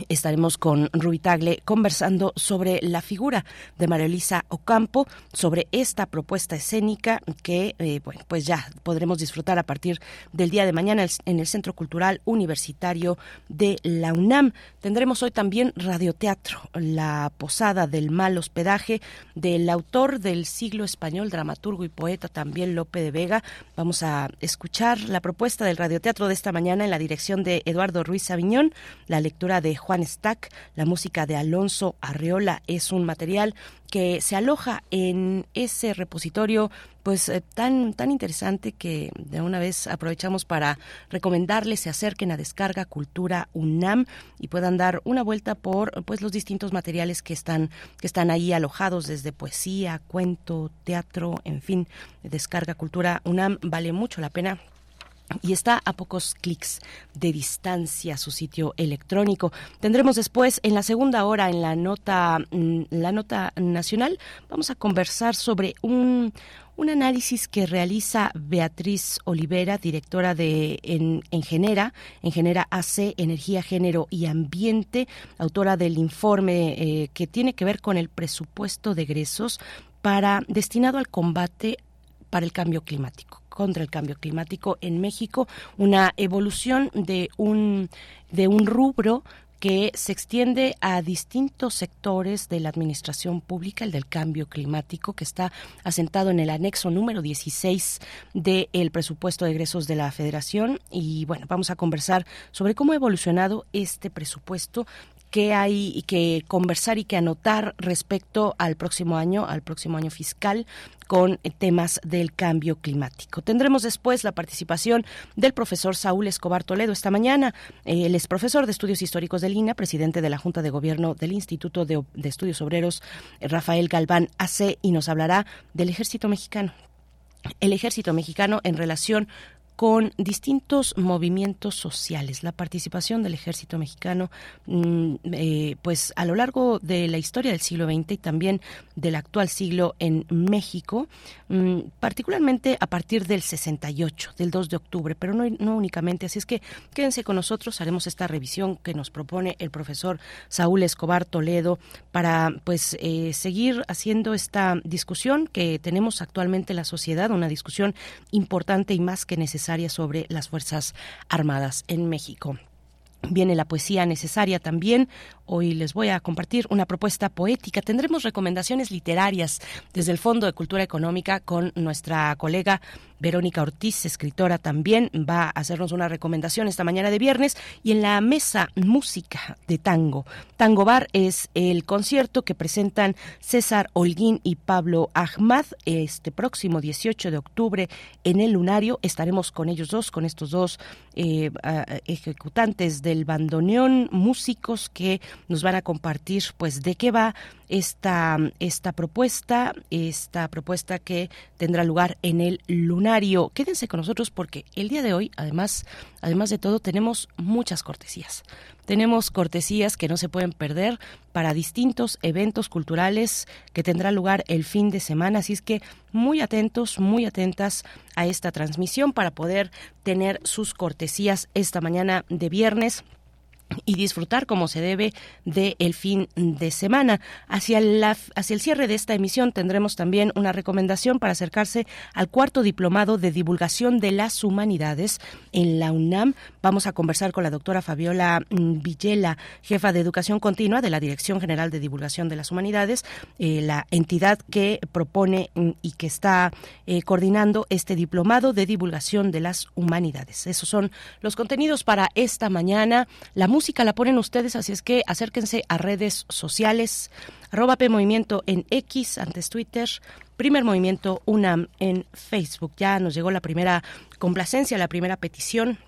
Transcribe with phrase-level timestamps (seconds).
[0.08, 3.44] Estaremos con Ruby Tagle conversando sobre la figura
[3.78, 9.64] de María Elisa Ocampo, sobre esta propuesta escénica que, eh, pues ya podremos disfrutar a
[9.64, 10.00] partir
[10.32, 14.52] del día de mañana en el Centro Cultural Universitario de la UNAM.
[14.80, 19.02] Tendremos hoy también radioteatro, la posada del mal hospedaje
[19.34, 23.44] del autor del siglo español, dramaturgo y poeta también Lope de Vega.
[23.76, 28.04] Vamos a escuchar la propuesta del radioteatro de esta mañana en la dirección de Eduardo
[28.04, 28.72] Ruiz Aviñón,
[29.06, 30.50] la lectura de Juan Stack.
[30.76, 33.54] La música de Alonso Arreola es un material
[33.90, 36.70] que se aloja en ese repositorio
[37.02, 40.78] pues eh, tan tan interesante que de una vez aprovechamos para
[41.10, 44.06] recomendarles se acerquen a Descarga Cultura UNAM
[44.38, 47.70] y puedan dar una vuelta por pues los distintos materiales que están
[48.00, 51.88] que están ahí alojados desde poesía, cuento, teatro, en fin,
[52.22, 54.58] Descarga Cultura UNAM vale mucho la pena
[55.42, 56.80] y está a pocos clics
[57.14, 59.52] de distancia su sitio electrónico.
[59.80, 64.18] Tendremos después en la segunda hora en la nota mm, la nota nacional
[64.50, 66.32] vamos a conversar sobre un
[66.76, 71.92] un análisis que realiza Beatriz Olivera, directora de en, Genera,
[72.22, 75.06] en Genera AC, Energía, Género y Ambiente,
[75.38, 79.60] autora del informe eh, que tiene que ver con el presupuesto de egresos
[80.00, 81.76] para destinado al combate
[82.30, 87.88] para el cambio climático contra el cambio climático en México, una evolución de un,
[88.30, 89.22] de un rubro
[89.62, 95.22] que se extiende a distintos sectores de la administración pública, el del cambio climático, que
[95.22, 95.52] está
[95.84, 98.00] asentado en el anexo número 16
[98.34, 100.80] del presupuesto de egresos de la Federación.
[100.90, 104.84] Y bueno, vamos a conversar sobre cómo ha evolucionado este presupuesto
[105.32, 110.66] qué hay que conversar y que anotar respecto al próximo año, al próximo año fiscal
[111.08, 113.40] con temas del cambio climático.
[113.40, 117.54] Tendremos después la participación del profesor Saúl Escobar Toledo esta mañana.
[117.86, 121.32] Él es profesor de Estudios Históricos de Lina, presidente de la Junta de Gobierno del
[121.32, 123.02] Instituto de, de Estudios Obreros
[123.40, 126.72] Rafael Galván AC y nos hablará del ejército mexicano
[127.60, 129.28] el ejército mexicano en relación
[129.76, 132.42] con distintos movimientos sociales.
[132.42, 134.30] La participación del ejército mexicano,
[134.66, 138.60] mm, eh, pues a lo largo de la historia del siglo XX y también
[138.96, 141.08] del actual siglo en México,
[141.48, 146.26] mm, particularmente a partir del 68, del 2 de octubre, pero no, no únicamente.
[146.26, 146.62] Así es que
[146.94, 151.78] quédense con nosotros, haremos esta revisión que nos propone el profesor Saúl Escobar Toledo
[152.10, 157.94] para pues eh, seguir haciendo esta discusión que tenemos actualmente en la sociedad, una discusión
[158.30, 160.94] importante y más que necesaria sobre las Fuerzas
[161.28, 162.58] Armadas en México.
[163.30, 165.08] Viene la poesía necesaria también.
[165.46, 167.82] Hoy les voy a compartir una propuesta poética.
[167.82, 169.60] Tendremos recomendaciones literarias
[169.92, 172.80] desde el Fondo de Cultura Económica con nuestra colega
[173.22, 178.02] Verónica Ortiz, escritora también, va a hacernos una recomendación esta mañana de viernes y en
[178.02, 180.26] la mesa música de tango.
[180.56, 187.30] Tango Bar es el concierto que presentan César Holguín y Pablo Ahmad este próximo 18
[187.30, 187.88] de octubre
[188.24, 188.98] en el Lunario.
[189.02, 190.80] Estaremos con ellos dos, con estos dos
[191.14, 191.52] eh,
[192.06, 197.34] ejecutantes del bandoneón, músicos que nos van a compartir pues de qué va
[197.68, 203.50] esta, esta propuesta, esta propuesta que tendrá lugar en el lunario.
[203.54, 205.86] Quédense con nosotros porque el día de hoy, además,
[206.20, 208.42] además de todo, tenemos muchas cortesías.
[208.84, 210.98] Tenemos cortesías que no se pueden perder
[211.32, 215.38] para distintos eventos culturales que tendrá lugar el fin de semana.
[215.38, 215.80] Así es que
[216.10, 217.84] muy atentos, muy atentas
[218.16, 219.70] a esta transmisión para poder
[220.02, 223.04] tener sus cortesías esta mañana de viernes
[223.84, 225.12] y disfrutar como se debe
[225.44, 227.20] del el fin de semana.
[227.48, 232.28] Hacia, la, hacia el cierre de esta emisión tendremos también una recomendación para acercarse al
[232.28, 235.20] cuarto diplomado de divulgación de las humanidades
[235.52, 236.34] en la UNAM.
[236.62, 241.00] Vamos a conversar con la doctora Fabiola mm, Villela, jefa de educación continua de la
[241.00, 243.04] Dirección General de Divulgación de las Humanidades,
[243.38, 246.52] eh, la entidad que propone mm, y que está
[246.86, 250.46] eh, coordinando este diplomado de divulgación de las humanidades.
[250.46, 250.90] Esos son
[251.20, 253.08] los contenidos para esta mañana.
[253.34, 257.12] La música música la ponen ustedes, así es que acérquense a redes sociales,
[257.52, 259.88] arroba P Movimiento en X, antes Twitter,
[260.36, 262.72] Primer Movimiento UNAM en Facebook.
[262.76, 263.84] Ya nos llegó la primera
[264.18, 265.78] complacencia, la primera petición.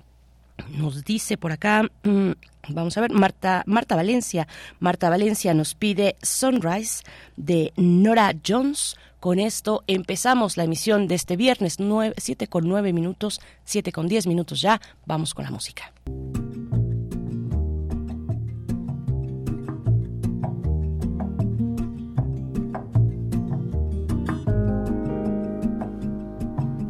[0.69, 2.31] Nos dice por acá, mm,
[2.69, 4.47] vamos a ver, Marta, Marta Valencia.
[4.79, 7.03] Marta Valencia nos pide Sunrise
[7.37, 8.95] de Nora Jones.
[9.19, 11.79] Con esto empezamos la emisión de este viernes,
[12.17, 14.81] 7 con 9 minutos, 7 con 10 minutos ya.
[15.07, 15.93] Vamos con la música.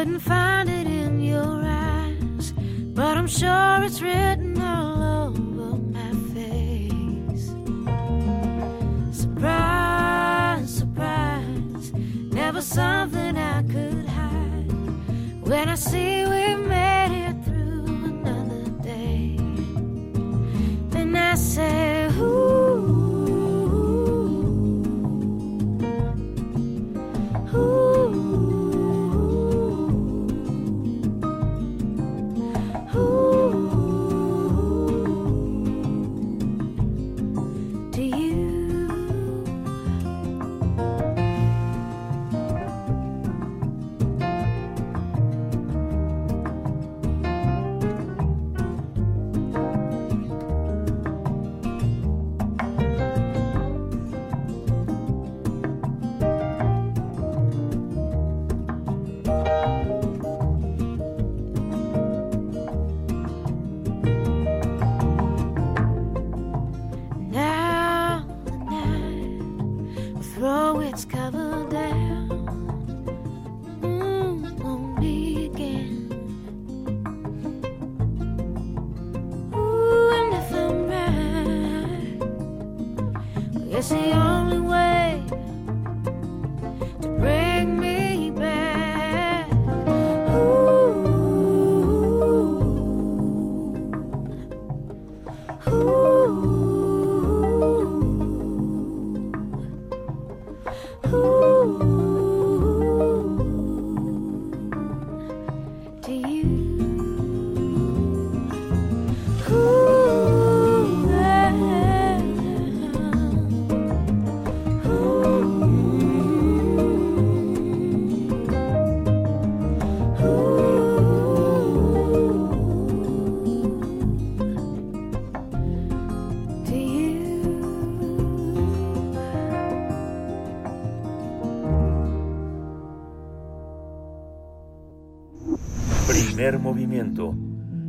[0.00, 2.54] Couldn't find it in your eyes,
[2.94, 4.59] but I'm sure it's written
[12.62, 14.70] something I could hide.
[15.48, 16.99] When I see we made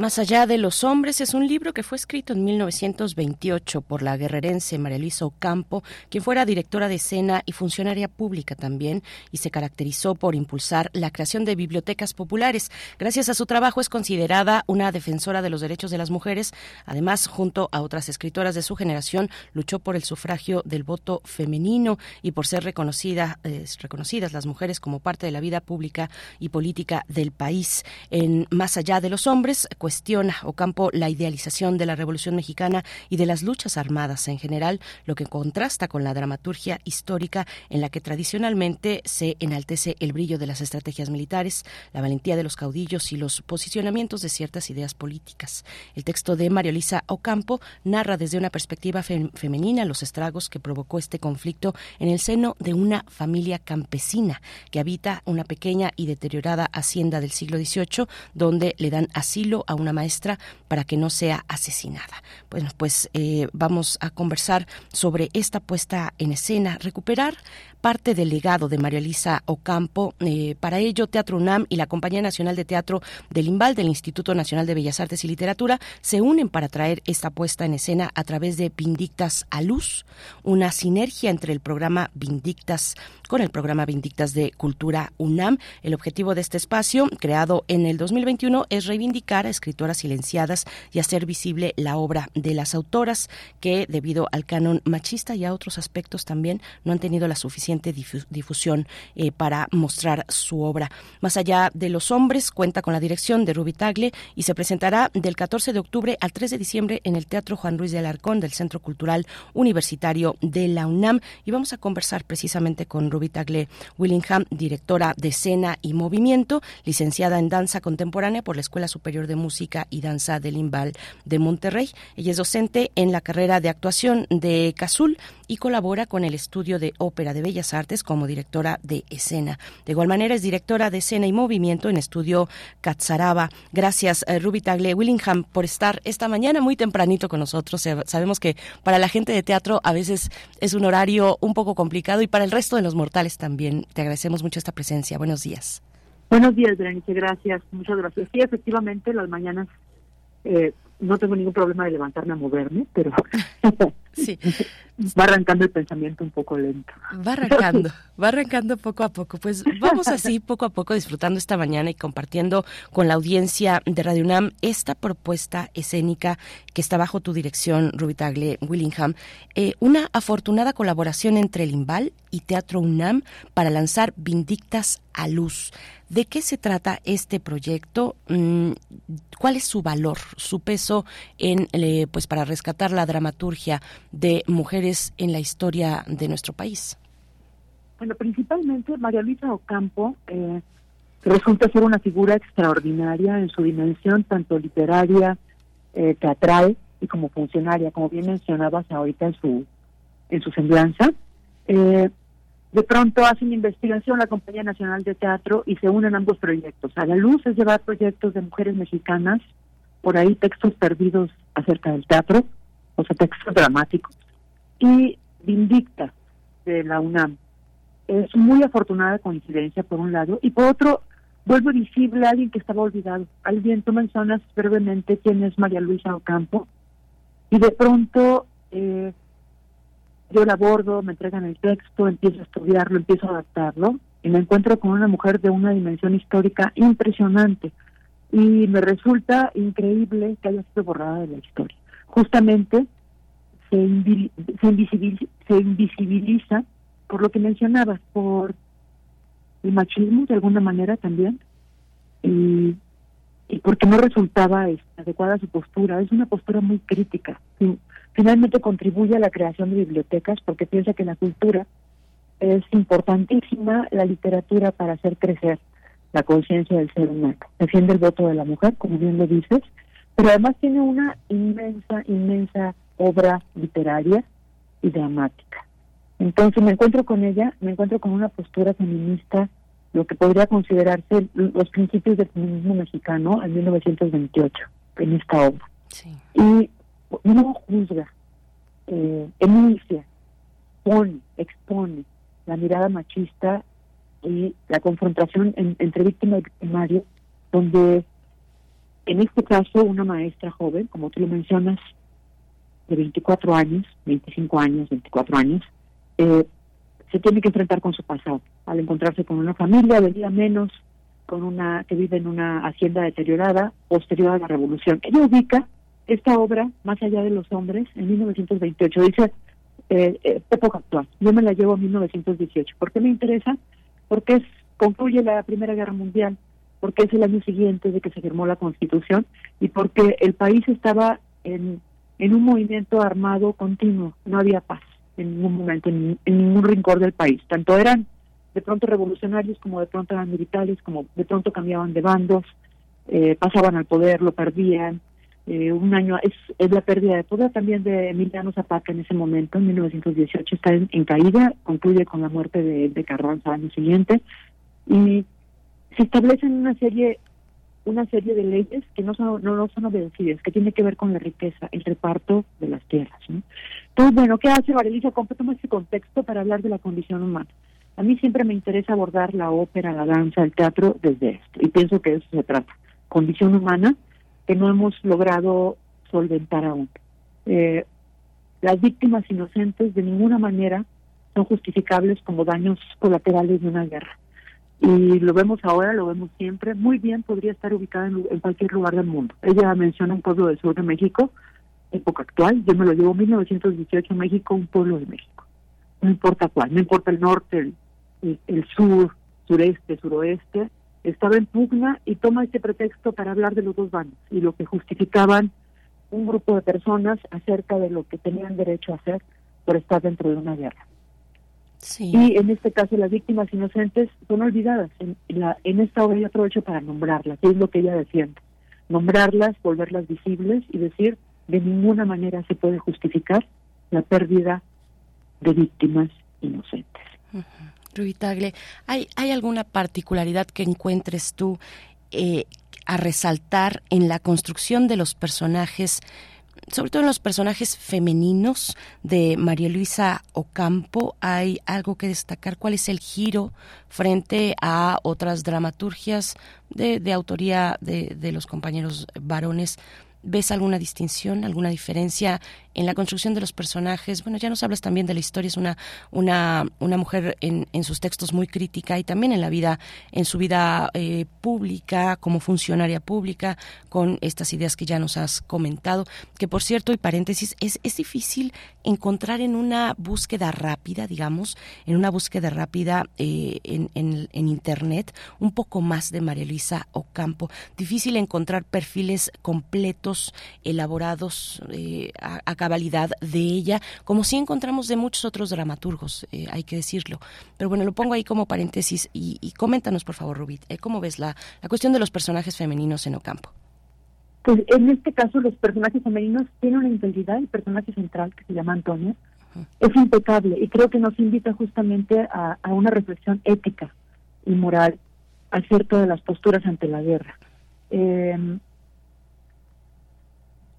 [0.00, 4.16] Más allá de los hombres es un libro que fue escrito en 1928 por la
[4.16, 9.50] guerrerense María Luisa Ocampo, quien fuera directora de escena y funcionaria pública también, y se
[9.50, 12.70] caracterizó por impulsar la creación de bibliotecas populares.
[12.98, 16.54] Gracias a su trabajo es considerada una defensora de los derechos de las mujeres.
[16.86, 21.98] Además, junto a otras escritoras de su generación, luchó por el sufragio del voto femenino
[22.22, 27.04] y por ser eh, reconocidas las mujeres como parte de la vida pública y política
[27.06, 27.84] del país.
[28.10, 33.16] En Más allá de los hombres, cuestiona Ocampo la idealización de la Revolución Mexicana y
[33.16, 37.88] de las luchas armadas en general, lo que contrasta con la dramaturgia histórica en la
[37.88, 43.10] que tradicionalmente se enaltece el brillo de las estrategias militares, la valentía de los caudillos
[43.10, 45.64] y los posicionamientos de ciertas ideas políticas.
[45.96, 50.60] El texto de María Luisa Ocampo narra desde una perspectiva fem- femenina los estragos que
[50.60, 56.06] provocó este conflicto en el seno de una familia campesina que habita una pequeña y
[56.06, 61.10] deteriorada hacienda del siglo XVIII, donde le dan asilo a una maestra para que no
[61.10, 62.22] sea asesinada.
[62.50, 67.36] Bueno, pues eh, vamos a conversar sobre esta puesta en escena, recuperar
[67.80, 70.14] parte del legado de María Elisa Ocampo.
[70.20, 74.34] Eh, para ello, Teatro UNAM y la Compañía Nacional de Teatro del IMBAL del Instituto
[74.34, 78.24] Nacional de Bellas Artes y Literatura se unen para traer esta puesta en escena a
[78.24, 80.04] través de Vindictas a Luz,
[80.42, 82.94] una sinergia entre el programa Vindictas
[83.28, 85.58] con el programa Vindictas de Cultura UNAM.
[85.82, 90.98] El objetivo de este espacio, creado en el 2021, es reivindicar a escritoras silenciadas y
[90.98, 95.78] hacer visible la obra de las autoras que, debido al canon machista y a otros
[95.78, 100.90] aspectos también, no han tenido la suficiente difu- difusión eh, para mostrar su obra.
[101.20, 105.10] Más allá de los hombres, cuenta con la dirección de Ruby Tagle y se presentará
[105.14, 108.40] del 14 de octubre al 3 de diciembre en el Teatro Juan Ruiz de Alarcón
[108.40, 111.20] del Centro Cultural Universitario de la UNAM.
[111.44, 117.38] Y vamos a conversar precisamente con Ruby Tagle Willingham, directora de escena y movimiento, licenciada
[117.38, 120.92] en danza contemporánea por la Escuela Superior de Música y Danza del IMBAL
[121.24, 121.90] de Monterrey.
[122.16, 126.78] Ella es docente en la carrera de actuación de CASUL y colabora con el Estudio
[126.78, 129.58] de Ópera de Bellas Artes como directora de escena.
[129.86, 132.48] De igual manera es directora de escena y movimiento en Estudio
[132.80, 133.50] Catzaraba.
[133.72, 137.84] Gracias, eh, Ruby Tagle Willingham, por estar esta mañana muy tempranito con nosotros.
[137.86, 141.74] Eh, Sabemos que para la gente de teatro a veces es un horario un poco
[141.74, 143.86] complicado y para el resto de los mortales también.
[143.92, 145.18] Te agradecemos mucho esta presencia.
[145.18, 145.82] Buenos días.
[146.30, 148.28] Buenos días, Berenice, gracias, muchas gracias.
[148.32, 149.66] Sí, efectivamente, las mañanas
[150.44, 153.12] eh, no tengo ningún problema de levantarme a moverme, pero
[154.12, 154.38] Sí,
[155.18, 156.92] va arrancando el pensamiento un poco lento.
[157.26, 157.90] va arrancando,
[158.20, 159.38] va arrancando poco a poco.
[159.38, 164.02] Pues vamos así, poco a poco, disfrutando esta mañana y compartiendo con la audiencia de
[164.02, 166.38] Radio UNAM esta propuesta escénica
[166.74, 169.14] que está bajo tu dirección, Ruby Tagle Willingham.
[169.54, 173.22] Eh, una afortunada colaboración entre el IMBAL y Teatro UNAM
[173.54, 175.72] para lanzar Vindictas a Luz.
[176.10, 178.16] ¿De qué se trata este proyecto?
[178.28, 178.72] Mm,
[179.38, 181.04] ¿Cuál es su valor, su peso
[181.38, 181.68] en,
[182.10, 186.98] pues, para rescatar la dramaturgia de mujeres en la historia de nuestro país?
[187.98, 190.60] Bueno, principalmente María Luisa Ocampo eh,
[191.22, 195.38] resulta ser una figura extraordinaria en su dimensión tanto literaria,
[195.94, 199.66] eh, teatral y como funcionaria, como bien mencionabas ahorita en su
[200.28, 201.12] en su semblanza.
[201.68, 202.10] Eh,
[202.72, 206.92] de pronto hacen investigación la Compañía Nacional de Teatro y se unen ambos proyectos.
[206.96, 209.40] A la luz es llevar proyectos de mujeres mexicanas,
[210.02, 212.44] por ahí textos perdidos acerca del teatro,
[212.94, 214.16] o sea, textos dramáticos,
[214.78, 216.12] y Vindicta
[216.64, 217.36] de la UNAM.
[218.06, 221.02] es muy afortunada coincidencia por un lado y por otro
[221.46, 223.26] vuelve visible a alguien que estaba olvidado.
[223.42, 226.68] Alguien, tú mencionas brevemente quién es María Luisa Ocampo
[227.50, 229.12] y de pronto eh,
[230.30, 234.38] yo la abordo, me entregan el texto, empiezo a estudiarlo, empiezo a adaptarlo y me
[234.38, 237.72] encuentro con una mujer de una dimensión histórica impresionante
[238.32, 241.76] y me resulta increíble que haya sido borrada de la historia.
[242.06, 242.86] Justamente
[243.70, 246.64] se, se invisibiliza
[247.06, 248.54] por lo que mencionabas, por
[249.62, 251.40] el machismo de alguna manera también,
[252.22, 252.76] y,
[253.48, 256.00] y porque no resultaba adecuada su postura.
[256.00, 257.40] Es una postura muy crítica.
[258.12, 261.66] Finalmente contribuye a la creación de bibliotecas porque piensa que la cultura
[262.40, 265.58] es importantísima, la literatura para hacer crecer
[266.12, 267.38] la conciencia del ser humano.
[267.58, 269.60] Defiende el voto de la mujer, como bien lo dices,
[270.16, 274.24] pero además tiene una inmensa, inmensa obra literaria
[274.82, 275.64] y dramática.
[276.18, 279.48] Entonces me encuentro con ella, me encuentro con una postura feminista,
[279.92, 284.54] lo que podría considerarse los principios del feminismo mexicano en 1928,
[284.98, 285.70] en esta obra.
[286.34, 286.70] Y
[287.24, 288.12] no juzga,
[288.86, 290.04] eh, enuncia,
[290.82, 292.04] pone, expone
[292.46, 293.62] la mirada machista
[294.22, 297.04] y la confrontación entre víctima y victimario,
[297.52, 298.04] donde
[299.06, 301.78] en este caso una maestra joven, como tú lo mencionas,
[302.88, 305.62] de 24 años, 25 años, 24 años,
[306.18, 306.44] eh,
[307.10, 308.40] se tiene que enfrentar con su pasado.
[308.66, 310.70] Al encontrarse con una familia, venía menos,
[311.26, 314.98] con una que vive en una hacienda deteriorada, posterior a la revolución.
[315.02, 315.68] Ella ubica
[316.14, 319.02] esta obra, Más allá de los hombres, en 1928.
[319.02, 319.32] Dice,
[319.88, 321.06] eh, eh, época actual.
[321.20, 322.76] Yo me la llevo a 1918.
[322.78, 323.56] ¿Por qué me interesa?
[324.08, 324.42] Porque
[324.76, 326.36] concluye la Primera Guerra Mundial,
[326.80, 329.26] porque es el año siguiente de que se firmó la Constitución
[329.60, 331.80] y porque el país estaba en,
[332.18, 334.80] en un movimiento armado continuo, no había paz
[335.16, 337.42] en ningún momento, en, ningún rincón del país.
[337.48, 338.06] Tanto eran
[338.54, 342.44] de pronto revolucionarios como de pronto eran militares, como de pronto cambiaban de bandos,
[343.08, 345.00] eh, pasaban al poder, lo perdían.
[345.46, 349.14] Eh, un año es, es la pérdida de poder también de Emiliano Zapata en ese
[349.14, 354.20] momento, en 1918, está en, caída, concluye con la muerte de, de Carranza año siguiente,
[354.86, 355.24] y
[355.96, 357.18] se establecen una serie
[357.84, 361.12] una serie de leyes que no son, no, son obedecidas, que tiene que ver con
[361.12, 363.20] la riqueza, el reparto de las tierras.
[363.28, 365.10] Entonces, bueno, ¿qué hace Vareliza?
[365.10, 367.48] Toma este contexto para hablar de la condición humana.
[367.96, 371.68] A mí siempre me interesa abordar la ópera, la danza, el teatro desde esto, y
[371.68, 372.76] pienso que eso se trata.
[373.08, 373.94] Condición humana
[374.50, 375.76] que no hemos logrado
[376.10, 376.88] solventar aún.
[377.46, 377.84] Eh,
[378.60, 380.84] las víctimas inocentes de ninguna manera
[381.36, 384.18] son justificables como daños colaterales de una guerra
[384.80, 388.96] y lo vemos ahora, lo vemos siempre, muy bien podría estar ubicada en, cualquier lugar
[388.96, 389.36] del mundo.
[389.40, 391.30] Ella menciona un pueblo del sur de México,
[391.92, 395.46] época actual, yo me lo llevo 1918 México, un pueblo de México.
[396.02, 397.72] No importa cuál, no importa el norte,
[398.22, 399.14] el, el, sur,
[399.46, 400.70] sureste, suroeste,
[401.04, 404.54] estaba en pugna y toma este pretexto para hablar de los dos bandos y lo
[404.54, 405.50] que justificaban
[406.10, 409.22] un grupo de personas acerca de lo que tenían derecho a hacer
[409.64, 410.86] por estar dentro de una guerra.
[411.98, 414.90] Y en este caso las víctimas inocentes son olvidadas.
[414.98, 418.40] En, la, en esta obra yo aprovecho para nombrarlas, que es lo que ella defiende.
[418.88, 421.16] Nombrarlas, volverlas visibles y decir
[421.48, 423.46] de ninguna manera se puede justificar
[423.90, 424.62] la pérdida
[425.40, 426.10] de víctimas
[426.42, 427.02] inocentes.
[427.32, 427.42] Uh
[428.86, 431.58] ¿hay, ¿hay alguna particularidad que encuentres tú
[432.10, 432.44] eh,
[432.86, 436.00] a resaltar en la construcción de los personajes
[436.72, 442.58] sobre todo en los personajes femeninos de María Luisa Ocampo, hay algo que destacar.
[442.58, 443.52] ¿Cuál es el giro
[443.88, 446.34] frente a otras dramaturgias
[446.68, 449.78] de, de autoría de, de los compañeros varones?
[450.22, 452.40] ¿Ves alguna distinción, alguna diferencia
[452.74, 454.22] en la construcción de los personajes.
[454.22, 455.76] Bueno, ya nos hablas también de la historia, es una,
[456.10, 459.78] una, una mujer en, en sus textos muy crítica y también en la vida,
[460.12, 465.40] en su vida eh, pública, como funcionaria pública, con estas ideas que ya nos has
[465.40, 466.06] comentado,
[466.38, 468.52] que por cierto, y paréntesis, es, es difícil
[468.84, 471.56] encontrar en una búsqueda rápida, digamos,
[471.86, 477.50] en una búsqueda rápida eh, en, en, Internet, un poco más de María Luisa Ocampo.
[477.76, 484.96] Difícil encontrar perfiles completos, elaborados, eh, a, a cabalidad de ella, como si encontramos de
[484.96, 487.18] muchos otros dramaturgos, eh, hay que decirlo.
[487.56, 491.18] Pero bueno, lo pongo ahí como paréntesis y, coméntanos, por favor, Rubí, eh, ¿cómo ves
[491.18, 493.50] la, la cuestión de los personajes femeninos en Ocampo?
[494.42, 498.52] Pues en este caso los personajes femeninos tienen una integridad, el personaje central que se
[498.52, 499.16] llama Antonio,
[499.80, 503.94] es impecable y creo que nos invita justamente a, a una reflexión ética
[504.44, 504.98] y moral
[505.50, 507.38] acerca de las posturas ante la guerra.
[507.90, 508.58] Eh,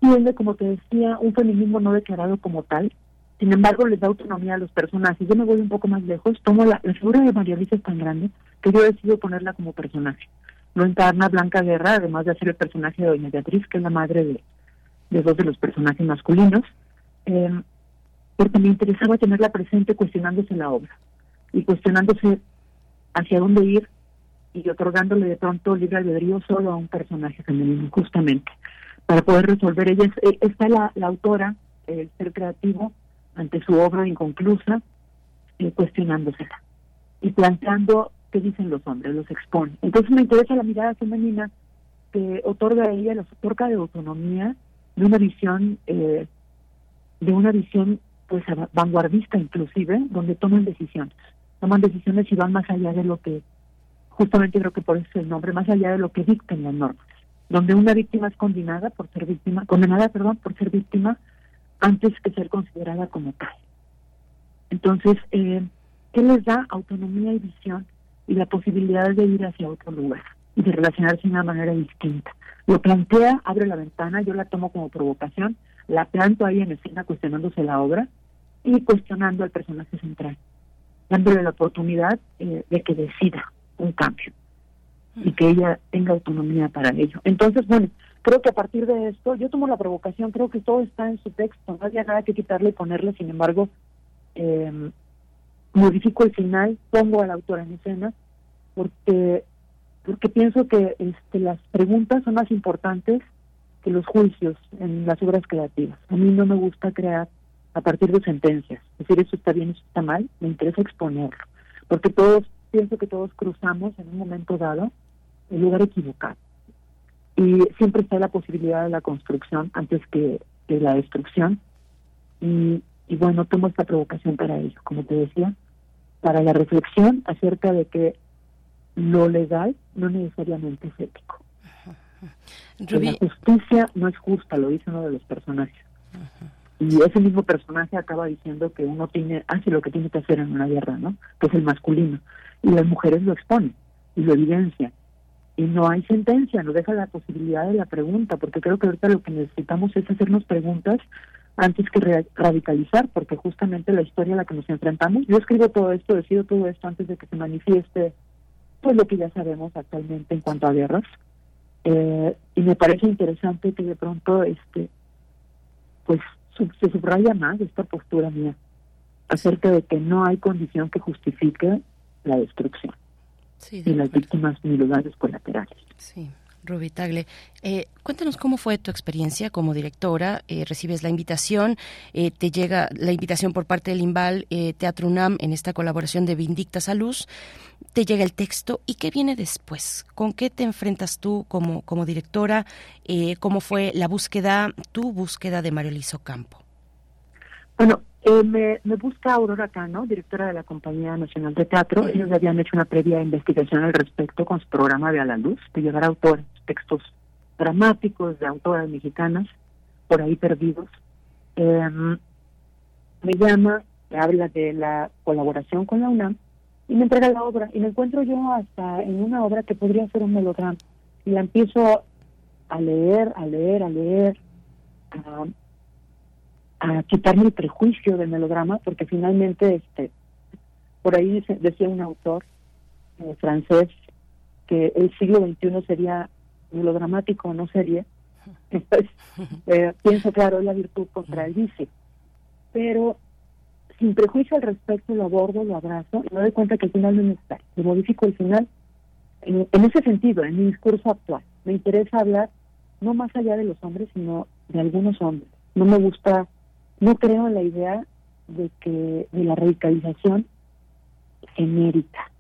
[0.01, 2.91] tiene, como te decía, un feminismo no declarado como tal.
[3.39, 5.27] sin embargo les da autonomía a los personajes.
[5.27, 7.97] Yo me voy un poco más lejos, tomo la, figura de María Luisa es tan
[7.97, 8.29] grande
[8.61, 10.27] que yo decido ponerla como personaje.
[10.75, 13.89] No encarna Blanca Guerra, además de hacer el personaje de Doña Beatriz, que es la
[13.89, 14.43] madre de,
[15.11, 16.63] de dos de los personajes masculinos,
[17.25, 17.61] eh,
[18.35, 20.97] porque me interesaba tenerla presente cuestionándose la obra
[21.53, 22.39] y cuestionándose
[23.13, 23.87] hacia dónde ir
[24.53, 28.51] y otorgándole de pronto libre albedrío solo a un personaje femenino, justamente,
[29.11, 29.89] para poder resolver.
[29.89, 32.93] Ella es, eh, está la, la autora, el ser creativo,
[33.35, 34.81] ante su obra inconclusa,
[35.59, 36.61] eh, cuestionándosela
[37.19, 39.73] y planteando qué dicen los hombres, los expone.
[39.81, 41.51] Entonces me interesa la mirada femenina
[42.13, 44.55] que otorga a ella, los otorga de autonomía,
[44.95, 46.25] de una visión, eh,
[47.19, 51.13] de una visión pues vanguardista inclusive, donde toman decisiones,
[51.59, 53.41] toman decisiones y van más allá de lo que,
[54.07, 57.05] justamente creo que por eso el nombre, más allá de lo que dictan las normas,
[57.51, 61.17] donde una víctima es condenada por ser víctima, condenada, perdón, por ser víctima
[61.81, 63.49] antes que ser considerada como tal.
[64.69, 65.61] Entonces, eh,
[66.13, 67.85] ¿qué les da autonomía y visión
[68.27, 70.23] y la posibilidad de ir hacia otro lugar
[70.55, 72.31] y de relacionarse de una manera distinta?
[72.67, 75.57] Lo plantea, abre la ventana, yo la tomo como provocación,
[75.89, 78.07] la planto ahí en escena cuestionándose la obra
[78.63, 80.37] y cuestionando al personaje central,
[81.09, 84.31] dándole la oportunidad eh, de que decida un cambio
[85.15, 87.19] y que ella tenga autonomía para ello.
[87.23, 87.89] Entonces, bueno,
[88.21, 91.17] creo que a partir de esto, yo tomo la provocación, creo que todo está en
[91.19, 93.69] su texto, no había nada que quitarle y ponerle, sin embargo,
[94.35, 94.91] eh,
[95.73, 98.13] modifico el final, pongo al autor en escena,
[98.73, 99.43] porque
[100.03, 103.21] porque pienso que este, las preguntas son más importantes
[103.83, 105.97] que los juicios en las obras creativas.
[106.09, 107.27] A mí no me gusta crear
[107.73, 111.45] a partir de sentencias, es decir, eso está bien, eso está mal, me interesa exponerlo,
[111.87, 114.91] porque todos, pienso que todos cruzamos en un momento dado
[115.49, 116.37] el lugar equivocado
[117.35, 121.59] y siempre está la posibilidad de la construcción antes que de la destrucción.
[122.39, 125.53] Y, y bueno, tomo esta provocación para ello, como te decía,
[126.21, 128.15] para la reflexión acerca de que
[128.95, 131.43] lo legal no necesariamente es ético.
[132.79, 135.83] la justicia no es justa, lo dice uno de los personajes.
[136.79, 140.39] Y ese mismo personaje acaba diciendo que uno tiene hace lo que tiene que hacer
[140.39, 141.15] en una guerra, ¿no?
[141.39, 142.19] Que es el masculino.
[142.63, 143.73] Y las mujeres lo exponen
[144.15, 144.91] y lo evidencian.
[145.57, 149.09] Y no hay sentencia, no deja la posibilidad de la pregunta, porque creo que ahorita
[149.09, 150.99] lo que necesitamos es hacernos preguntas
[151.57, 155.91] antes que radicalizar, porque justamente la historia a la que nos enfrentamos, yo escribo todo
[155.91, 158.13] esto, decido todo esto antes de que se manifieste
[158.81, 161.03] pues lo que ya sabemos actualmente en cuanto a guerras,
[161.83, 164.89] eh, y me parece interesante que de pronto este
[166.05, 166.19] pues
[166.79, 168.55] se subraya más esta postura mía
[169.29, 171.81] acerca de que no hay condición que justifique
[172.23, 172.93] la destrucción
[173.57, 175.77] sí, y las víctimas ni los daños colaterales.
[175.97, 176.29] Sí.
[176.63, 177.25] Ruby Tagle,
[177.63, 180.43] eh, cuéntanos cómo fue tu experiencia como directora.
[180.47, 181.77] Eh, recibes la invitación,
[182.13, 186.35] eh, te llega la invitación por parte del IMBAL Teatro UNAM en esta colaboración de
[186.35, 187.27] Vindictas a Luz,
[187.93, 190.05] te llega el texto y qué viene después.
[190.13, 192.65] ¿Con qué te enfrentas tú como, como directora?
[193.39, 196.61] ¿Cómo fue la búsqueda, tu búsqueda de Mario Lizo Campo?
[197.77, 202.07] Bueno, eh, me, me, busca Aurora Cano, directora de la Compañía Nacional de Teatro.
[202.07, 205.59] Ellos habían hecho una previa investigación al respecto con su programa de A la Luz,
[205.73, 207.01] de llevar autores, textos
[207.57, 209.47] dramáticos de autoras mexicanas,
[210.07, 210.87] por ahí perdidos.
[211.55, 212.17] Em,
[213.23, 216.35] me llama, me habla de la colaboración con la UNAM
[216.87, 217.69] y me entrega la obra.
[217.73, 220.77] Y me encuentro yo hasta en una obra que podría ser un melodrama.
[221.25, 222.03] Y la empiezo
[222.69, 224.37] a leer, a leer, a leer,
[225.11, 225.45] a
[226.81, 230.09] a quitarme el prejuicio del melodrama, porque finalmente, este,
[231.03, 232.43] por ahí decía un autor
[233.19, 233.89] eh, francés
[234.65, 236.27] que el siglo XXI sería
[236.71, 238.03] melodramático, no sería.
[238.71, 239.11] Entonces,
[239.67, 241.87] eh, pienso, claro, es la virtud contra el vicio.
[242.73, 243.17] Pero
[243.99, 247.15] sin prejuicio al respecto, lo abordo, lo abrazo y me doy cuenta que al final
[247.15, 247.65] no es necesario.
[247.75, 248.67] Lo modifico el final
[249.43, 251.43] en, en ese sentido, en mi discurso actual.
[251.63, 252.49] Me interesa hablar
[253.01, 255.47] no más allá de los hombres, sino de algunos hombres.
[255.75, 256.47] No me gusta
[257.01, 258.05] no creo en la idea
[258.47, 260.45] de que de la radicalización
[261.55, 262.31] genérica,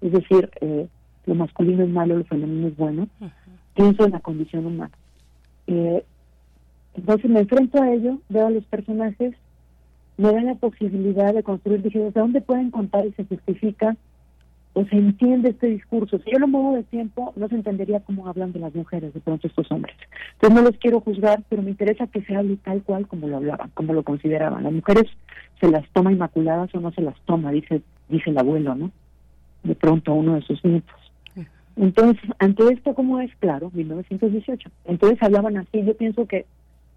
[0.00, 0.88] es decir, eh,
[1.26, 3.08] lo masculino es malo, lo femenino es bueno.
[3.74, 4.96] Pienso en la condición humana.
[5.66, 6.04] Eh,
[6.94, 9.34] entonces me enfrento a ello, veo a los personajes,
[10.16, 13.96] me dan la posibilidad de construir, dije, ¿de dónde pueden contar y se justifica
[14.76, 16.18] o se entiende este discurso.
[16.18, 19.20] Si yo lo muevo de tiempo, no se entendería cómo hablan de las mujeres, de
[19.20, 19.96] pronto estos hombres.
[20.34, 23.38] Entonces no los quiero juzgar, pero me interesa que se hable tal cual como lo
[23.38, 24.64] hablaban, como lo consideraban.
[24.64, 25.04] Las mujeres
[25.62, 28.90] se las toma inmaculadas o no se las toma, dice, dice el abuelo, ¿no?
[29.64, 30.94] De pronto uno de sus nietos.
[31.76, 33.34] Entonces, ante esto, ¿cómo es?
[33.36, 34.70] Claro, 1918.
[34.84, 35.82] Entonces hablaban así.
[35.84, 36.44] Yo pienso que,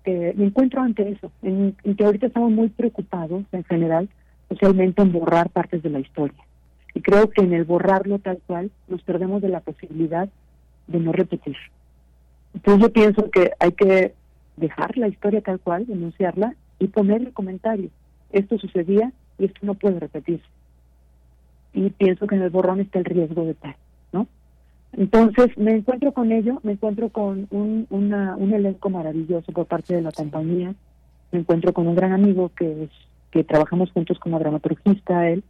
[0.04, 4.10] que me encuentro ante eso, en, que ahorita estamos muy preocupados en general,
[4.50, 6.44] socialmente, en borrar partes de la historia.
[6.94, 10.30] Y creo que en el borrarlo tal cual nos perdemos de la posibilidad
[10.88, 11.56] de no repetir.
[12.54, 14.14] Entonces yo pienso que hay que
[14.58, 17.90] dejar la historia tal cual, denunciarla y poner el comentario.
[18.32, 20.46] Esto sucedía y esto no puede repetirse.
[21.74, 23.76] Y pienso que en el borrón está el riesgo de tal,
[24.12, 24.28] ¿no?
[24.94, 30.02] Entonces me encuentro con ello, me encuentro con un, un elenco maravilloso por parte de
[30.02, 30.74] la compañía,
[31.32, 32.90] me encuentro con un gran amigo que
[33.32, 35.44] que trabajamos juntos como dramaturgista, él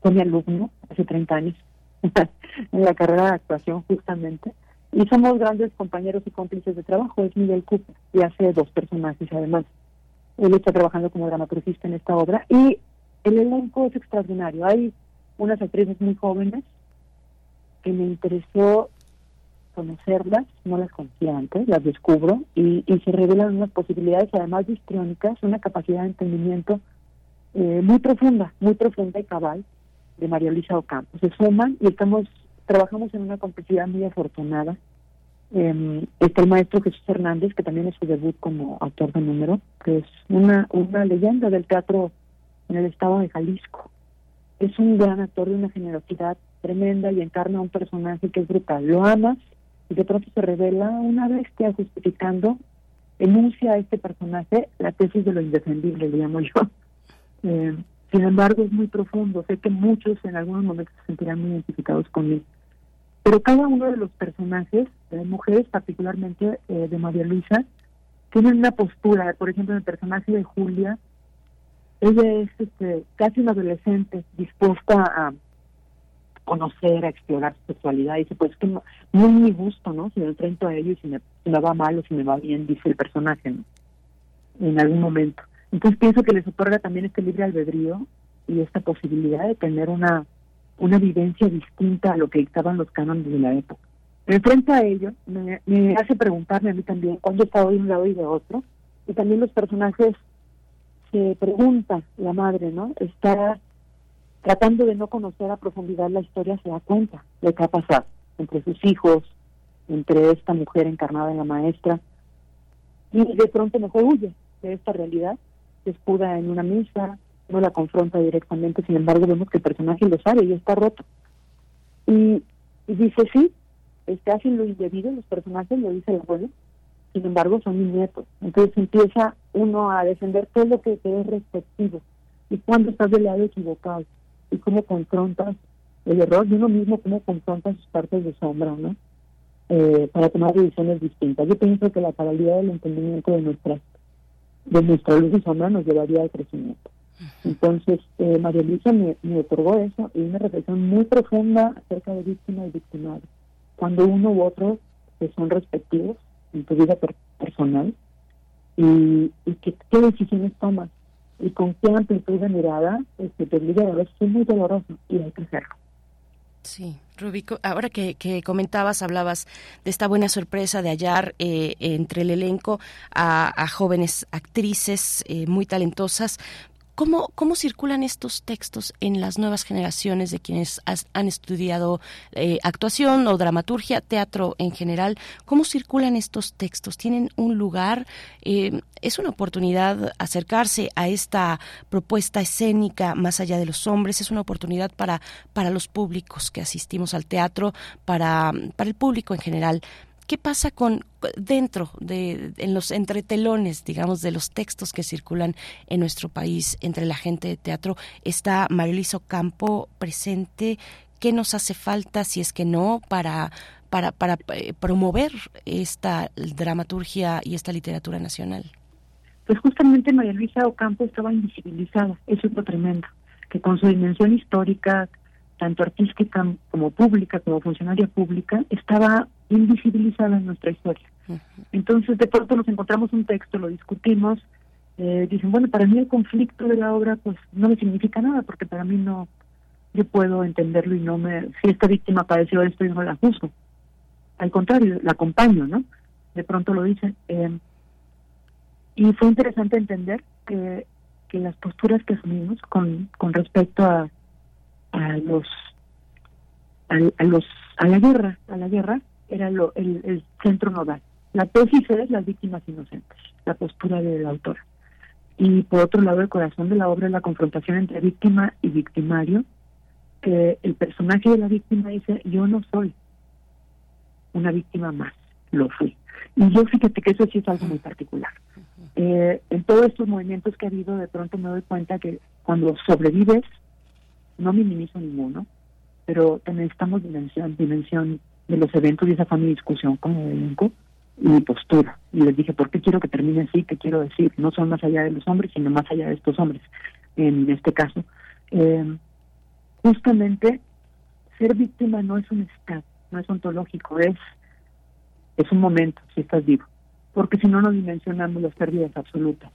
[0.00, 1.54] fue mi alumno hace 30 años
[2.02, 4.52] en la carrera de actuación justamente,
[4.92, 9.28] y somos grandes compañeros y cómplices de trabajo, es Miguel Cooper, y hace dos personajes
[9.32, 9.64] además.
[10.38, 12.78] Él está trabajando como dramaturgista en esta obra, y
[13.24, 14.64] el elenco es extraordinario.
[14.64, 14.92] Hay
[15.38, 16.64] unas actrices muy jóvenes
[17.82, 18.90] que me interesó
[19.74, 25.58] conocerlas, no las conocía antes, las descubro y, se revelan unas posibilidades además histriónicas, una
[25.58, 26.80] capacidad de entendimiento
[27.54, 29.64] eh, muy profunda, muy profunda y cabal
[30.20, 31.18] de María Luisa Ocampo.
[31.18, 32.26] Se suman y estamos
[32.66, 34.76] trabajamos en una complicidad muy afortunada.
[35.52, 39.60] Eh, está el maestro Jesús Hernández, que también es su debut como autor de número,
[39.84, 42.12] que es una, una leyenda del teatro
[42.68, 43.90] en el estado de Jalisco.
[44.60, 48.86] Es un gran actor de una generosidad tremenda y encarna un personaje que es brutal.
[48.86, 49.38] Lo amas
[49.88, 52.56] y de pronto se revela una bestia justificando,
[53.18, 56.52] enuncia a este personaje la tesis de lo indefendible, le llamo yo.
[57.42, 57.74] Eh,
[58.10, 59.44] sin embargo, es muy profundo.
[59.46, 62.42] Sé que muchos en algunos momentos se sentirán muy identificados conmigo.
[63.22, 67.64] Pero cada uno de los personajes, de mujeres particularmente eh, de María Luisa,
[68.32, 69.34] tienen una postura.
[69.34, 70.98] Por ejemplo, el personaje de Julia,
[72.00, 75.32] ella es este, casi una adolescente dispuesta a
[76.44, 78.16] conocer, a explorar su sexualidad.
[78.16, 80.10] Y dice, pues que no, no es mi gusto, ¿no?
[80.14, 81.20] Si me enfrento a ello y si me,
[81.60, 83.64] va mal o si me va bien, dice el personaje, ¿no?
[84.60, 85.42] En algún momento.
[85.72, 88.06] Entonces pienso que les otorga también este libre albedrío
[88.48, 90.26] y esta posibilidad de tener una,
[90.78, 93.80] una vivencia distinta a lo que dictaban los cánones de la época.
[94.24, 97.88] Pero frente a ello, me, me hace preguntarme a mí también cuándo estado de un
[97.88, 98.62] lado y de otro.
[99.06, 100.14] Y también los personajes
[101.10, 102.92] se pregunta la madre, ¿no?
[102.98, 103.58] Está
[104.42, 108.06] tratando de no conocer a profundidad la historia, se da cuenta de qué ha pasado
[108.38, 109.24] entre sus hijos,
[109.88, 112.00] entre esta mujer encarnada en la maestra,
[113.12, 115.36] y de pronto mejor huye de esta realidad
[115.84, 120.18] escuda en una misa, no la confronta directamente, sin embargo vemos que el personaje lo
[120.20, 121.04] sabe y está roto.
[122.06, 122.42] Y,
[122.86, 123.52] dice, sí,
[124.06, 126.48] este, hacen lo indebido los personajes, lo dice el abuelo,
[127.12, 128.24] sin embargo son mis nietos.
[128.40, 132.00] Entonces empieza uno a defender todo lo que te es respectivo
[132.50, 134.04] y cuando estás del lado equivocado
[134.50, 135.54] y cómo confrontas
[136.04, 138.96] el error y uno mismo cómo confronta sus partes de sombra, ¿no?
[139.68, 141.46] Eh, para tomar decisiones distintas.
[141.46, 143.80] Yo pienso que la paralía del entendimiento de nuestras
[144.66, 146.90] de nuestra luz y sombra nos llevaría al crecimiento.
[147.44, 152.66] Entonces, eh, María Luisa me, otorgó eso y una reflexión muy profunda acerca de víctima
[152.66, 153.26] y victimario.
[153.76, 154.78] Cuando uno u otro
[155.18, 156.16] que son respectivos
[156.54, 156.96] en tu vida
[157.38, 157.94] personal
[158.76, 160.88] y, y qué decisiones tomas
[161.38, 165.18] y con qué amplitud de mirada este, te obliga a veces es muy doloroso y
[165.18, 165.74] hay que hacerlo.
[166.62, 169.46] Sí, Rubico, ahora que, comentabas, hablabas
[169.84, 172.80] de esta buena sorpresa de hallar eh, entre el elenco
[173.14, 176.38] a, jóvenes actrices eh, muy talentosas,
[177.00, 181.98] ¿Cómo, ¿Cómo circulan estos textos en las nuevas generaciones de quienes han estudiado
[182.32, 185.16] eh, actuación o dramaturgia, teatro en general?
[185.46, 186.98] ¿Cómo circulan estos textos?
[186.98, 188.06] ¿Tienen un lugar?
[188.42, 191.58] Eh, ¿Es una oportunidad acercarse a esta
[191.88, 194.20] propuesta escénica más allá de los hombres?
[194.20, 195.22] ¿Es una oportunidad para,
[195.54, 197.72] para los públicos que asistimos al teatro,
[198.04, 199.80] para, para el público en general?
[200.30, 201.00] ¿Qué pasa con
[201.36, 205.56] dentro de en los entretelones, digamos, de los textos que circulan
[205.88, 207.96] en nuestro país entre la gente de teatro?
[208.22, 210.78] Está Marilisa Campo presente.
[211.18, 213.50] ¿Qué nos hace falta, si es que no, para
[213.90, 215.32] para, para eh, promover
[215.66, 218.66] esta dramaturgia y esta literatura nacional?
[219.48, 223.08] Pues justamente María Luisa Ocampo estaba invisibilizada, eso es tremendo,
[223.48, 225.08] que con su dimensión histórica,
[225.60, 231.06] tanto artística como pública, como funcionaria pública, estaba invisibilizada en nuestra historia.
[231.70, 234.40] Entonces, de pronto nos encontramos un texto, lo discutimos,
[234.96, 238.40] eh, dicen, bueno, para mí el conflicto de la obra pues no me significa nada,
[238.40, 239.28] porque para mí no,
[239.92, 243.50] yo puedo entenderlo y no me, si esta víctima padeció esto, yo no la juzgo.
[244.38, 245.84] Al contrario, la acompaño, ¿no?
[246.34, 247.14] De pronto lo dicen.
[247.28, 247.58] Eh,
[248.96, 250.86] y fue interesante entender que,
[251.28, 254.08] que las posturas que asumimos con, con respecto a,
[254.92, 255.46] a los
[256.88, 257.44] a, los
[257.76, 261.00] a la guerra, a la guerra, era lo, el, centro nodal.
[261.32, 264.64] La tesis es las víctimas inocentes, la postura de la autora.
[265.38, 268.68] Y por otro lado, el corazón de la obra es la confrontación entre víctima y
[268.68, 269.44] victimario,
[270.20, 272.92] que el personaje de la víctima dice, yo no soy
[274.32, 275.12] una víctima más,
[275.52, 275.96] lo fui.
[276.36, 278.32] Y yo fíjate que eso sí es algo muy particular.
[278.96, 282.76] Eh, en todos estos movimientos que ha habido, de pronto me doy cuenta que cuando
[282.86, 283.42] sobrevives,
[284.40, 285.46] no minimizo ninguno,
[286.06, 290.72] pero necesitamos dimensión, dimensión de los eventos y esa fue mi discusión con el elenco
[291.18, 291.98] y mi postura.
[292.12, 293.62] Y les dije, ¿por qué quiero que termine así?
[293.62, 294.32] ¿Qué quiero decir?
[294.36, 296.62] No son más allá de los hombres, sino más allá de estos hombres,
[297.16, 298.04] en este caso.
[298.50, 298.96] Eh,
[299.82, 300.60] justamente,
[301.38, 304.16] ser víctima no es un estado, no es ontológico, es,
[305.36, 306.64] es un momento, si estás vivo.
[307.12, 309.50] Porque si no, no dimensionamos las pérdidas absolutas.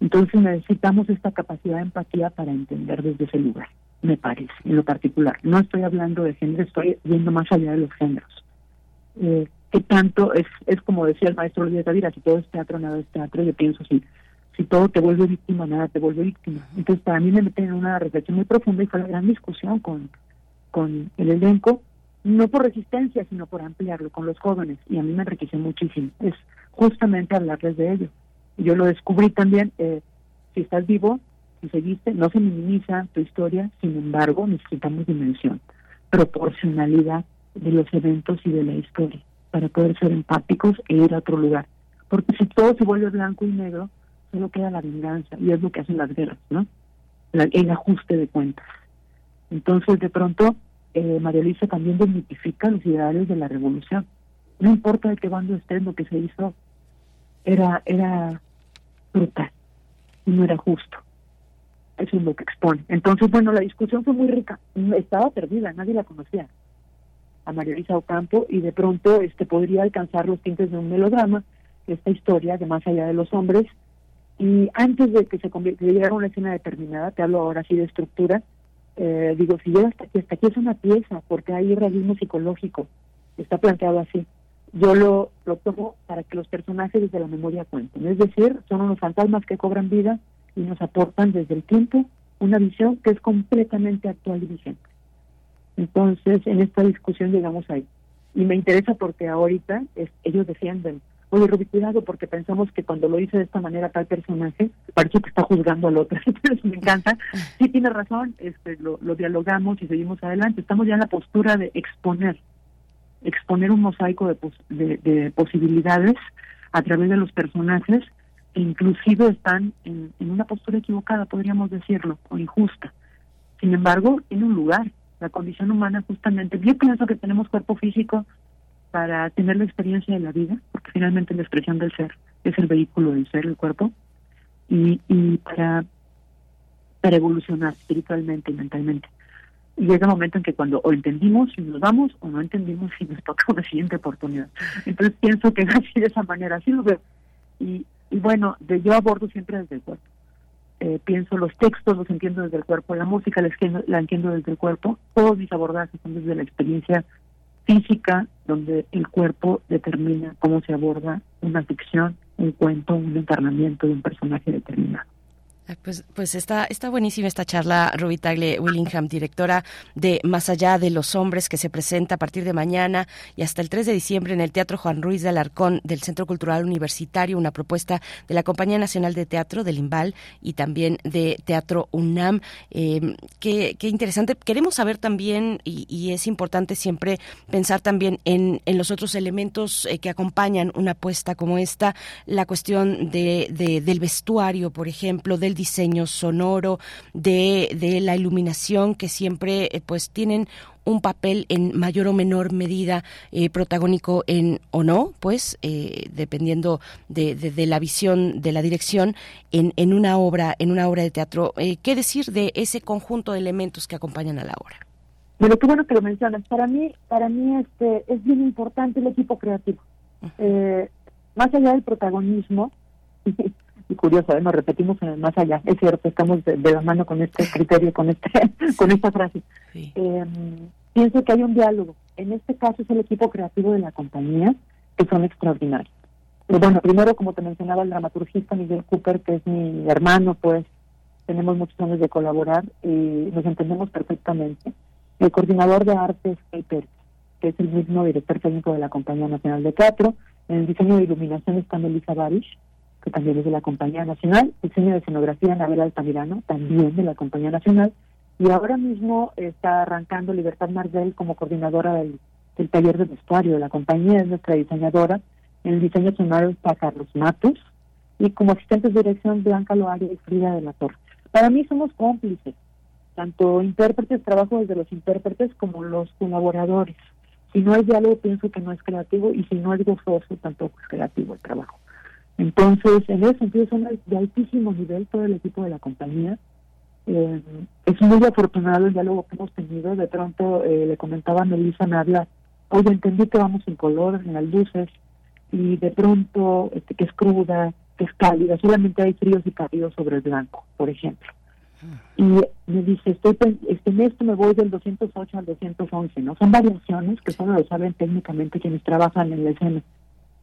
[0.00, 3.68] Entonces necesitamos esta capacidad de empatía para entender desde ese lugar,
[4.02, 5.38] me parece, en lo particular.
[5.42, 8.44] No estoy hablando de género, estoy viendo más allá de los géneros.
[9.20, 12.78] Eh, ¿Qué tanto es, es como decía el maestro Luis Tavira, si todo es teatro,
[12.78, 13.42] nada es teatro?
[13.42, 14.02] Yo pienso así.
[14.56, 16.66] Si todo te vuelve víctima, nada te vuelve víctima.
[16.76, 19.78] Entonces, para mí me meten en una reflexión muy profunda y fue la gran discusión
[19.78, 20.10] con,
[20.70, 21.82] con el elenco,
[22.24, 24.78] no por resistencia, sino por ampliarlo con los jóvenes.
[24.88, 26.10] Y a mí me enriqueció muchísimo.
[26.20, 26.34] Es
[26.72, 28.08] justamente hablarles de ello.
[28.56, 30.00] Yo lo descubrí también, eh,
[30.54, 31.20] si estás vivo,
[31.60, 35.60] si seguiste, no se minimiza tu historia, sin embargo, necesitamos dimensión,
[36.10, 39.20] proporcionalidad de los eventos y de la historia
[39.50, 41.66] para poder ser empáticos e ir a otro lugar.
[42.08, 43.90] Porque si todo se vuelve blanco y negro,
[44.32, 46.66] solo queda la venganza, y es lo que hacen las guerras, ¿no?
[47.32, 48.66] el ajuste de cuentas.
[49.50, 50.56] Entonces, de pronto,
[50.94, 54.06] eh, María Luisa también desmitifica los ideales de la revolución.
[54.58, 56.54] No importa de qué bando estés, lo que se hizo
[57.44, 58.40] era, era
[59.12, 59.50] brutal
[60.26, 60.98] y no era justo.
[62.00, 62.82] Eso es lo que expone.
[62.88, 64.58] Entonces, bueno, la discusión fue muy rica.
[64.96, 66.48] Estaba perdida, nadie la conocía
[67.44, 71.44] a María Luisa Ocampo y de pronto este podría alcanzar los tintes de un melodrama,
[71.86, 73.66] esta historia de más allá de los hombres.
[74.38, 78.42] Y antes de que se convirtiera una escena determinada, te hablo ahora sí de estructura,
[78.96, 82.86] eh, digo, si llega hasta aquí, hasta aquí es una pieza, porque hay realismo psicológico,
[83.36, 84.26] está planteado así.
[84.72, 88.80] Yo lo, lo tomo para que los personajes desde la memoria cuenten, es decir, son
[88.80, 90.18] unos fantasmas que cobran vida
[90.56, 92.06] y nos aportan desde el tiempo
[92.38, 94.90] una visión que es completamente actual y vigente.
[95.76, 97.86] Entonces, en esta discusión llegamos ahí.
[98.34, 99.82] Y me interesa porque ahorita
[100.24, 104.06] ellos defienden, oye, Rubí, cuidado, porque pensamos que cuando lo hice de esta manera tal
[104.06, 106.18] personaje, parece que está juzgando al otro.
[106.26, 107.16] Entonces, me encanta.
[107.58, 110.60] Sí, tiene razón, este, lo, dialogamos y seguimos adelante.
[110.60, 112.38] Estamos ya en la postura de exponer,
[113.22, 116.16] exponer un mosaico de, de, posibilidades
[116.72, 118.04] a través de los personajes
[118.54, 122.92] inclusive están en, en una postura equivocada, podríamos decirlo, o injusta.
[123.60, 126.58] Sin embargo, tiene un lugar la condición humana justamente.
[126.60, 128.24] Yo pienso que tenemos cuerpo físico
[128.90, 132.66] para tener la experiencia de la vida, porque finalmente la expresión del ser es el
[132.66, 133.92] vehículo del ser, el cuerpo,
[134.68, 135.84] y, y para,
[137.00, 139.08] para evolucionar espiritualmente y mentalmente.
[139.76, 142.90] Y llega un momento en que cuando o entendimos y nos vamos, o no entendimos
[142.98, 144.48] y nos toca una siguiente oportunidad.
[144.86, 147.00] Entonces pienso que así de esa manera, así lo veo.
[147.60, 150.04] Y, y bueno, de, yo abordo siempre desde el cuerpo.
[150.80, 153.50] Eh, pienso los textos los entiendo desde el cuerpo, la música la,
[153.86, 157.04] la entiendo desde el cuerpo, todos mis abordajes son desde la experiencia
[157.66, 163.92] física, donde el cuerpo determina cómo se aborda una ficción, un cuento, un encarnamiento de
[163.92, 165.06] un personaje determinado.
[165.82, 170.90] Pues, pues está, está buenísima esta charla, Ruby Tagle Willingham, directora de Más allá de
[170.90, 173.06] los hombres, que se presenta a partir de mañana
[173.36, 176.26] y hasta el 3 de diciembre en el Teatro Juan Ruiz de Alarcón del Centro
[176.26, 181.36] Cultural Universitario, una propuesta de la Compañía Nacional de Teatro del IMBAL y también de
[181.44, 182.40] Teatro UNAM.
[182.70, 184.36] Eh, qué, interesante.
[184.36, 187.18] Queremos saber también, y, es importante siempre
[187.50, 191.94] pensar también en, los otros elementos eh, que acompañan una apuesta como esta,
[192.26, 196.78] la cuestión de, del vestuario, por ejemplo, del diseño sonoro,
[197.12, 200.48] de, de la iluminación que siempre eh, pues tienen
[200.84, 206.80] un papel en mayor o menor medida eh, protagónico en o no, pues eh, dependiendo
[207.10, 209.14] de, de, la visión de la dirección
[209.52, 211.52] en, en una obra en una obra de teatro.
[211.82, 214.76] ¿Qué decir de ese conjunto de elementos que acompañan a la obra?
[215.38, 216.42] Bueno, qué bueno que lo mencionas.
[216.48, 219.80] Para mí, para mí este es bien importante el equipo creativo.
[221.34, 222.72] más allá del protagonismo,
[223.90, 224.40] y curioso, ¿eh?
[224.40, 225.60] nos repetimos más allá.
[225.64, 228.30] Es cierto, estamos de, la mano con este criterio, con este
[228.76, 229.42] con esta frase.
[229.74, 231.94] Em, pienso que hay un diálogo.
[232.16, 234.54] En este caso es el equipo creativo de la compañía,
[234.96, 235.92] que son extraordinarios.
[236.48, 240.64] bueno, primero, como te mencionaba, el dramaturgista Miguel Cooper, que es mi hermano, pues
[241.26, 244.72] tenemos muchos años de colaborar y nos entendemos perfectamente.
[245.18, 249.72] El coordinador de artes, que es el mismo director técnico de la Compañía Nacional de
[249.72, 250.14] Teatro,
[250.48, 252.58] En el diseño de iluminación está Melissa Barish,
[253.02, 254.52] que también es de la Compañía Nacional.
[254.62, 257.92] Diseño de escenografía, Anabel Altamirano, también de la Compañía Nacional.
[258.38, 262.18] Y ahora mismo está arrancando Libertad Mardel como coordinadora del,
[262.70, 265.20] taller de vestuario la compañía, es nuestra diseñadora.
[265.64, 267.58] En el diseño sonoro está Carlos Matus
[268.18, 270.96] y como asistentes de dirección Blanca Loaria y Frida de la Torre.
[271.30, 272.54] Para mí somos cómplices,
[273.14, 276.96] tanto intérpretes, trabajo desde los intérpretes como los colaboradores.
[277.52, 280.78] Si no hay diálogo, pienso que no es creativo y si no es gozoso, tampoco
[280.80, 281.78] es creativo el trabajo.
[282.40, 286.38] Entonces, en ese sentido, son de altísimo nivel todo el equipo de la compañía.
[287.06, 287.42] Eh,
[287.84, 289.94] es muy afortunado el diálogo que hemos tenido.
[289.94, 292.26] De pronto eh, le comentaba a Melissa Navia,
[292.70, 294.88] oye, entendí que vamos en color, en las luces,
[295.52, 299.92] y de pronto este, que es cruda, que es cálida, solamente hay fríos y cálidos
[299.94, 301.28] sobre el blanco, por ejemplo.
[302.16, 303.36] Y me dice, estoy
[303.68, 306.36] este, en esto me voy del 208 al 211, ¿no?
[306.36, 309.82] Son variaciones que solo lo saben técnicamente quienes trabajan en la escena.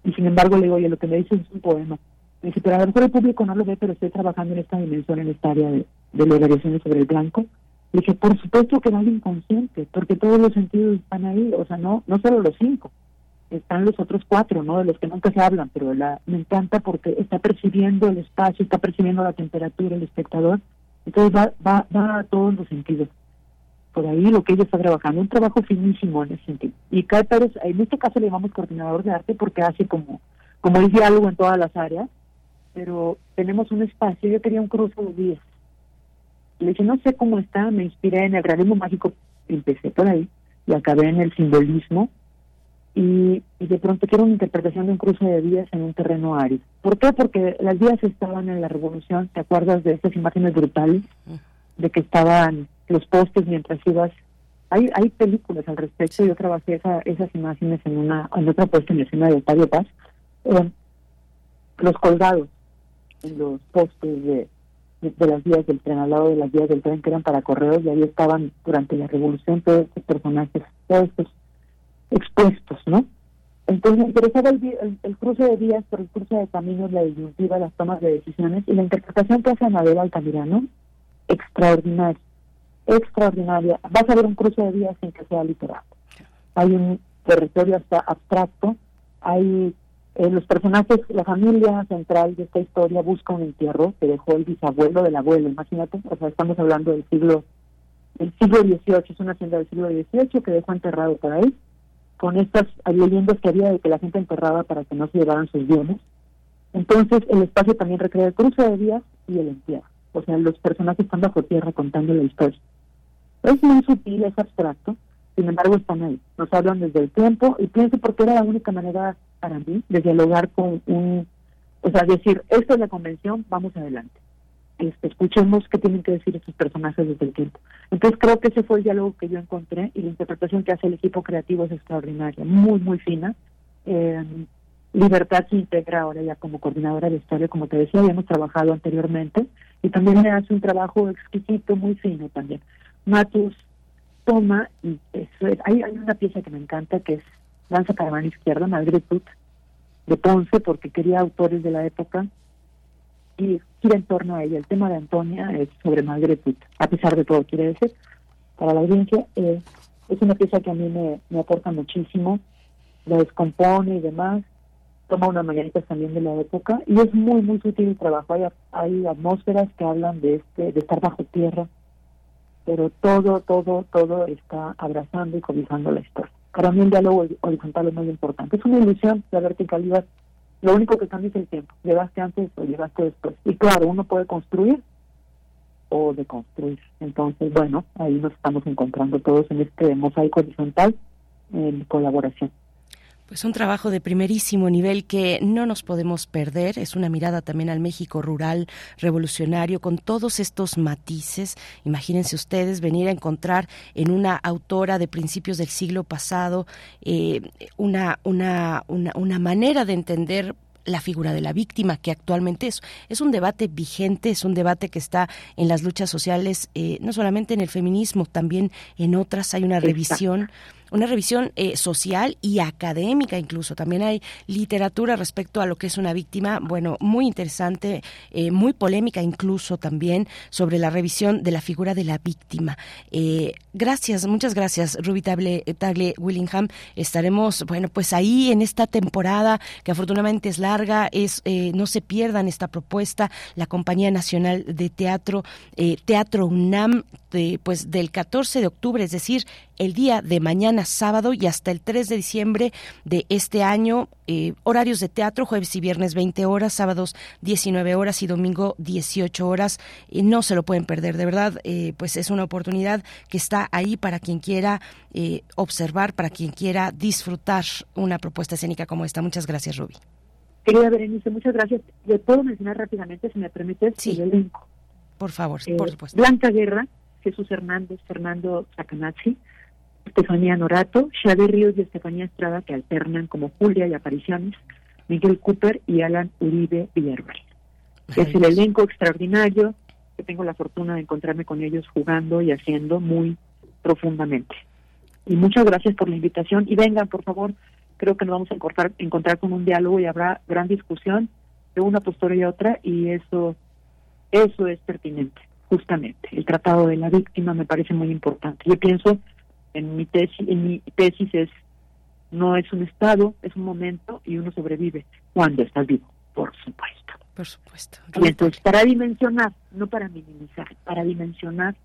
[0.07, 1.97] Y sin embargo le digo, oye, lo que me dices es un poema.
[2.41, 4.61] Me dice, pero a lo mejor el público no lo ve, pero estoy trabajando en
[4.61, 7.45] esta dimensión, en esta área de, de las variaciones sobre el blanco.
[7.91, 11.65] Le dije, por supuesto que va al inconsciente, porque todos los sentidos están ahí, o
[11.65, 12.89] sea, no, no solo los cinco,
[13.49, 14.77] están los otros cuatro, ¿no?
[14.77, 18.63] De los que nunca se hablan, pero la, me encanta porque está percibiendo el espacio,
[18.63, 20.61] está percibiendo la temperatura, el espectador,
[21.05, 23.09] entonces va, va, va a todos los sentidos.
[23.97, 26.73] Por ahí lo que ella está trabajando, un trabajo finísimo en ese sentido.
[26.91, 30.21] Y Pérez, en este caso le llamamos coordinador de arte porque hace como,
[30.61, 32.07] como el diálogo en todas las áreas,
[32.75, 35.39] pero tenemos un espacio, yo quería un cruce de días.
[36.59, 39.13] Le dije, no sé cómo está, me inspiré en el realismo mágico,
[39.47, 40.29] empecé por ahí
[40.67, 42.11] y acabé en el simbolismo
[42.93, 46.61] y, de pronto quiero una interpretación de un cruce de vías en un terreno árido.
[46.83, 47.13] ¿Por qué?
[47.13, 51.01] Porque las vías estaban en la revolución, ¿te acuerdas de estas imágenes brutales?
[51.77, 54.11] De que estaban los postes mientras ibas...
[54.69, 58.93] Hay, hay películas al respecto, yo trabajé esa, esas imágenes en una en otra puesta
[58.93, 59.87] en escena de Octavio Paz.
[60.43, 60.69] Eh,
[61.77, 62.49] los colgados
[63.23, 64.47] en los postes de,
[65.01, 67.41] de, las vías del tren, al lado de las vías del tren que eran para
[67.41, 71.27] correos, y ahí estaban durante la revolución todos estos personajes, todos estos
[72.11, 73.05] expuestos, ¿no?
[73.67, 77.73] Entonces me interesaba el, cruce de vías por el cruce de caminos, la disyuntiva, las
[77.73, 80.65] tomas de decisiones y la interpretación que hace Anabel Altamirano,
[81.27, 82.19] extraordinaria,
[82.87, 83.79] extraordinaria.
[83.89, 85.81] Vas a ver un cruce de vías sin que sea literal.
[86.55, 88.75] Hay un territorio hasta abstracto,
[89.21, 89.75] hay
[90.15, 94.45] eh, los personajes, la familia central de esta historia busca un entierro que dejó el
[94.45, 97.43] bisabuelo del abuelo, imagínate, o sea, estamos hablando del siglo,
[98.15, 101.53] del siglo XVIII, es una hacienda del siglo XVIII que dejó enterrado por ahí
[102.17, 105.47] con estas leyendas que había de que la gente enterraba para que no se llevaran
[105.49, 105.97] sus bienes.
[106.73, 109.85] Entonces el espacio también recrea el cruce de vías y el entierro.
[110.13, 112.59] O sea, los personajes están bajo tierra contando la historia.
[113.43, 114.95] Es muy sutil, es abstracto,
[115.35, 116.19] sin embargo están ahí.
[116.37, 120.01] Nos hablan desde el tiempo y pienso porque era la única manera para mí de
[120.01, 121.27] dialogar con un,
[121.81, 124.19] o sea, decir, esta es la convención, vamos adelante.
[124.79, 127.59] Este, escuchemos qué tienen que decir estos personajes desde el tiempo.
[127.89, 130.87] Entonces creo que ese fue el diálogo que yo encontré y la interpretación que hace
[130.87, 133.35] el equipo creativo es extraordinaria, muy, muy fina.
[133.85, 134.23] Eh,
[134.93, 139.45] Libertad se integra ahora ya como coordinadora de historia, como te decía, habíamos trabajado anteriormente
[139.83, 142.61] y también me hace un trabajo exquisito, muy fino también.
[143.07, 143.55] Matus
[144.25, 144.99] toma, y
[145.65, 147.23] hay, hay una pieza que me encanta que es
[147.69, 149.01] Danza para mano izquierda, Madrid
[150.05, 152.27] de Ponce, porque quería autores de la época
[153.37, 154.57] y gira en torno a ella.
[154.57, 156.41] El tema de Antonia es sobre Margaret
[156.79, 157.93] a pesar de todo, quiere decir,
[158.57, 159.25] para la audiencia.
[159.35, 159.61] Eh,
[160.09, 162.39] es una pieza que a mí me, me aporta muchísimo,
[163.05, 164.43] la descompone y demás,
[165.07, 168.33] toma unas mañanitas también de la época y es muy, muy sutil el trabajo.
[168.33, 168.43] Hay,
[168.73, 171.67] hay atmósferas que hablan de este de estar bajo tierra,
[172.67, 176.31] pero todo, todo, todo está abrazando y cobijando la historia.
[176.51, 178.57] Para mí el diálogo horizontal es muy importante.
[178.57, 180.05] Es una ilusión la verticalidad
[180.61, 181.73] lo único que cambia es el tiempo.
[181.83, 183.35] Llegaste antes o llegaste después.
[183.45, 184.81] Y claro, uno puede construir
[185.89, 186.79] o deconstruir.
[186.99, 190.95] Entonces, bueno, ahí nos estamos encontrando todos en este mosaico horizontal
[191.53, 192.51] en colaboración.
[193.27, 196.79] Pues un trabajo de primerísimo nivel que no nos podemos perder.
[196.79, 198.67] Es una mirada también al México rural,
[198.99, 201.55] revolucionario, con todos estos matices.
[201.83, 206.67] Imagínense ustedes venir a encontrar en una autora de principios del siglo pasado
[207.01, 207.41] eh,
[207.75, 210.55] una, una, una, una manera de entender
[210.85, 214.87] la figura de la víctima, que actualmente es, es un debate vigente, es un debate
[214.87, 219.53] que está en las luchas sociales, eh, no solamente en el feminismo, también en otras
[219.53, 220.49] hay una revisión
[220.91, 223.75] una revisión eh, social y académica incluso.
[223.75, 228.73] También hay literatura respecto a lo que es una víctima, bueno, muy interesante, eh, muy
[228.73, 232.77] polémica incluso también sobre la revisión de la figura de la víctima.
[233.11, 236.67] Eh, gracias, muchas gracias, Ruby Tagle, Willingham.
[236.95, 241.41] Estaremos, bueno, pues ahí en esta temporada que afortunadamente es larga, es
[241.73, 245.43] no se pierdan esta propuesta, la Compañía Nacional de Teatro,
[246.05, 247.03] Teatro UNAM,
[247.63, 249.45] pues del 14 de octubre, es decir,
[249.77, 252.73] el día de mañana sábado y hasta el 3 de diciembre
[253.05, 254.09] de este año.
[254.27, 259.47] Eh, horarios de teatro, jueves y viernes 20 horas, sábados 19 horas y domingo 18
[259.47, 259.79] horas.
[260.09, 263.67] y no se lo pueden perder, de verdad, eh, pues es una oportunidad que está
[263.71, 264.81] ahí para quien quiera
[265.13, 267.65] eh, observar, para quien quiera disfrutar
[267.95, 269.21] una propuesta escénica como esta.
[269.21, 269.95] Muchas gracias, Ruby.
[270.63, 271.81] Querida Berenice, muchas gracias.
[272.05, 274.11] ¿Le puedo mencionar rápidamente, si me permite, sí.
[274.11, 274.67] el elenco?
[275.17, 276.17] Por favor, por supuesto.
[276.17, 276.87] Blanca Guerra,
[277.21, 279.37] Jesús Hernández, Fernando Sacanazzi,
[280.07, 284.55] Estefanía Norato, Xavier Ríos y Estefanía Estrada, que alternan como Julia y apariciones,
[285.07, 287.37] Miguel Cooper y Alan Uribe Villarreal.
[288.15, 289.75] Es el elenco extraordinario
[290.15, 293.37] que tengo la fortuna de encontrarme con ellos jugando y haciendo muy
[293.81, 294.55] profundamente.
[295.25, 297.53] Y muchas gracias por la invitación y vengan, por favor,
[297.97, 301.29] creo que nos vamos a encontrar, encontrar con un diálogo y habrá gran discusión
[301.75, 303.55] de una postura y otra y eso,
[304.31, 306.29] eso es pertinente, justamente.
[306.31, 308.63] El tratado de la víctima me parece muy importante.
[308.65, 309.19] Yo pienso
[309.77, 311.49] en mi tesis, en mi tesis es
[312.31, 317.13] no es un estado, es un momento y uno sobrevive cuando está vivo, por supuesto.
[317.33, 317.99] Por supuesto.
[318.21, 321.75] Y entonces, para dimensionar, no para minimizar, para dimensionar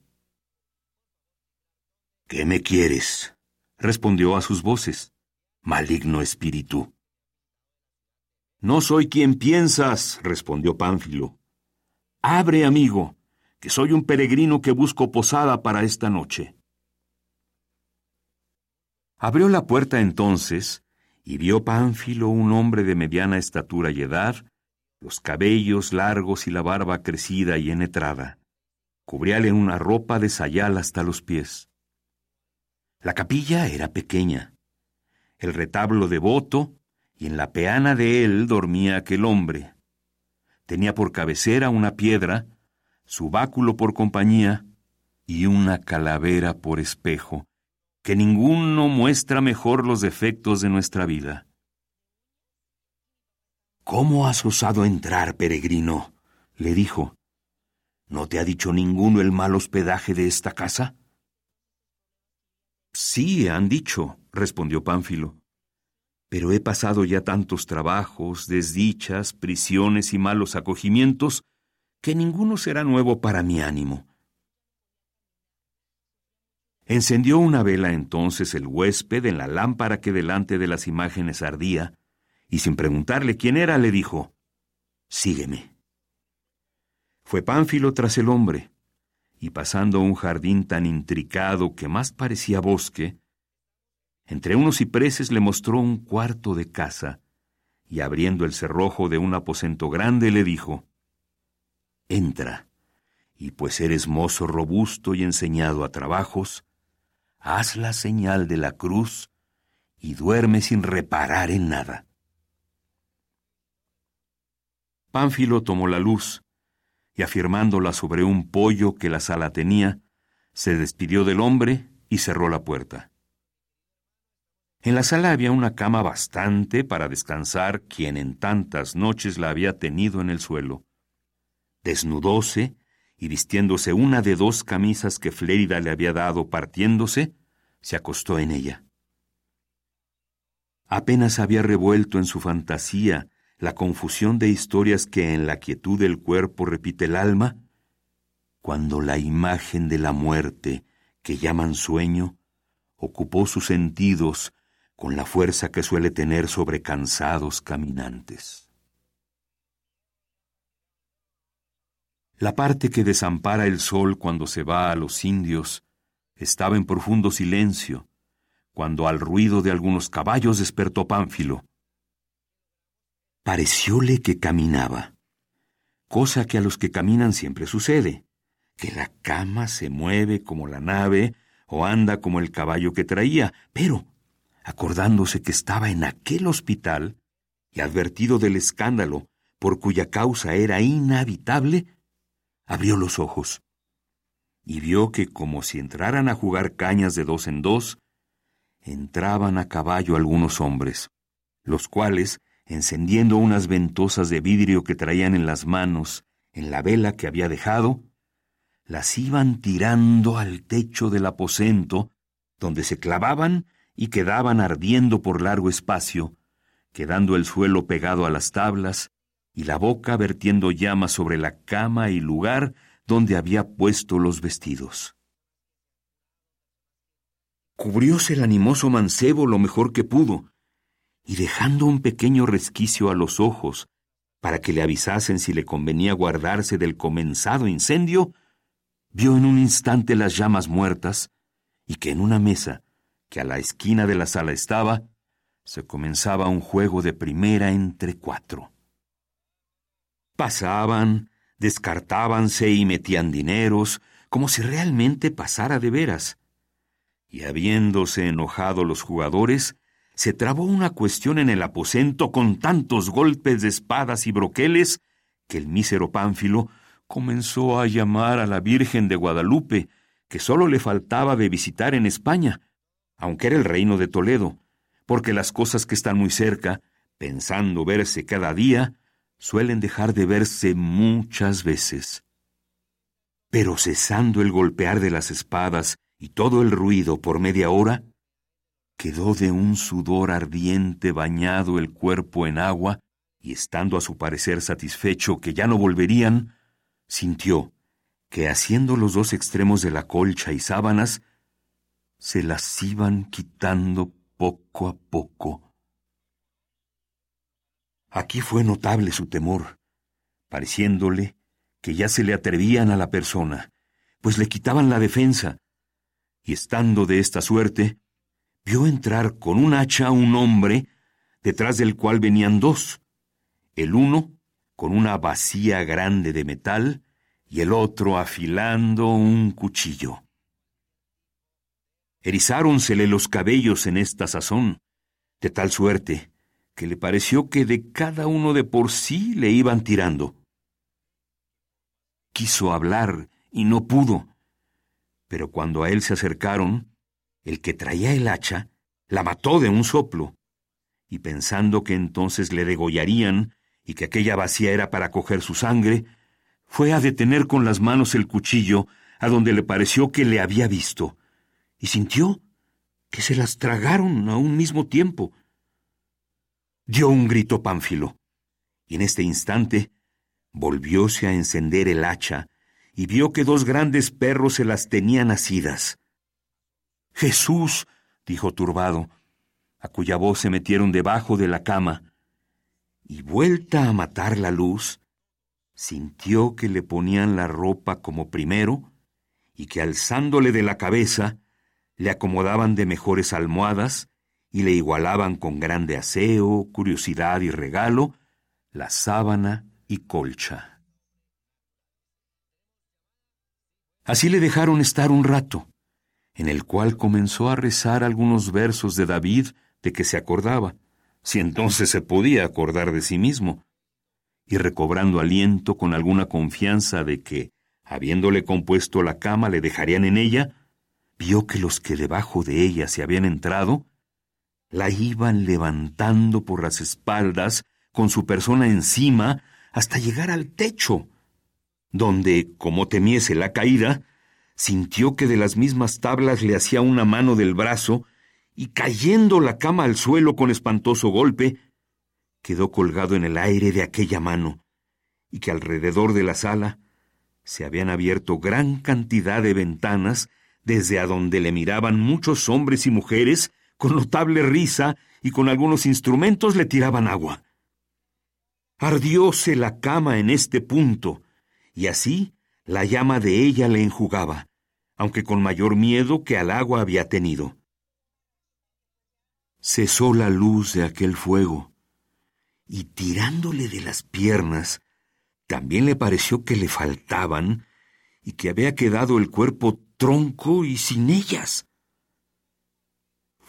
[2.29, 3.37] ¿Qué me quieres?
[3.77, 5.13] respondió a sus voces.
[5.61, 6.95] Maligno espíritu.
[8.59, 11.39] No soy quien piensas, respondió Pánfilo.
[12.23, 13.17] Abre, amigo,
[13.61, 16.57] que soy un peregrino que busco posada para esta noche.
[19.19, 20.82] Abrió la puerta entonces
[21.25, 24.45] y vio Pánfilo un hombre de mediana estatura y edad,
[25.01, 28.39] los cabellos largos y la barba crecida y enetrada.
[29.05, 31.69] Cubríale una ropa de sayal hasta los pies.
[33.01, 34.55] La capilla era pequeña.
[35.39, 36.77] El retablo devoto,
[37.17, 39.75] y en la peana de él dormía aquel hombre.
[40.67, 42.47] Tenía por cabecera una piedra,
[43.05, 44.65] su báculo por compañía
[45.27, 47.47] y una calavera por espejo,
[48.03, 51.47] que ninguno muestra mejor los defectos de nuestra vida.
[53.85, 56.13] ¿Cómo has osado entrar, peregrino?
[56.57, 57.15] le dijo.
[58.09, 60.97] ¿No te ha dicho ninguno el mal hospedaje de esta casa?
[62.93, 65.39] Sí, han dicho, respondió Pánfilo.
[66.29, 71.43] Pero he pasado ya tantos trabajos, desdichas, prisiones y malos acogimientos,
[72.03, 74.12] que ninguno será nuevo para mi ánimo.
[76.87, 81.95] Encendió una vela entonces el huésped en la lámpara que delante de las imágenes ardía,
[82.49, 84.35] y sin preguntarle quién era, le dijo,
[85.09, 85.75] Sígueme.
[87.25, 88.71] Fue Pánfilo tras el hombre,
[89.39, 93.19] y pasando un jardín tan intricado que más parecía bosque,
[94.27, 97.21] entre unos cipreses le mostró un cuarto de casa,
[97.89, 100.87] y abriendo el cerrojo de un aposento grande le dijo,
[102.09, 102.69] Entra,
[103.37, 106.65] y pues eres mozo robusto y enseñado a trabajos,
[107.43, 109.31] haz la señal de la cruz
[109.99, 112.07] y duerme sin reparar en nada.
[115.11, 116.43] Pánfilo tomó la luz
[117.15, 119.99] y afirmándola sobre un pollo que la sala tenía,
[120.55, 123.11] se despidió del hombre y cerró la puerta.
[124.81, 129.79] En la sala había una cama bastante para descansar quien en tantas noches la había
[129.79, 130.85] tenido en el suelo.
[131.83, 132.77] Desnudóse
[133.23, 137.33] y vistiéndose una de dos camisas que Flérida le había dado partiéndose,
[137.81, 138.83] se acostó en ella.
[140.89, 146.19] Apenas había revuelto en su fantasía la confusión de historias que en la quietud del
[146.19, 147.59] cuerpo repite el alma,
[148.61, 150.85] cuando la imagen de la muerte,
[151.23, 152.37] que llaman sueño,
[152.97, 154.53] ocupó sus sentidos
[154.97, 158.62] con la fuerza que suele tener sobre cansados caminantes.
[162.39, 165.85] La parte que desampara el sol cuando se va a los indios
[166.37, 168.09] estaba en profundo silencio,
[168.73, 171.65] cuando al ruido de algunos caballos despertó Pánfilo.
[173.45, 175.15] Parecióle que caminaba,
[176.09, 178.25] cosa que a los que caminan siempre sucede,
[178.77, 181.35] que la cama se mueve como la nave
[181.67, 184.07] o anda como el caballo que traía, pero,
[184.65, 187.17] acordándose que estaba en aquel hospital
[187.73, 189.27] y advertido del escándalo
[189.59, 191.87] por cuya causa era inhabitable,
[192.73, 193.63] abrió los ojos
[194.65, 197.99] y vio que como si entraran a jugar cañas de dos en dos,
[198.81, 201.11] entraban a caballo algunos hombres,
[201.65, 207.13] los cuales, encendiendo unas ventosas de vidrio que traían en las manos en la vela
[207.13, 208.01] que había dejado,
[208.87, 212.11] las iban tirando al techo del aposento,
[212.59, 216.37] donde se clavaban y quedaban ardiendo por largo espacio,
[216.93, 219.12] quedando el suelo pegado a las tablas
[219.55, 222.75] y la boca vertiendo llamas sobre la cama y lugar
[223.07, 225.17] donde había puesto los vestidos.
[227.77, 230.53] Cubrióse el animoso mancebo lo mejor que pudo,
[231.25, 233.89] y dejando un pequeño resquicio a los ojos,
[234.41, 238.33] para que le avisasen si le convenía guardarse del comenzado incendio,
[239.11, 241.31] vio en un instante las llamas muertas,
[241.87, 242.83] y que en una mesa,
[243.29, 245.03] que a la esquina de la sala estaba,
[245.65, 248.72] se comenzaba un juego de primera entre cuatro.
[250.37, 256.39] Pasaban, descartábanse y metían dineros, como si realmente pasara de veras.
[257.29, 259.77] Y habiéndose enojado los jugadores,
[260.15, 265.01] se trabó una cuestión en el aposento con tantos golpes de espadas y broqueles
[265.49, 266.69] que el mísero Pánfilo
[267.07, 269.89] comenzó a llamar a la Virgen de Guadalupe,
[270.29, 272.61] que sólo le faltaba de visitar en España,
[273.19, 274.59] aunque era el reino de Toledo,
[275.05, 276.81] porque las cosas que están muy cerca,
[277.19, 278.95] pensando verse cada día,
[279.43, 282.23] suelen dejar de verse muchas veces.
[283.51, 288.05] Pero cesando el golpear de las espadas y todo el ruido por media hora,
[288.97, 293.01] quedó de un sudor ardiente bañado el cuerpo en agua,
[293.41, 296.55] y estando a su parecer satisfecho que ya no volverían,
[297.09, 297.73] sintió
[298.29, 301.21] que haciendo los dos extremos de la colcha y sábanas,
[302.17, 305.62] se las iban quitando poco a poco
[308.15, 309.79] Aquí fue notable su temor,
[310.51, 311.35] pareciéndole
[311.81, 313.73] que ya se le atrevían a la persona,
[314.21, 315.57] pues le quitaban la defensa,
[316.43, 317.99] y estando de esta suerte,
[318.67, 320.89] vio entrar con un hacha un hombre,
[321.43, 323.01] detrás del cual venían dos,
[323.77, 324.31] el uno
[324.77, 327.03] con una vacía grande de metal
[327.49, 330.23] y el otro afilando un cuchillo.
[332.21, 334.83] Erizáronsele los cabellos en esta sazón,
[335.41, 336.32] de tal suerte
[336.75, 340.35] que le pareció que de cada uno de por sí le iban tirando.
[342.33, 344.29] Quiso hablar y no pudo,
[345.29, 346.95] pero cuando a él se acercaron,
[347.45, 348.69] el que traía el hacha
[349.09, 350.35] la mató de un soplo,
[351.09, 353.55] y pensando que entonces le degollarían
[353.85, 356.05] y que aquella vacía era para coger su sangre,
[356.67, 358.87] fue a detener con las manos el cuchillo
[359.19, 361.19] a donde le pareció que le había visto,
[361.79, 362.41] y sintió
[363.11, 365.33] que se las tragaron a un mismo tiempo,
[366.93, 368.19] dio un grito Pánfilo,
[368.87, 369.91] y en este instante
[370.53, 372.49] volvióse a encender el hacha
[372.93, 375.99] y vio que dos grandes perros se las tenían asidas.
[377.15, 377.87] Jesús,
[378.27, 379.09] dijo turbado,
[379.79, 382.13] a cuya voz se metieron debajo de la cama,
[383.03, 385.01] y vuelta a matar la luz,
[385.75, 388.93] sintió que le ponían la ropa como primero,
[389.55, 391.39] y que alzándole de la cabeza,
[391.97, 394.11] le acomodaban de mejores almohadas,
[394.53, 398.15] y le igualaban con grande aseo, curiosidad y regalo
[398.71, 400.83] la sábana y colcha.
[404.05, 405.69] Así le dejaron estar un rato,
[406.35, 409.49] en el cual comenzó a rezar algunos versos de David
[409.83, 410.75] de que se acordaba,
[411.23, 413.63] si entonces se podía acordar de sí mismo,
[414.47, 417.53] y recobrando aliento con alguna confianza de que,
[417.85, 420.55] habiéndole compuesto la cama, le dejarían en ella,
[421.17, 423.87] vio que los que debajo de ella se habían entrado
[424.73, 427.63] la iban levantando por las espaldas
[427.93, 431.09] con su persona encima hasta llegar al techo,
[431.93, 434.03] donde, como temiese la caída,
[434.57, 438.05] sintió que de las mismas tablas le hacía una mano del brazo
[438.55, 441.59] y cayendo la cama al suelo con espantoso golpe,
[442.41, 444.65] quedó colgado en el aire de aquella mano,
[445.31, 446.79] y que alrededor de la sala
[447.45, 450.29] se habían abierto gran cantidad de ventanas
[450.65, 453.53] desde a donde le miraban muchos hombres y mujeres
[453.83, 457.43] con notable risa y con algunos instrumentos le tiraban agua.
[458.79, 461.21] Ardióse la cama en este punto,
[461.75, 462.33] y así
[462.65, 464.47] la llama de ella le enjugaba,
[464.95, 467.57] aunque con mayor miedo que al agua había tenido.
[469.61, 471.73] Cesó la luz de aquel fuego,
[472.69, 474.81] y tirándole de las piernas,
[475.49, 477.67] también le pareció que le faltaban
[478.23, 481.67] y que había quedado el cuerpo tronco y sin ellas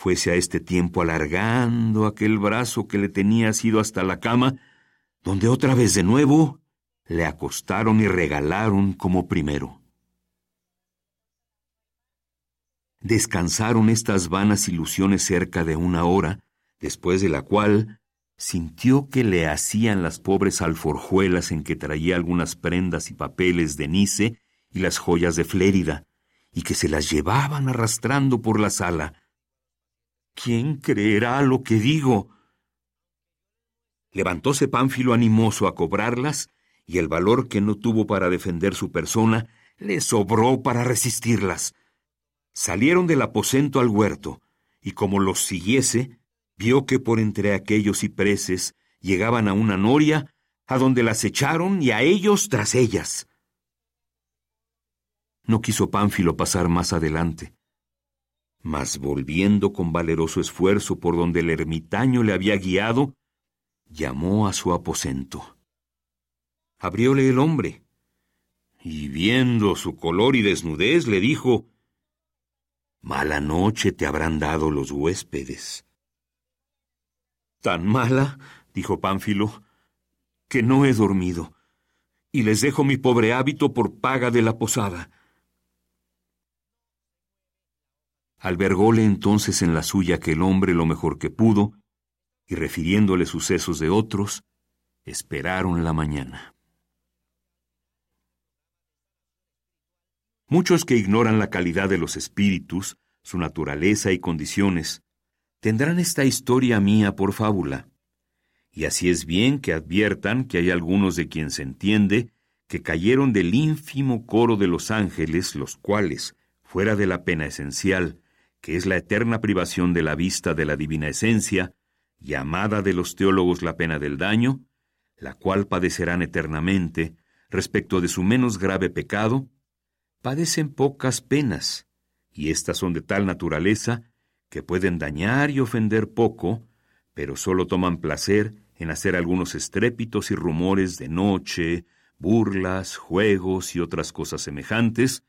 [0.04, 4.56] fuese a este tiempo alargando aquel brazo que le tenía asido hasta la cama,
[5.24, 6.60] donde otra vez de nuevo
[7.06, 9.82] le acostaron y regalaron como primero.
[13.00, 16.42] Descansaron estas vanas ilusiones cerca de una hora,
[16.82, 18.02] después de la cual
[18.36, 23.88] sintió que le hacían las pobres alforjuelas en que traía algunas prendas y papeles de
[23.88, 24.38] Nice
[24.70, 26.04] y las joyas de Flérida,
[26.52, 29.23] y que se las llevaban arrastrando por la sala.
[30.34, 32.30] ¿Quién creerá lo que digo?
[34.12, 36.50] Levantóse Pánfilo animoso a cobrarlas,
[36.86, 41.74] y el valor que no tuvo para defender su persona le sobró para resistirlas.
[42.54, 44.42] Salieron del aposento al huerto,
[44.82, 46.20] y como los siguiese,
[46.58, 50.34] vio que por entre aquellos cipreses llegaban a una noria,
[50.68, 53.28] a donde las echaron y a ellos tras ellas.
[55.46, 57.54] No quiso Pánfilo pasar más adelante,
[58.64, 63.14] mas volviendo con valeroso esfuerzo por donde el ermitaño le había guiado,
[63.86, 65.58] llamó a su aposento.
[66.80, 67.84] Abrióle el hombre,
[68.82, 71.68] y viendo su color y desnudez, le dijo,
[73.02, 75.86] Mala noche te habrán dado los huéspedes.
[77.62, 78.40] Tan mala,
[78.74, 79.62] dijo Pánfilo,
[80.48, 81.54] que no he dormido,
[82.32, 85.12] y les dejo mi pobre hábito por paga de la posada.
[88.44, 91.80] Albergóle entonces en la suya aquel hombre lo mejor que pudo,
[92.46, 94.44] y refiriéndole sucesos de otros,
[95.06, 96.54] esperaron la mañana.
[100.50, 105.04] Muchos que ignoran la calidad de los espíritus, su naturaleza y condiciones,
[105.62, 107.88] tendrán esta historia mía por fábula.
[108.74, 112.34] Y así es bien que adviertan que hay algunos de quien se entiende
[112.68, 118.20] que cayeron del ínfimo coro de los ángeles, los cuales, fuera de la pena esencial,
[118.64, 121.74] que es la eterna privación de la vista de la divina esencia,
[122.18, 124.62] llamada de los teólogos la pena del daño,
[125.18, 127.14] la cual padecerán eternamente,
[127.50, 129.50] respecto de su menos grave pecado,
[130.22, 131.90] padecen pocas penas,
[132.32, 134.04] y éstas son de tal naturaleza
[134.48, 136.66] que pueden dañar y ofender poco,
[137.14, 141.86] pero sólo toman placer en hacer algunos estrépitos y rumores de noche,
[142.18, 145.26] burlas, juegos y otras cosas semejantes,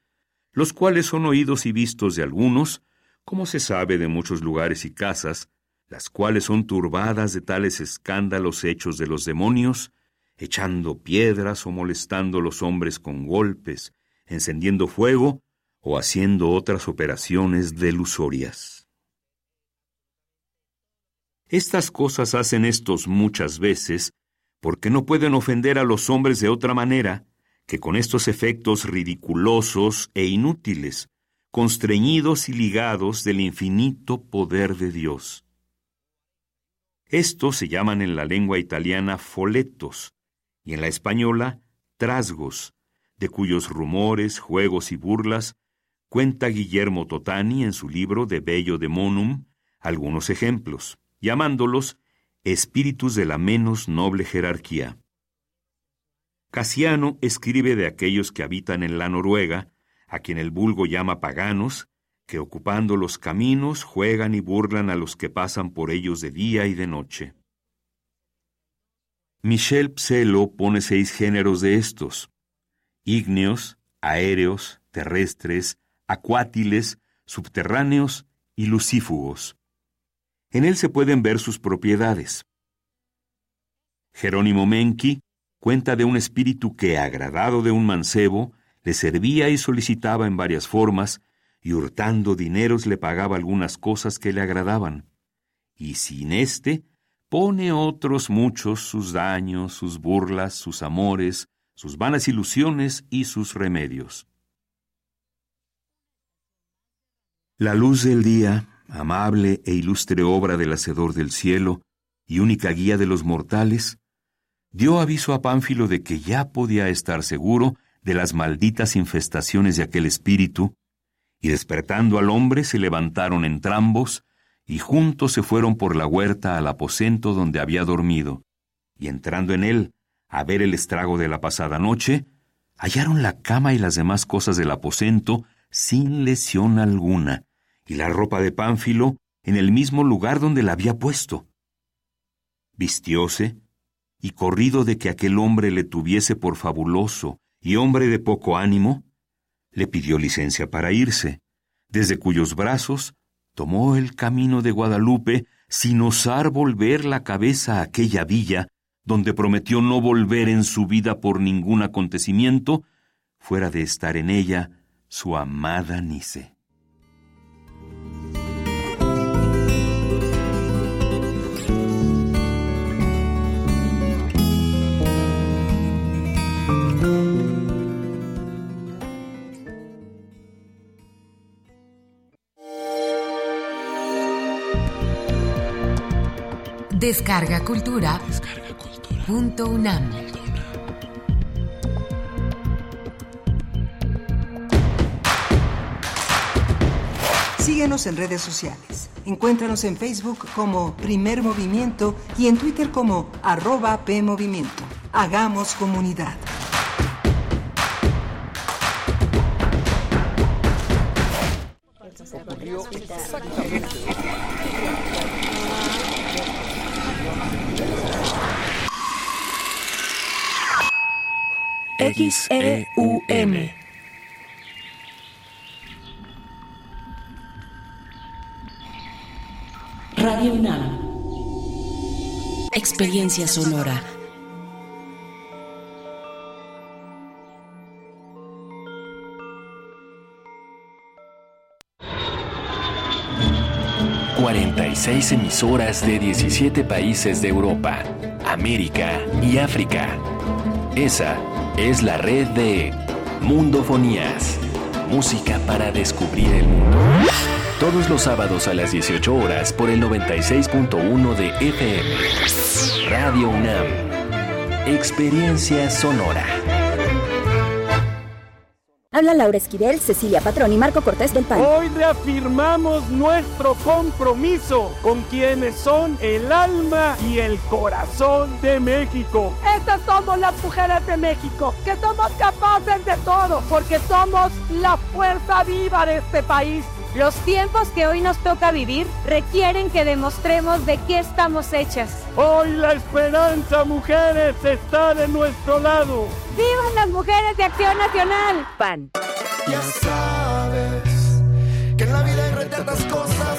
[0.53, 2.85] los cuales son oídos y vistos de algunos,
[3.25, 5.49] como se sabe de muchos lugares y casas,
[5.89, 9.93] las cuales son turbadas de tales escándalos hechos de los demonios,
[10.37, 13.95] echando piedras o molestando a los hombres con golpes,
[14.27, 15.43] encendiendo fuego
[15.81, 18.89] o haciendo otras operaciones delusorias.
[21.49, 24.13] Estas cosas hacen estos muchas veces
[24.61, 27.27] porque no pueden ofender a los hombres de otra manera
[27.67, 31.09] que con estos efectos ridiculosos e inútiles,
[31.55, 35.47] constreñidos y ligados del infinito poder de Dios.
[37.07, 40.17] Estos se llaman en la lengua italiana foletos
[40.65, 41.61] y en la española
[41.97, 42.75] trasgos,
[43.19, 45.55] de cuyos rumores, juegos y burlas
[46.09, 49.45] cuenta Guillermo Totani en su libro De Bello Demonum
[49.79, 51.99] algunos ejemplos, llamándolos
[52.43, 54.99] espíritus de la menos noble jerarquía.
[56.51, 59.71] Casiano escribe de aquellos que habitan en la Noruega,
[60.07, 61.89] a quien el vulgo llama paganos,
[62.27, 66.67] que ocupando los caminos juegan y burlan a los que pasan por ellos de día
[66.67, 67.35] y de noche.
[69.43, 72.31] Michel Pselo pone seis géneros de estos,
[73.05, 78.27] ígneos, aéreos, terrestres, acuátiles, subterráneos
[78.57, 79.57] y lucífugos.
[80.51, 82.47] En él se pueden ver sus propiedades.
[84.15, 85.21] Jerónimo Menki
[85.59, 88.53] cuenta de un espíritu que, agradado de un mancebo,
[88.85, 91.21] le servía y solicitaba en varias formas,
[91.61, 95.09] y hurtando dineros le pagaba algunas cosas que le agradaban.
[95.75, 96.85] Y sin éste,
[97.31, 104.29] pone otros muchos sus daños, sus burlas, sus amores, sus vanas ilusiones y sus remedios.
[107.57, 111.81] La luz del día, amable e ilustre obra del Hacedor del cielo
[112.27, 113.99] y única guía de los mortales,
[114.71, 119.83] dio aviso a Pánfilo de que ya podía estar seguro de las malditas infestaciones de
[119.83, 120.75] aquel espíritu,
[121.41, 124.25] y despertando al hombre se levantaron entrambos,
[124.67, 128.43] y juntos se fueron por la huerta al aposento donde había dormido,
[128.99, 129.93] y entrando en él
[130.29, 132.27] a ver el estrago de la pasada noche,
[132.77, 137.45] hallaron la cama y las demás cosas del aposento sin lesión alguna,
[137.87, 141.47] y la ropa de Pánfilo en el mismo lugar donde la había puesto.
[142.77, 143.57] Vistióse,
[144.21, 149.03] y corrido de que aquel hombre le tuviese por fabuloso y hombre de poco ánimo,
[149.73, 151.41] le pidió licencia para irse,
[151.89, 153.15] desde cuyos brazos
[153.55, 158.69] tomó el camino de Guadalupe sin osar volver la cabeza a aquella villa
[159.03, 162.85] donde prometió no volver en su vida por ningún acontecimiento,
[163.39, 164.71] fuera de estar en ella
[165.09, 166.54] su amada Nice.
[187.05, 188.19] Descarga Cultura.
[188.27, 189.25] Descarga Cultura.
[189.27, 190.11] Punto UNAM.
[197.59, 199.11] Síguenos en redes sociales.
[199.27, 204.83] Encuéntranos en Facebook como Primer Movimiento y en Twitter como arroba PMovimiento.
[205.13, 206.39] Hagamos comunidad.
[222.13, 223.71] XEUM.
[230.17, 230.99] Radio UNAM.
[232.73, 234.03] Experiencia sonora.
[244.37, 248.03] ...46 emisoras de 17 países de Europa,
[248.45, 250.19] América y África.
[250.95, 251.37] Esa
[251.77, 252.93] es la red de
[253.41, 254.59] Mundofonías.
[255.09, 256.99] Música para descubrir el mundo.
[257.81, 263.11] Todos los sábados a las 18 horas por el 96.1 de FM.
[263.11, 263.87] Radio UNAM.
[264.87, 266.84] Experiencia sonora.
[269.15, 271.61] Habla Laura Esquivel, Cecilia Patrón y Marco Cortés del PAN.
[271.61, 279.55] Hoy reafirmamos nuestro compromiso con quienes son el alma y el corazón de México.
[279.77, 284.51] Estas somos las mujeres de México, que somos capaces de todo, porque somos
[284.81, 286.85] la fuerza viva de este país.
[287.15, 292.25] Los tiempos que hoy nos toca vivir requieren que demostremos de qué estamos hechas.
[292.35, 296.27] Hoy la esperanza, mujeres, está de nuestro lado.
[296.57, 298.67] ¡Vivan las mujeres de Acción Nacional!
[298.79, 299.11] PAN.
[299.69, 301.43] Ya sabes
[301.97, 303.59] que en la vida hay retratas cosas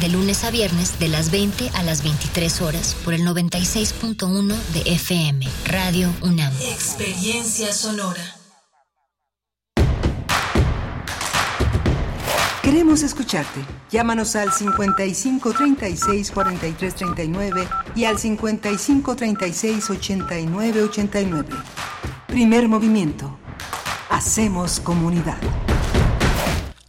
[0.00, 4.92] De lunes a viernes, de las 20 a las 23 horas, por el 96.1 de
[4.92, 6.52] FM, Radio UNAM.
[6.62, 8.22] Experiencia sonora.
[12.62, 13.64] Queremos escucharte.
[13.90, 21.48] Llámanos al 55 36 43 39 y al 55 36 89 89.
[22.28, 23.36] Primer movimiento.
[24.10, 25.38] Hacemos comunidad.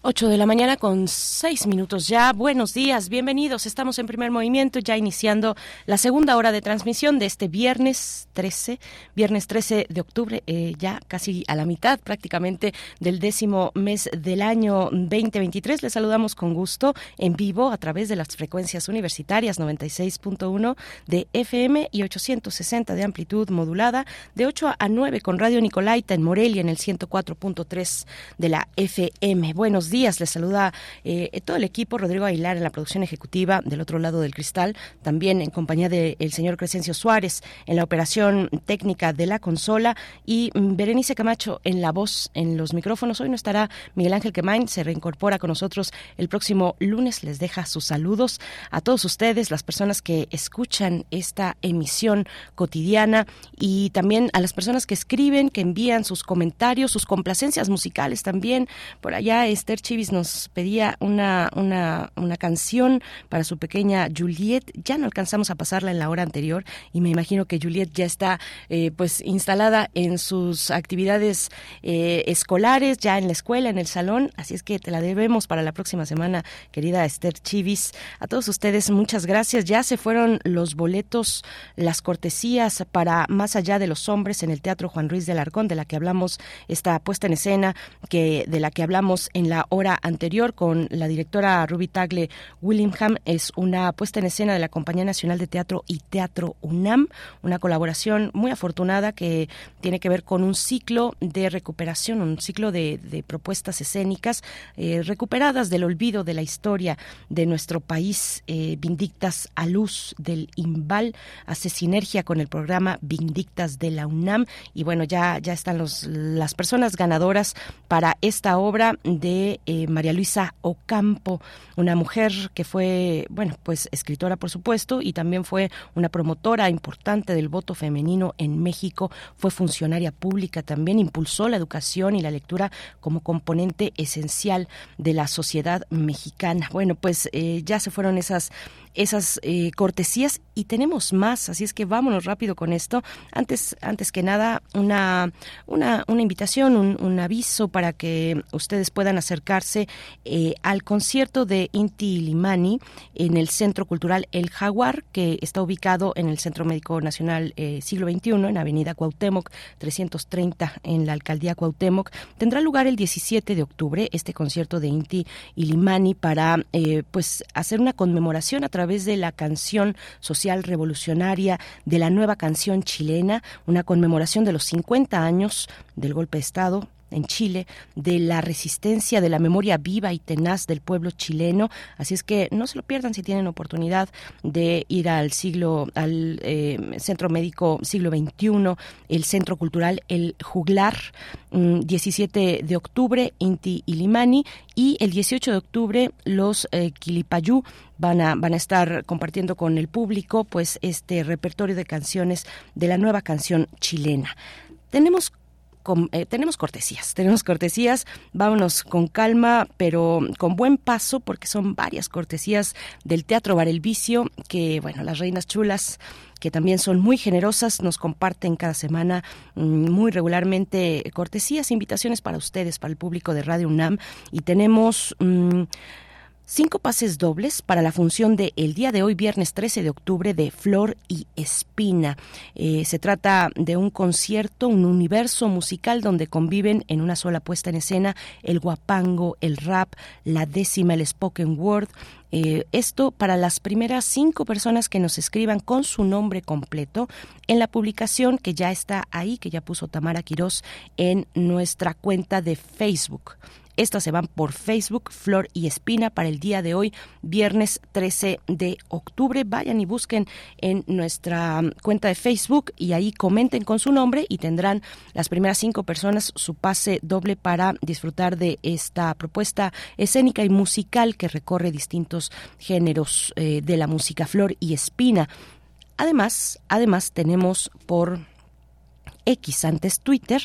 [0.02, 2.32] 8 de la mañana con 6 minutos ya.
[2.32, 3.66] Buenos días, bienvenidos.
[3.66, 8.80] Estamos en primer movimiento, ya iniciando la segunda hora de transmisión de este viernes 13,
[9.14, 14.42] viernes 13 de octubre, eh, ya casi a la mitad prácticamente del décimo mes del
[14.42, 15.84] año 2023.
[15.84, 20.78] Les saludamos con gusto en vivo a través de las frecuencias universitarias 96.1
[21.08, 26.24] de FM y 860 de amplitud modulada, de 8 a 9 con Radio Nicolaita en
[26.24, 28.06] Morelia en el 104.3
[28.38, 29.52] de la FM.
[29.52, 30.74] Buenos días, les saluda
[31.04, 34.76] eh, todo el equipo, Rodrigo Aguilar en la producción ejecutiva del otro lado del cristal,
[35.02, 40.52] también en compañía del señor Crescencio Suárez en la operación técnica de la consola y
[40.54, 43.22] mm, Berenice Camacho en la voz, en los micrófonos.
[43.22, 47.66] Hoy no estará Miguel Ángel Quemain, se reincorpora con nosotros el próximo lunes, les deja
[47.66, 48.40] sus saludos
[48.72, 53.28] a todos ustedes, las personas que escuchan esta emisión cotidiana
[53.58, 58.68] y también a las personas que escriben, que envían sus comentarios, sus complacencias musicales también.
[59.02, 64.72] Por allá Esther Chivis nos pedía una, una, una canción para su pequeña Juliet.
[64.84, 66.64] Ya no alcanzamos a pasarla en la hora anterior
[66.94, 71.50] y me imagino que Juliet ya está eh, pues instalada en sus actividades
[71.84, 74.32] eh, escolares, ya en la escuela, en el salón.
[74.36, 77.92] Así es que te la debemos para la próxima semana, querida Esther Chivis.
[78.20, 79.66] A todos ustedes, muchas gracias.
[79.66, 81.44] Ya se fueron los boletos,
[81.76, 85.68] las cortesías para Más allá de los hombres en el Teatro Juan Ruiz de Alarcón,
[85.68, 87.76] de la que hablamos, esta puesta en escena,
[88.10, 92.30] que de la que hablamos en la hora anterior con la directora Ruby Tagle
[92.62, 93.16] Willingham.
[93.26, 97.08] Es una puesta en escena de la Compañía Nacional de Teatro y Teatro UNAM,
[97.42, 99.50] una colaboración muy afortunada que
[99.82, 104.44] tiene que ver con un ciclo de recuperación, un ciclo de, propuestas escénicas
[104.78, 106.98] eh, recuperadas del olvido de la historia
[107.30, 111.16] de nuestro país, eh, Vindictas a luz del Imbal,
[111.46, 116.04] hace sinergia con el programa Vindictas de la UNAM y bueno, ya, ya están los,
[116.04, 117.56] las personas ganadoras
[117.88, 121.42] para esta obra de eh, María Luisa Ocampo,
[121.76, 127.34] una mujer que fue, bueno, pues escritora por supuesto y también fue una promotora importante
[127.34, 132.72] del voto femenino en México, fue funcionaria pública también, impulsó la educación y la lectura
[133.00, 136.70] como componente esencial de la sociedad mexicana.
[136.72, 138.52] Bueno, pues eh, ya se fueron esas
[138.96, 143.04] esas eh, cortesías y tenemos más, así es que vámonos rápido con esto.
[143.32, 145.32] Antes, antes que nada, una,
[145.68, 149.18] una, una invitación, un, aviso para que ustedes puedan
[150.26, 152.80] eh, al concierto de Inti Limani
[153.16, 157.80] en el Centro Cultural El Jaguar, que está ubicado en el Centro Médico Nacional eh,
[157.82, 162.12] Siglo XXI, en Avenida Cuauhtémoc, 330, en la Alcaldía Cuauhtémoc.
[162.38, 165.26] Tendrá lugar el 17 de octubre este concierto de Inti
[165.56, 166.58] Limani para
[167.10, 172.84] pues hacer una conmemoración a través de la canción social revolucionaria de la nueva canción
[172.84, 178.42] chilena, una conmemoración de los 50 años del golpe de Estado en Chile, de la
[178.42, 181.70] resistencia, de la memoria viva y tenaz del pueblo chileno.
[181.98, 184.10] Así es que no se lo pierdan si tienen oportunidad
[184.44, 188.76] de ir al siglo, al eh, Centro Médico Siglo XXI,
[189.10, 190.98] el Centro Cultural El Juglar,
[191.52, 194.46] 17 mm, de octubre, Inti y Limani,
[194.76, 197.64] y el 18 de octubre los eh, Quilipayú
[197.98, 202.46] van a, van a estar compartiendo con el público pues este repertorio de canciones
[202.76, 204.36] de la nueva canción chilena.
[204.90, 205.34] Tenemos
[206.12, 212.10] eh, tenemos cortesías, tenemos cortesías, vámonos con calma, pero con buen paso, porque son varias
[212.10, 216.00] cortesías del Teatro Bar El Vicio, que, bueno, las reinas chulas
[216.40, 219.24] que también son muy generosas, nos comparten cada semana
[219.56, 223.98] mm, muy regularmente cortesías, invitaciones para ustedes, para el público de Radio UNAM,
[224.32, 225.16] y tenemos...
[225.20, 225.64] Mm,
[226.52, 230.34] Cinco pases dobles para la función de el día de hoy, viernes 13 de octubre,
[230.34, 232.18] de Flor y Espina.
[232.56, 237.70] Eh, se trata de un concierto, un universo musical donde conviven en una sola puesta
[237.70, 239.94] en escena el guapango, el rap,
[240.24, 241.88] la décima, el spoken word,
[242.32, 247.08] eh, esto para las primeras cinco personas que nos escriban con su nombre completo
[247.46, 250.64] en la publicación que ya está ahí, que ya puso Tamara Quirós
[250.98, 253.36] en nuestra cuenta de Facebook.
[253.80, 258.42] Estas se van por Facebook, Flor y Espina, para el día de hoy, viernes 13
[258.46, 259.46] de octubre.
[259.46, 260.28] Vayan y busquen
[260.58, 264.82] en nuestra cuenta de Facebook y ahí comenten con su nombre y tendrán
[265.14, 271.16] las primeras cinco personas su pase doble para disfrutar de esta propuesta escénica y musical
[271.16, 275.30] que recorre distintos géneros eh, de la música Flor y Espina.
[275.96, 278.20] Además, además tenemos por
[279.26, 280.42] X antes Twitter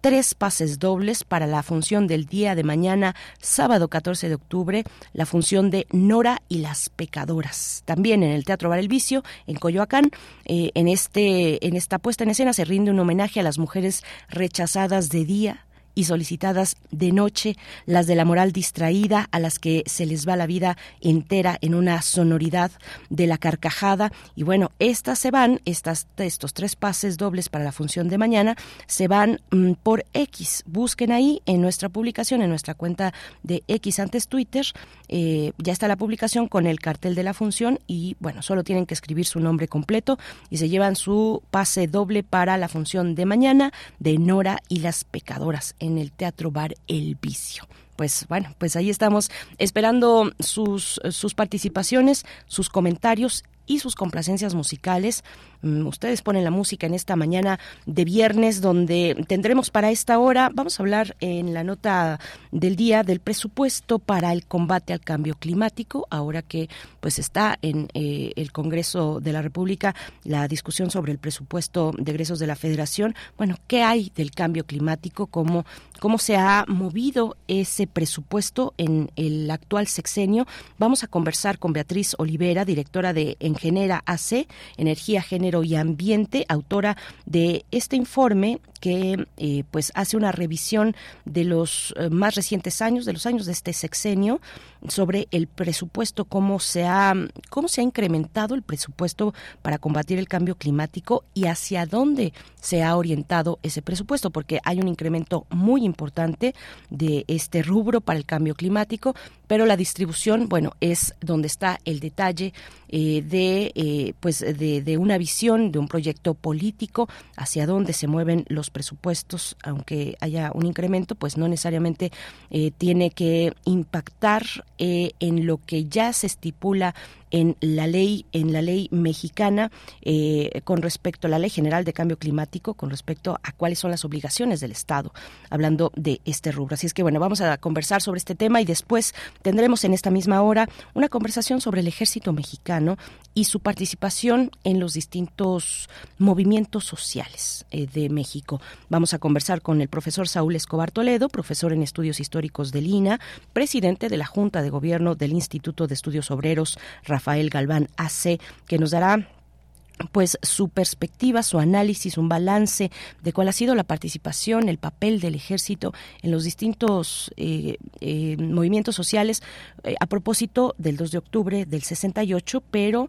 [0.00, 5.26] tres pases dobles para la función del día de mañana, sábado 14 de octubre, la
[5.26, 7.82] función de Nora y las pecadoras.
[7.84, 10.10] También en el Teatro Bar El Vicio, en Coyoacán,
[10.44, 14.02] eh, en, este, en esta puesta en escena se rinde un homenaje a las mujeres
[14.28, 15.67] rechazadas de día
[15.98, 20.36] y solicitadas de noche, las de la moral distraída, a las que se les va
[20.36, 22.70] la vida entera en una sonoridad
[23.10, 24.12] de la carcajada.
[24.36, 28.54] Y bueno, estas se van, estas, estos tres pases dobles para la función de mañana,
[28.86, 30.62] se van mm, por X.
[30.66, 33.12] Busquen ahí en nuestra publicación, en nuestra cuenta
[33.42, 34.66] de X antes Twitter,
[35.08, 38.86] eh, ya está la publicación con el cartel de la función y bueno, solo tienen
[38.86, 40.16] que escribir su nombre completo
[40.48, 45.02] y se llevan su pase doble para la función de mañana de Nora y las
[45.02, 47.66] pecadoras el Teatro Bar El Vicio
[47.98, 49.28] pues bueno, pues ahí estamos
[49.58, 55.24] esperando sus, sus participaciones, sus comentarios y sus complacencias musicales.
[55.62, 60.50] Mm, ustedes ponen la música en esta mañana de viernes donde tendremos para esta hora,
[60.52, 62.20] vamos a hablar en la nota
[62.52, 66.68] del día del presupuesto para el combate al cambio climático, ahora que
[67.00, 69.94] pues está en eh, el Congreso de la República
[70.24, 73.14] la discusión sobre el presupuesto de egresos de la Federación.
[73.36, 75.26] Bueno, ¿qué hay del cambio climático?
[75.26, 75.64] ¿Cómo,
[75.98, 80.46] cómo se ha movido ese presupuesto en el actual sexenio.
[80.78, 85.22] Vamos a conversar con Beatriz Olivera, directora de Engenera AC, Energía,
[85.62, 86.96] Y Ambiente, autora
[87.26, 90.94] de este informe que eh, pues hace una revisión
[91.24, 94.40] de los eh, más recientes años, de los años de este sexenio,
[94.86, 97.12] sobre el presupuesto, cómo se ha,
[97.50, 102.82] cómo se ha incrementado el presupuesto para combatir el cambio climático y hacia dónde se
[102.82, 106.54] ha orientado ese presupuesto, porque hay un incremento muy importante
[106.90, 109.14] de este rubro para el cambio climático,
[109.46, 112.52] pero la distribución, bueno, es donde está el detalle
[112.88, 118.44] eh, de, pues de, de una visión, de un proyecto político, hacia dónde se mueven
[118.48, 122.10] los presupuestos, aunque haya un incremento, pues no necesariamente
[122.50, 124.44] eh, tiene que impactar
[124.78, 126.94] eh, en lo que ya se estipula
[127.30, 129.70] en la ley en la ley mexicana
[130.02, 133.90] eh, con respecto a la ley general de cambio climático con respecto a cuáles son
[133.90, 135.12] las obligaciones del Estado
[135.50, 136.74] hablando de este rubro.
[136.74, 140.10] Así es que bueno vamos a conversar sobre este tema y después tendremos en esta
[140.10, 142.96] misma hora una conversación sobre el ejército mexicano
[143.34, 145.88] y su participación en los distintos
[146.18, 148.60] movimientos sociales eh, de México.
[148.88, 153.20] Vamos a conversar con el profesor Saúl Escobar Toledo profesor en estudios históricos del INA
[153.52, 157.17] presidente de la Junta de Gobierno del Instituto de Estudios Obreros Rafael
[157.50, 159.28] Galván AC, que nos dará
[160.12, 162.90] pues su perspectiva, su análisis, un balance
[163.22, 165.92] de cuál ha sido la participación, el papel del ejército
[166.22, 169.42] en los distintos eh, eh, movimientos sociales
[169.82, 173.08] eh, a propósito del 2 de octubre del 68, pero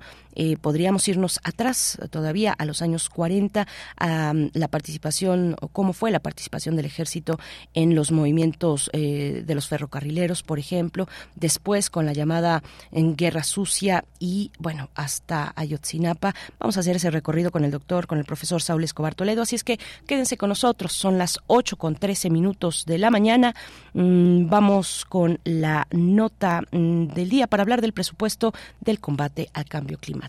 [0.61, 3.68] podríamos irnos atrás todavía a los años 40
[3.98, 7.40] a la participación o cómo fue la participación del ejército
[7.74, 14.06] en los movimientos de los ferrocarrileros, por ejemplo, después con la llamada en Guerra Sucia
[14.20, 16.34] y bueno, hasta Ayotzinapa.
[16.60, 19.41] Vamos a hacer ese recorrido con el doctor, con el profesor Saúl Escobar Toledo.
[19.41, 20.94] Así es que quédense con nosotros.
[20.94, 23.56] Son las 8 con 13 minutos de la mañana.
[23.94, 29.66] Mm, vamos con la nota mm, del día para hablar del presupuesto del combate al
[29.66, 30.28] cambio climático.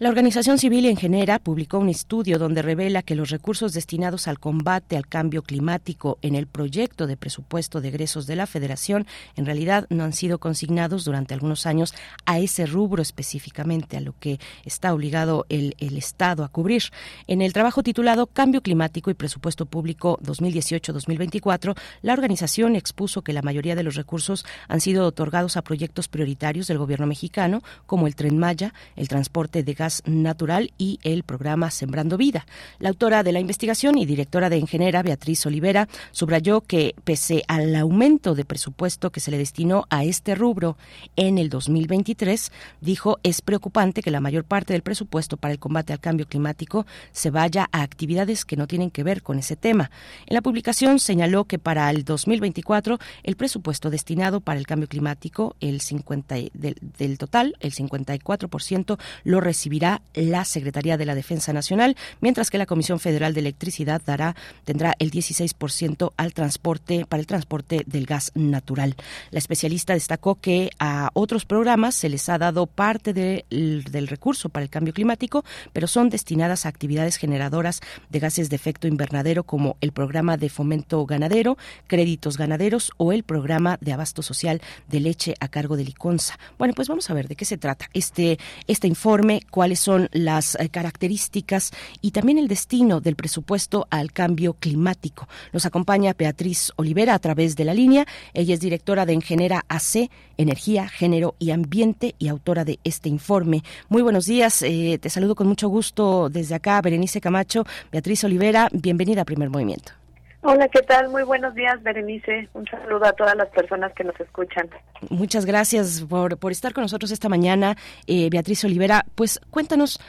[0.00, 4.40] La organización civil en Genera publicó un estudio donde revela que los recursos destinados al
[4.40, 9.06] combate al cambio climático en el proyecto de presupuesto de egresos de la Federación
[9.36, 11.92] en realidad no han sido consignados durante algunos años
[12.24, 16.84] a ese rubro específicamente, a lo que está obligado el, el Estado a cubrir.
[17.26, 23.42] En el trabajo titulado Cambio Climático y Presupuesto Público 2018-2024, la organización expuso que la
[23.42, 28.16] mayoría de los recursos han sido otorgados a proyectos prioritarios del gobierno mexicano, como el
[28.16, 32.46] Tren Maya, el transporte de gas natural y el programa Sembrando Vida.
[32.78, 37.74] La autora de la investigación y directora de Engenera, Beatriz Olivera, subrayó que pese al
[37.76, 40.76] aumento de presupuesto que se le destinó a este rubro
[41.16, 45.92] en el 2023, dijo es preocupante que la mayor parte del presupuesto para el combate
[45.92, 49.90] al cambio climático se vaya a actividades que no tienen que ver con ese tema.
[50.26, 55.56] En la publicación señaló que para el 2024 el presupuesto destinado para el cambio climático,
[55.60, 61.96] el 50 del, del total, el 54% lo recibirá la Secretaría de la Defensa Nacional,
[62.20, 67.26] mientras que la Comisión Federal de Electricidad dará tendrá el 16% al transporte para el
[67.26, 68.96] transporte del gas natural.
[69.30, 74.64] La especialista destacó que a otros programas se les ha dado parte del recurso para
[74.64, 79.76] el cambio climático, pero son destinadas a actividades generadoras de gases de efecto invernadero como
[79.80, 85.34] el programa de fomento ganadero, créditos ganaderos o el programa de abasto social de leche
[85.40, 86.38] a cargo de Liconza.
[86.58, 90.08] Bueno, pues vamos a ver de qué se trata este este informe, cuál cuáles son
[90.10, 91.70] las eh, características
[92.00, 95.28] y también el destino del presupuesto al cambio climático.
[95.52, 98.04] Nos acompaña Beatriz Olivera a través de la línea.
[98.34, 103.62] Ella es directora de Engenera AC, Energía, Género y Ambiente y autora de este informe.
[103.88, 104.60] Muy buenos días.
[104.62, 107.64] Eh, te saludo con mucho gusto desde acá, Berenice Camacho.
[107.92, 109.99] Beatriz Olivera, bienvenida a Primer Movimiento.
[110.42, 111.10] Hola, ¿qué tal?
[111.10, 112.48] Muy buenos días, Berenice.
[112.54, 114.70] Un saludo a todas las personas que nos escuchan.
[115.10, 117.76] Muchas gracias por, por estar con nosotros esta mañana,
[118.06, 119.04] eh, Beatriz Olivera.
[119.14, 120.00] Pues cuéntanos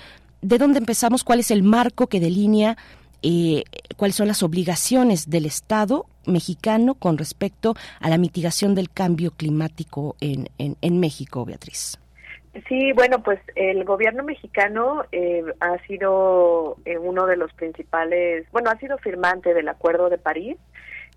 [0.42, 2.78] de dónde empezamos, cuál es el marco que delinea,
[3.24, 3.64] eh,
[3.98, 10.16] cuáles son las obligaciones del Estado mexicano con respecto a la mitigación del cambio climático
[10.22, 12.01] en, en, en México, Beatriz.
[12.68, 18.70] Sí, bueno, pues el gobierno mexicano eh, ha sido eh, uno de los principales, bueno,
[18.70, 20.58] ha sido firmante del Acuerdo de París,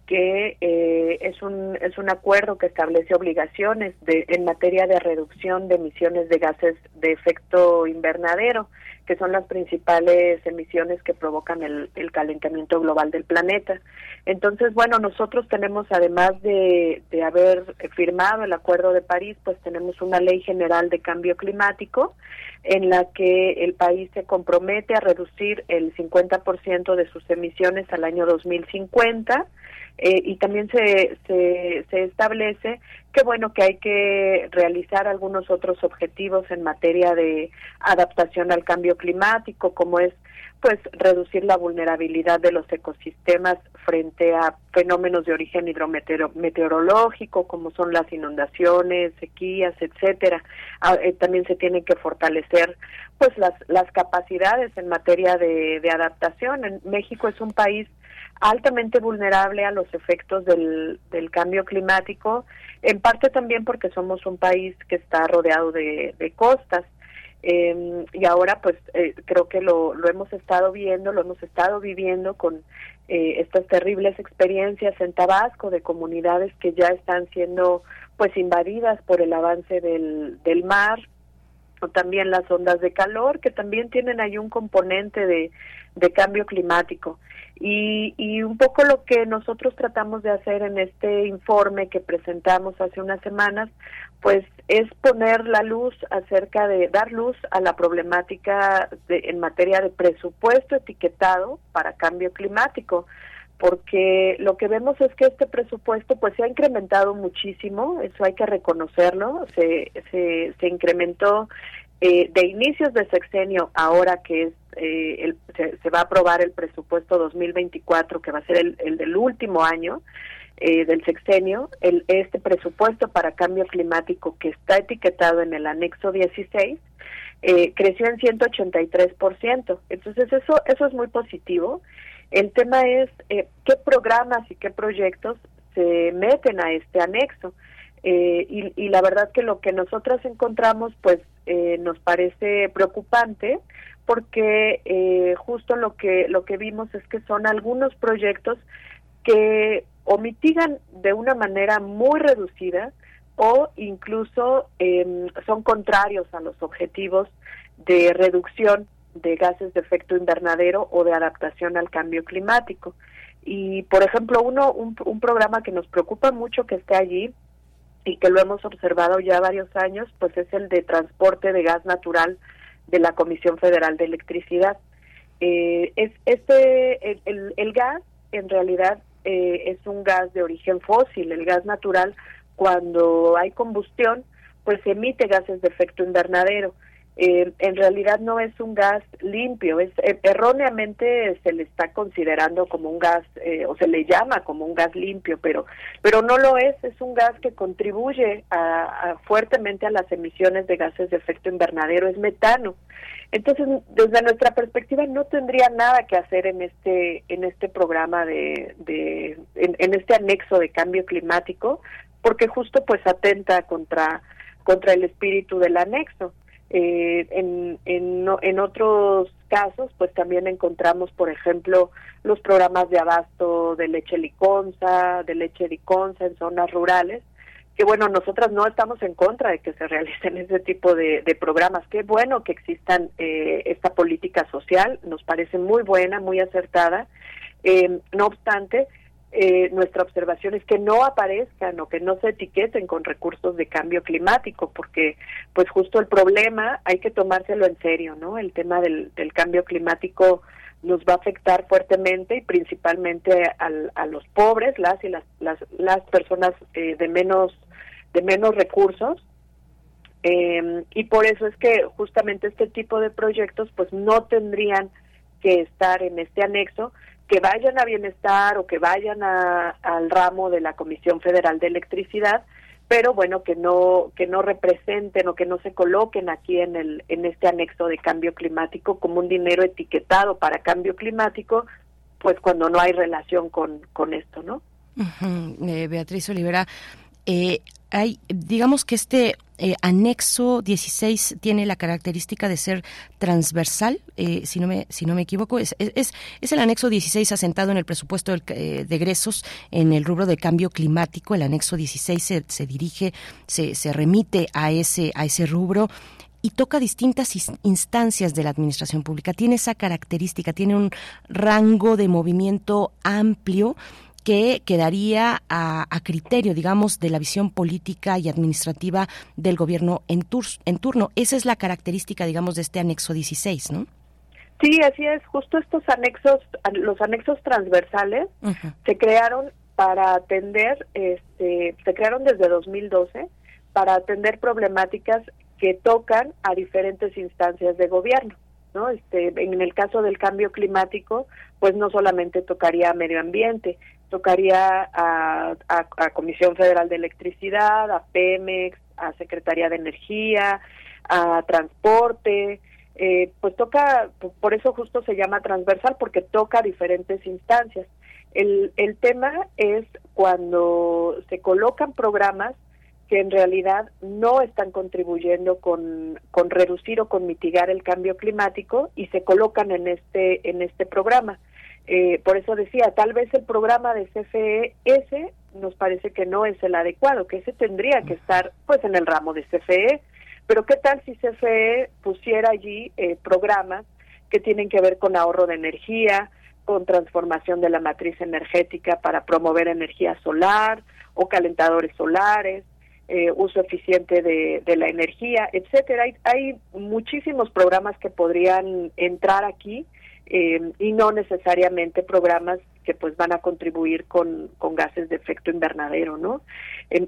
[0.07, 5.67] que eh, es un es un acuerdo que establece obligaciones de, en materia de reducción
[5.67, 8.69] de emisiones de gases de efecto invernadero
[9.07, 13.81] que son las principales emisiones que provocan el, calentamiento global del planeta.
[14.25, 20.01] Entonces, bueno, nosotros tenemos, además de, de haber firmado el Acuerdo de París, pues tenemos
[20.01, 22.15] una ley general de cambio climático
[22.63, 28.05] en la que el país se compromete a reducir el 50% de sus emisiones al
[28.05, 29.47] año 2050
[29.99, 32.81] eh, y también se, se establece
[33.15, 38.97] que bueno que hay que realizar algunos otros objetivos en materia de adaptación al cambio
[38.97, 40.13] climático como es
[40.61, 47.93] pues reducir la vulnerabilidad de los ecosistemas frente a fenómenos de origen hidrometeorológico como son
[47.93, 50.43] las inundaciones, sequías, etcétera.
[50.81, 52.79] Ah, eh, también se tienen que fortalecer
[53.19, 56.65] pues las las capacidades en materia de, de adaptación.
[56.65, 57.87] En México es un país
[58.41, 62.45] altamente vulnerable a los efectos del, del cambio climático,
[62.83, 66.85] en parte también porque somos un país que está rodeado de, costas.
[67.47, 71.79] Eh, y ahora pues eh, creo que lo, lo hemos estado viendo, lo hemos estado
[71.79, 72.63] viviendo con
[73.07, 77.83] eh, estas terribles experiencias en Tabasco de comunidades que ya están siendo
[78.17, 81.01] pues invadidas por el avance del, mar
[81.83, 87.19] o también las ondas de calor que también tienen ahí un componente de cambio climático.
[87.61, 92.79] Y, y un poco lo que nosotros tratamos de hacer en este informe que presentamos
[92.81, 93.71] hace unas semanas,
[94.21, 99.81] pues es poner la luz acerca de dar luz a la problemática de, en materia
[99.81, 103.07] de presupuesto etiquetado para cambio climático
[103.59, 108.35] porque lo que vemos es que este presupuesto pues se ha incrementado muchísimo, eso hay
[108.35, 111.49] que reconocerlo, se, se, se incrementó
[112.01, 116.51] eh, de inicios de sexenio, ahora que es eh, el, se, va a aprobar el
[116.51, 120.03] presupuesto 2024, que va a ser el, el del último año
[120.57, 126.13] eh, del sexenio, el, este presupuesto para cambio climático que está etiquetado en el anexo
[126.13, 126.79] 16,
[127.43, 129.79] eh, creció en 183%.
[129.89, 131.83] Entonces eso, eso es muy positivo.
[132.31, 135.39] El tema es eh, qué programas y qué proyectos
[135.75, 137.53] se meten a este anexo.
[138.05, 143.59] Y, y, la verdad que lo que nosotras encontramos pues eh, nos parece preocupante
[144.07, 148.59] porque eh, justo lo que lo que vimos es que son algunos proyectos
[149.23, 152.93] que o mitigan de una manera muy reducida
[153.37, 157.29] o incluso eh, son contrarios a los objetivos
[157.87, 162.95] de reducción de gases de efecto invernadero o de adaptación al cambio climático.
[163.45, 167.35] Y, por ejemplo, uno un, un programa que nos preocupa mucho que esté allí
[168.05, 171.85] y que lo hemos observado ya varios años, pues es el de transporte de gas
[171.85, 172.39] natural
[172.89, 174.77] de la Comisión Federal de Electricidad.
[175.41, 178.03] Eh, es este el, gas
[178.33, 182.15] en realidad eh, es un gas de origen fósil, el gas natural
[182.57, 184.25] cuando hay combustión
[184.65, 186.75] pues emite gases de efecto invernadero
[187.17, 192.67] eh, en realidad no es un gas limpio, es eh, erróneamente se le está considerando
[192.67, 195.65] como un gas eh, o se le llama como un gas limpio, pero
[196.03, 200.67] pero no lo es, es un gas que contribuye a, a fuertemente a las emisiones
[200.67, 202.75] de gases de efecto invernadero, es metano.
[203.31, 208.75] Entonces, desde nuestra perspectiva no tendría nada que hacer en este en este programa de,
[208.79, 211.81] de en, en este anexo de cambio climático,
[212.23, 214.23] porque justo pues atenta contra
[214.65, 216.33] contra el espíritu del anexo.
[216.71, 221.91] Eh, en, en, en otros casos, pues también encontramos, por ejemplo,
[222.25, 227.23] los programas de abasto de leche liconza, de leche liconza en zonas rurales,
[227.77, 231.87] que bueno, nosotras no estamos en contra de que se realicen ese tipo de, programas.
[231.89, 237.07] Qué bueno que existan eh, esta política social, nos parece muy buena, muy acertada.
[237.63, 238.89] Eh, no obstante,
[239.37, 243.67] eh, nuestra observación es que no aparezcan o que no se etiqueten con recursos de
[243.67, 245.17] cambio climático, porque
[245.53, 248.39] pues justo el problema hay que tomárselo en serio, ¿no?
[248.39, 250.43] El tema del, del cambio climático
[250.85, 255.59] nos va a afectar fuertemente y principalmente al, a los pobres, las y las, las,
[255.79, 257.53] las personas eh, de menos
[258.13, 259.21] de menos recursos
[260.23, 264.91] eh, y por eso es que justamente este tipo de proyectos pues no tendrían
[265.43, 266.93] que estar en este anexo
[267.29, 271.69] que vayan a bienestar o que vayan a, al ramo de la Comisión Federal de
[271.69, 272.45] Electricidad,
[272.89, 277.05] pero bueno que no que no representen o que no se coloquen aquí en el
[277.09, 281.67] en este anexo de cambio climático como un dinero etiquetado para cambio climático,
[282.19, 284.63] pues cuando no hay relación con con esto, ¿no?
[285.67, 286.67] Eh, Beatriz Olivera,
[287.27, 287.61] eh,
[287.95, 292.85] hay, digamos que este eh, anexo 16 tiene la característica de ser
[293.19, 297.31] transversal, eh, si, no me, si no me equivoco, es, es, es el anexo 16
[297.31, 301.37] asentado en el presupuesto del, eh, de egresos en el rubro de cambio climático.
[301.37, 303.15] El anexo 16 se, se dirige,
[303.47, 305.89] se, se remite a ese, a ese rubro
[306.43, 309.33] y toca distintas instancias de la administración pública.
[309.33, 310.91] Tiene esa característica, tiene un
[311.29, 313.77] rango de movimiento amplio
[314.25, 319.07] que quedaría a, criterio, digamos, de la visión política y administrativa
[319.37, 320.25] del gobierno en,
[320.65, 321.11] en turno.
[321.15, 323.87] Esa es la característica, digamos, de este anexo 16, ¿no?
[324.61, 325.25] Sí, así es.
[325.27, 326.41] Justo estos anexos,
[326.73, 328.29] los anexos transversales,
[328.87, 333.29] se crearon para atender, este, se crearon desde 2012
[333.73, 335.23] para atender problemáticas
[335.59, 338.35] que tocan a diferentes instancias de gobierno.
[338.75, 338.89] ¿no?
[338.89, 341.27] Este, en el caso del cambio climático,
[341.61, 343.79] pues no solamente tocaría a medio ambiente,
[344.15, 350.61] tocaría a, a, Comisión Federal de Electricidad, a Pemex, a Secretaría de Energía,
[351.09, 352.61] a Transporte,
[352.95, 357.89] eh, pues toca, por eso justo se llama transversal, porque toca diferentes instancias.
[358.35, 362.55] El, el tema es cuando se colocan programas
[363.09, 368.91] que en realidad no están contribuyendo con, con reducir o con mitigar el cambio climático
[368.95, 371.41] y se colocan en este en este programa.
[371.87, 376.47] Eh, por eso decía, tal vez el programa de CFE ese nos parece que no
[376.47, 380.01] es el adecuado, que ese tendría que estar pues en el ramo de CFE,
[380.47, 383.85] pero qué tal si CFE pusiera allí eh, programas
[384.31, 386.31] que tienen que ver con ahorro de energía,
[386.65, 390.83] con transformación de la matriz energética para promover energía solar
[391.13, 392.65] o calentadores solares,
[393.07, 396.05] eh, uso eficiente de, la energía, etcétera.
[396.05, 399.87] Hay, hay, muchísimos programas que podrían entrar aquí
[400.27, 405.51] eh, y no necesariamente programas que pues van a contribuir con, con gases de efecto
[405.51, 406.43] invernadero, ¿no?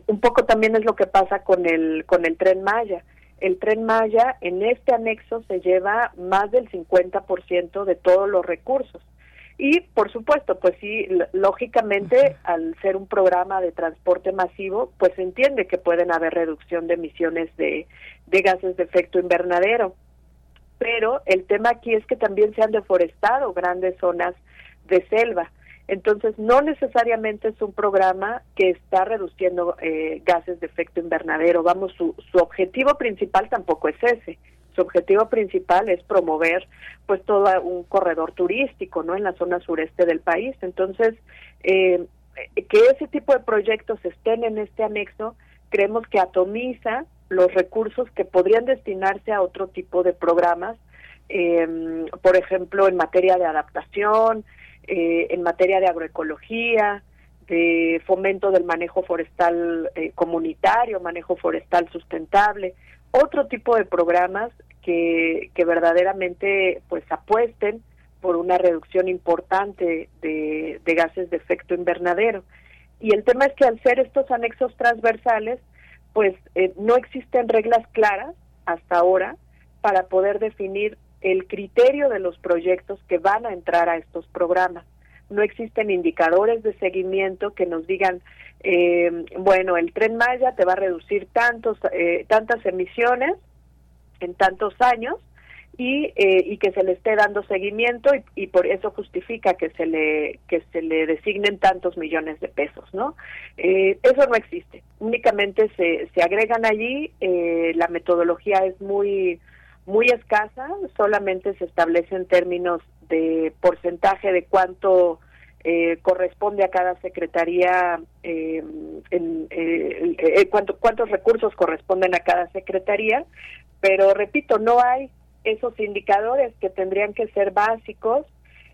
[0.07, 3.05] un poco también es lo que pasa con el con el tren Maya.
[3.39, 9.03] El tren Maya en este anexo se lleva más del 50% de todos los recursos.
[9.59, 15.23] Y por supuesto, pues sí, lógicamente al ser un programa de transporte masivo, pues se
[15.23, 17.87] entiende que pueden haber reducción de emisiones de,
[18.27, 19.95] de gases de efecto invernadero.
[20.79, 24.35] Pero el tema aquí es que también se han deforestado grandes zonas
[24.89, 25.51] de selva.
[25.89, 31.63] Entonces, no necesariamente es un programa que está reduciendo eh, gases de efecto invernadero.
[31.63, 34.39] Vamos, su, su objetivo principal tampoco es ese
[34.77, 36.69] su objetivo principal es promover
[37.07, 41.15] pues todo un corredor turístico no en la zona sureste del país entonces
[41.65, 42.05] eh,
[42.55, 45.35] que ese tipo de proyectos estén en este anexo
[45.71, 50.77] creemos que atomiza los recursos que podrían destinarse a otro tipo de programas
[51.29, 54.45] eh, por ejemplo en materia de adaptación
[54.87, 57.03] eh, en materia de agroecología
[57.49, 62.75] de fomento del manejo forestal comunitario, manejo forestal sustentable,
[63.13, 64.51] otro tipo de programas
[64.83, 67.83] que, que verdaderamente pues apuesten
[68.21, 72.43] por una reducción importante de, gases de efecto invernadero.
[73.01, 75.61] Y el tema es que al ser estos anexos transversales,
[76.17, 78.35] pues eh, no existen reglas claras
[78.65, 79.37] hasta ahora
[79.83, 84.87] para poder definir el criterio de los proyectos que van a entrar a estos programas.
[85.29, 88.23] No existen indicadores de seguimiento que nos digan,
[88.61, 93.35] eh, bueno, el tren Maya te va a reducir tantos, eh, tantas emisiones
[94.21, 95.17] en tantos años
[95.79, 99.85] y, eh, y que se le esté dando seguimiento y, por eso justifica que se
[99.87, 103.15] le que se le designen tantos millones de pesos no
[103.59, 104.83] eh, eso no existe.
[104.99, 109.39] Únicamente se, se agregan allí eh, la metodología es muy
[109.85, 115.21] muy escasa solamente se establece en términos de porcentaje de cuánto
[116.03, 119.49] corresponde a cada secretaría en,
[120.49, 123.27] cuánto, cuántos recursos corresponden a cada secretaría
[123.81, 125.11] pero repito, no hay
[125.47, 128.27] esos indicadores que tendrían que ser básicos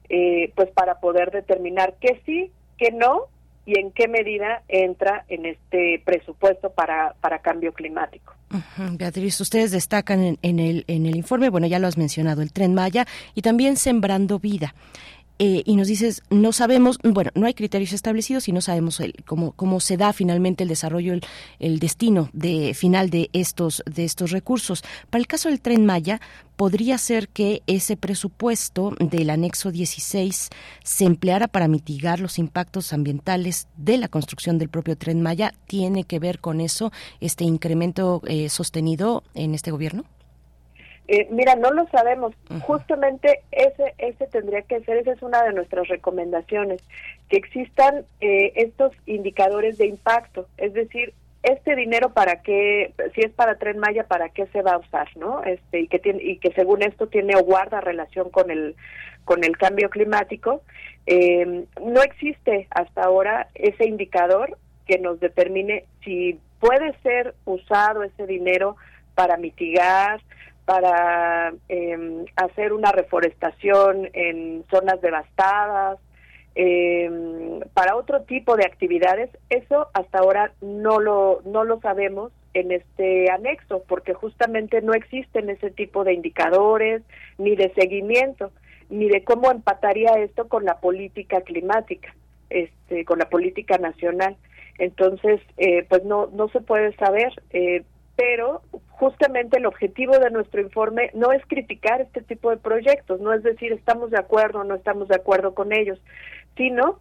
[0.09, 3.29] eh, pues para poder determinar qué sí, qué no
[3.65, 8.35] y en qué medida entra en este presupuesto para, para cambio climático.
[8.99, 12.75] Beatriz, ustedes destacan en, el, en el informe, bueno, ya lo has mencionado, el tren
[12.75, 14.75] Maya y también Sembrando Vida.
[15.45, 19.13] Eh, y nos dices, no sabemos, bueno, no hay criterios establecidos y no sabemos el,
[19.27, 21.23] cómo, cómo se da finalmente el desarrollo, el,
[21.59, 24.85] el, destino de, final de estos, de estos recursos.
[25.11, 26.21] Para el caso del tren Maya,
[26.55, 30.51] podría ser que ese presupuesto del anexo 16
[30.85, 35.55] se empleara para mitigar los impactos ambientales de la construcción del propio tren Maya.
[35.67, 40.05] ¿Tiene que ver con eso este incremento eh, sostenido en este gobierno?
[41.13, 42.33] Eh, mira, no lo sabemos.
[42.63, 46.81] Justamente ese, ese tendría que ser, esa es una de nuestras recomendaciones,
[47.29, 51.13] que existan eh, estos indicadores de impacto, es decir,
[51.43, 55.15] este dinero para qué, si es para Tren Maya, para qué se va a usar,
[55.17, 55.45] ¿no?
[55.45, 58.75] Este y que tiene y que según esto tiene o guarda relación con el
[59.27, 60.63] con el cambio climático.
[61.05, 64.57] Eh, no existe hasta ahora ese indicador
[64.87, 68.77] que nos determine si puede ser usado ese dinero
[69.15, 70.23] para mitigar,
[70.65, 75.99] para em, hacer una reforestación en zonas devastadas,
[76.55, 82.71] em, para otro tipo de actividades, eso hasta ahora no lo, no lo sabemos en
[82.71, 87.03] este anexo, porque justamente no existen ese tipo de indicadores,
[87.39, 88.53] ni de seguimiento,
[88.91, 92.15] ni de cómo empataría esto con la política climática,
[92.51, 94.37] este, con la política nacional.
[94.79, 97.33] Entonces, eh, pues no, no se puede saber.
[97.51, 97.85] Eh,
[98.17, 103.33] pero justamente el objetivo de nuestro informe no es criticar este tipo de proyectos, no
[103.33, 105.99] es decir estamos de acuerdo o no estamos de acuerdo con ellos,
[106.57, 106.99] sino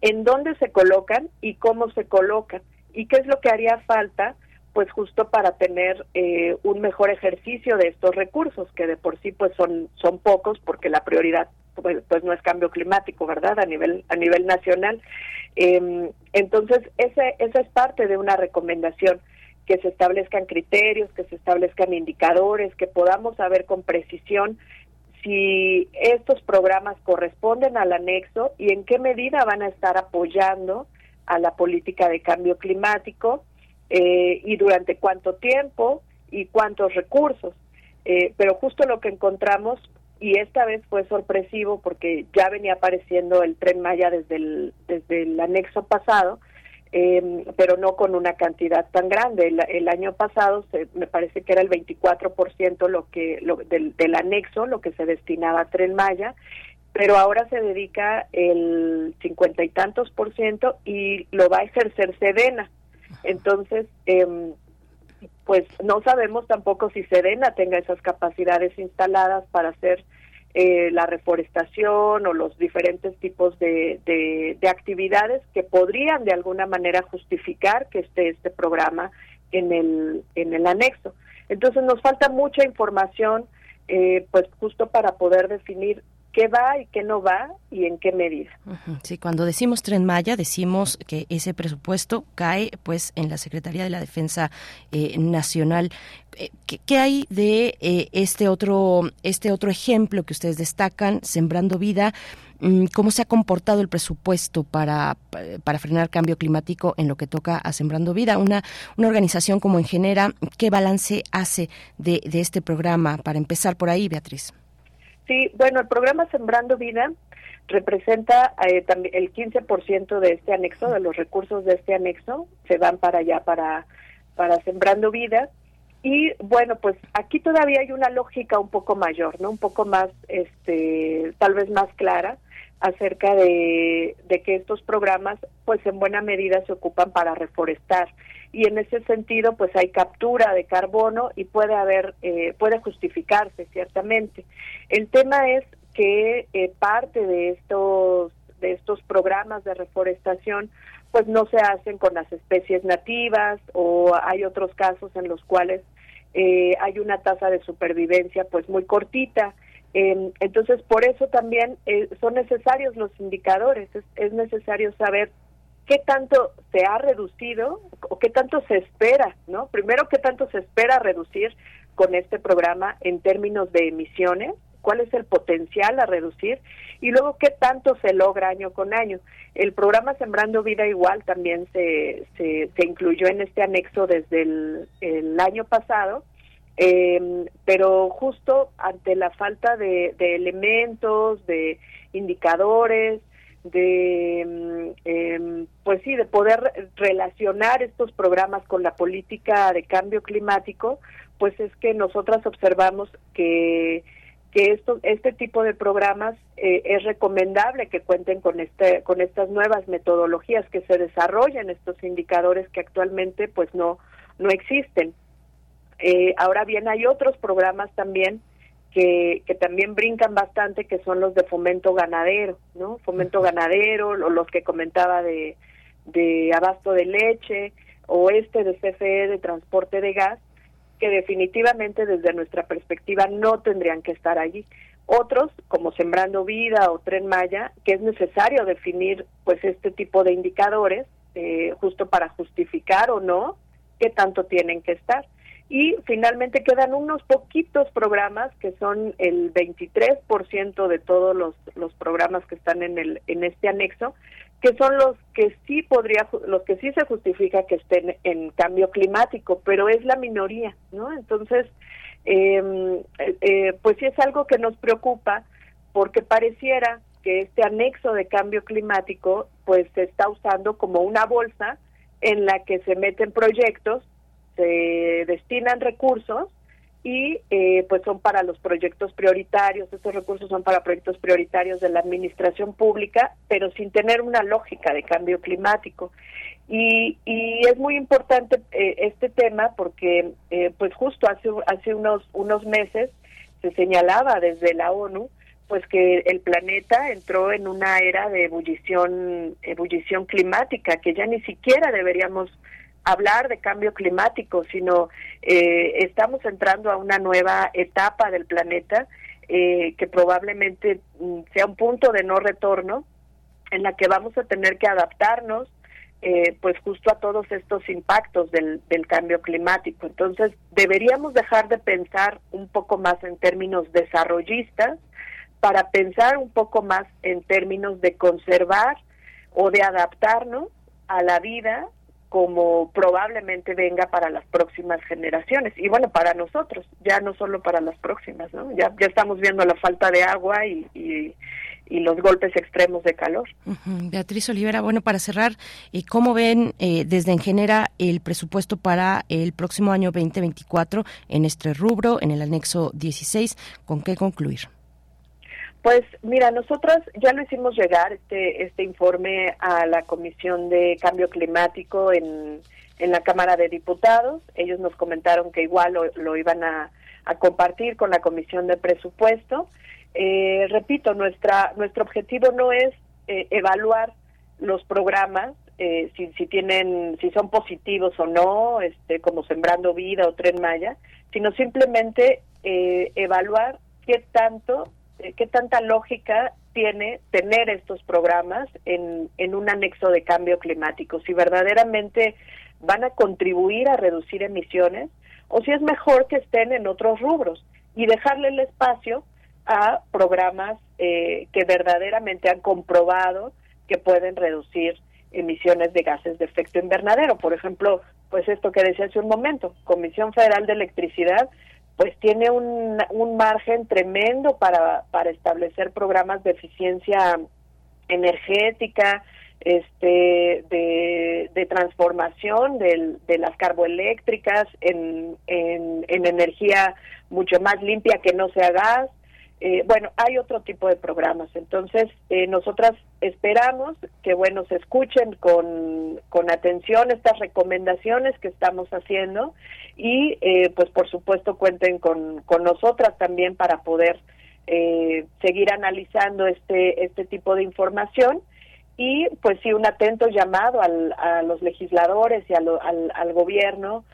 [0.00, 4.34] en dónde se colocan y cómo se colocan y qué es lo que haría falta
[4.72, 9.32] pues justo para tener eh, un mejor ejercicio de estos recursos que de por sí
[9.32, 13.66] pues son son pocos porque la prioridad pues, pues no es cambio climático verdad a
[13.66, 15.00] nivel a nivel nacional.
[15.56, 19.20] Eh, entonces ese esa es parte de una recomendación
[19.66, 24.58] que se establezcan criterios, que se establezcan indicadores, que podamos saber con precisión
[25.22, 30.86] si estos programas corresponden al anexo y en qué medida van a estar apoyando
[31.26, 33.44] a la política de cambio climático
[33.88, 37.54] eh, y durante cuánto tiempo y cuántos recursos.
[38.04, 39.80] Eh, pero justo lo que encontramos,
[40.18, 45.22] y esta vez fue sorpresivo porque ya venía apareciendo el tren Maya desde el, desde
[45.22, 46.40] el anexo pasado,
[46.92, 49.54] eh, pero no con una cantidad tan grande.
[49.68, 54.14] El, año pasado se, me parece que era el 24% lo que, lo, del, del
[54.14, 56.34] anexo, lo que se destinaba a Tren Maya,
[56.92, 62.16] pero ahora se dedica el cincuenta y tantos por ciento y lo va a ejercer
[62.18, 62.70] Sedena.
[63.24, 64.52] Entonces, eh,
[65.44, 70.04] pues no sabemos tampoco si Sedena tenga esas capacidades instaladas para hacer
[70.54, 77.00] eh, la reforestación o los diferentes tipos de, de, actividades que podrían de alguna manera
[77.02, 79.10] justificar que esté este programa
[79.50, 81.14] en el, en el anexo.
[81.48, 83.46] Entonces nos falta mucha información,
[83.88, 86.02] eh, pues justo para poder definir
[86.32, 88.50] qué va y qué no va y en qué medida.
[89.02, 93.90] Sí, cuando decimos Tren Maya, decimos que ese presupuesto cae pues en la Secretaría de
[93.90, 94.50] la Defensa
[94.90, 95.90] eh, Nacional.
[96.36, 96.50] Eh,
[96.86, 102.14] ¿Qué, hay de eh, este otro este otro ejemplo que ustedes destacan, Sembrando Vida?
[102.60, 105.16] Mm, ¿Cómo se ha comportado el presupuesto para,
[105.64, 108.38] para frenar cambio climático en lo que toca a Sembrando Vida?
[108.38, 108.62] Una,
[108.96, 111.68] una organización como en Genera, ¿qué balance hace
[111.98, 113.18] de este programa?
[113.18, 114.54] Para empezar por ahí, Beatriz.
[115.26, 117.12] Sí, bueno, el programa Sembrando Vida
[117.68, 122.98] representa eh, el 15% de este anexo, de los recursos de este anexo, se van
[122.98, 123.86] para allá, para,
[124.34, 125.48] para Sembrando Vida.
[126.02, 129.50] Y bueno, pues aquí todavía hay una lógica un poco mayor, ¿no?
[129.50, 132.38] Un poco más, este, tal vez más clara
[132.82, 138.08] acerca de, que estos programas, pues en buena medida se ocupan para reforestar.
[138.52, 143.66] Y en ese sentido pues hay captura de carbono y puede haber eh, puede justificarse
[143.72, 144.44] ciertamente.
[144.88, 145.64] El tema es
[145.94, 150.68] que eh, parte de estos de estos programas de reforestación
[151.12, 155.82] pues no se hacen con las especies nativas o hay otros casos en los cuales
[156.34, 159.54] eh, hay una tasa de supervivencia pues muy cortita
[159.94, 161.76] em, entonces por eso también
[162.20, 165.30] son necesarios los indicadores es necesario saber
[165.86, 169.66] qué tanto se ha reducido o qué tanto se espera, ¿no?
[169.68, 171.54] Primero, qué tanto se espera reducir
[171.94, 176.58] con este programa en términos de emisiones, cuál es el potencial a reducir
[177.00, 179.18] y luego qué tanto se logra año con año.
[179.54, 185.64] El programa Sembrando Vida Igual también se, se, incluyó en este anexo desde el, año
[185.64, 186.24] pasado,
[186.76, 191.78] em, pero justo ante la falta de elementos, de
[192.12, 193.20] indicadores,
[193.64, 200.98] de em, pues sí de poder relacionar estos programas con la política de cambio climático
[201.38, 204.04] pues es que nosotras observamos que
[204.50, 209.48] que esto, este tipo de programas eh, es recomendable que cuenten con este con estas
[209.48, 213.98] nuevas metodologías que se desarrollen estos indicadores que actualmente pues no
[214.38, 215.14] no existen
[216.02, 218.40] eh, ahora bien hay otros programas también
[218.92, 222.98] que, que también brincan bastante, que son los de fomento ganadero, ¿no?
[223.04, 225.56] Fomento ganadero, o los que comentaba de,
[226.06, 227.72] de abasto de leche,
[228.06, 230.40] o este de CFE de transporte de gas,
[230.98, 234.66] que definitivamente desde nuestra perspectiva no tendrían que estar allí.
[235.06, 240.32] Otros, como Sembrando Vida o Tren Maya, que es necesario definir pues este tipo de
[240.32, 243.56] indicadores, eh, justo para justificar o no
[243.98, 245.26] qué tanto tienen que estar
[245.72, 252.44] y finalmente quedan unos poquitos programas que son el 23% de todos los, los programas
[252.44, 254.14] que están en el en este anexo
[254.60, 258.90] que son los que sí podría los que sí se justifica que estén en cambio
[258.90, 261.66] climático pero es la minoría no entonces
[262.26, 263.00] em,
[263.40, 265.44] eh, pues sí es algo que nos preocupa
[265.94, 271.78] porque pareciera que este anexo de cambio climático pues se está usando como una bolsa
[272.22, 274.04] en la que se meten proyectos,
[274.56, 276.48] se destinan recursos
[277.04, 281.88] y eh, pues son para los proyectos prioritarios, estos recursos son para proyectos prioritarios de
[281.88, 286.12] la administración pública, pero sin tener una lógica de cambio climático.
[286.68, 292.28] Y, y es muy importante eh, este tema porque eh, pues justo hace, hace unos,
[292.32, 293.10] unos meses
[293.62, 295.28] se señalaba desde la ONU
[295.72, 301.40] pues que el planeta entró en una era de ebullición, ebullición climática, que ya ni
[301.40, 302.50] siquiera deberíamos
[303.04, 305.08] hablar de cambio climático, sino
[305.42, 309.08] eh, estamos entrando a una nueva etapa del planeta
[309.48, 313.04] eh, que probablemente mm, sea un punto de no retorno
[313.70, 315.68] en la que vamos a tener que adaptarnos
[316.24, 320.06] eh, pues justo a todos estos impactos del, del cambio climático.
[320.06, 325.00] Entonces deberíamos dejar de pensar un poco más en términos desarrollistas
[325.58, 328.98] para pensar un poco más en términos de conservar
[329.52, 330.68] o de adaptarnos
[331.08, 331.88] a la vida
[332.32, 335.74] como probablemente venga para las próximas generaciones.
[335.76, 339.62] Y bueno para nosotros ya no solo para las próximas no ya ya estamos viendo
[339.66, 341.34] la falta de agua y, y,
[341.90, 343.46] los golpes extremos de calor.
[343.84, 345.52] Beatriz Olivera bueno para cerrar
[345.92, 351.74] eh, cómo ven eh, desde Engenera el presupuesto para el próximo año 2024 en este
[351.74, 354.70] rubro en el anexo 16 con qué concluir
[355.82, 361.28] pues mira, nosotros ya lo hicimos llegar este este informe a la Comisión de Cambio
[361.28, 362.60] Climático en,
[362.98, 364.42] en la Cámara de Diputados.
[364.54, 366.90] Ellos nos comentaron que igual lo, iban a,
[367.40, 369.68] compartir con la Comisión de Presupuesto.
[370.14, 372.94] Eh, repito, nuestra nuestro objetivo no es
[373.26, 374.12] eh, evaluar
[374.60, 380.28] los programas eh, si, si tienen si son positivos o no, este como Sembrando Vida
[380.28, 380.96] o Tren Maya,
[381.32, 385.01] sino simplemente evaluar qué tanto eh,
[385.36, 391.32] qué tanta lógica tiene tener estos programas en, en un anexo de cambio climático, si
[391.32, 392.34] verdaderamente
[392.80, 395.10] van a contribuir a reducir emisiones
[395.48, 399.24] o si es mejor que estén en otros rubros y dejarle el espacio
[399.66, 403.52] a programas eh, que verdaderamente han comprobado
[403.86, 404.98] que pueden reducir
[405.30, 407.36] emisiones de gases de efecto invernadero.
[407.36, 411.48] Por ejemplo, pues esto que decía hace un momento, Comisión Federal de Electricidad
[412.02, 417.38] pues tiene un, un margen tremendo para, para establecer programas de eficiencia
[418.08, 419.22] energética,
[419.60, 426.96] este de, de transformación de las carboeléctricas en, en, energía
[427.30, 429.08] mucho más limpia que no sea gas,
[429.64, 431.48] eh, bueno, hay otro tipo de programas.
[431.54, 438.88] Entonces, eh, nosotras esperamos que, bueno, se escuchen con, con atención estas recomendaciones que estamos
[438.88, 439.54] haciendo
[439.96, 444.18] y, eh, pues, por supuesto, cuenten con, con nosotras también para poder
[445.40, 448.40] seguir analizando este, este tipo de información
[448.96, 452.68] y, pues, sí, un atento llamado al, a los legisladores y al,
[453.14, 454.04] al gobierno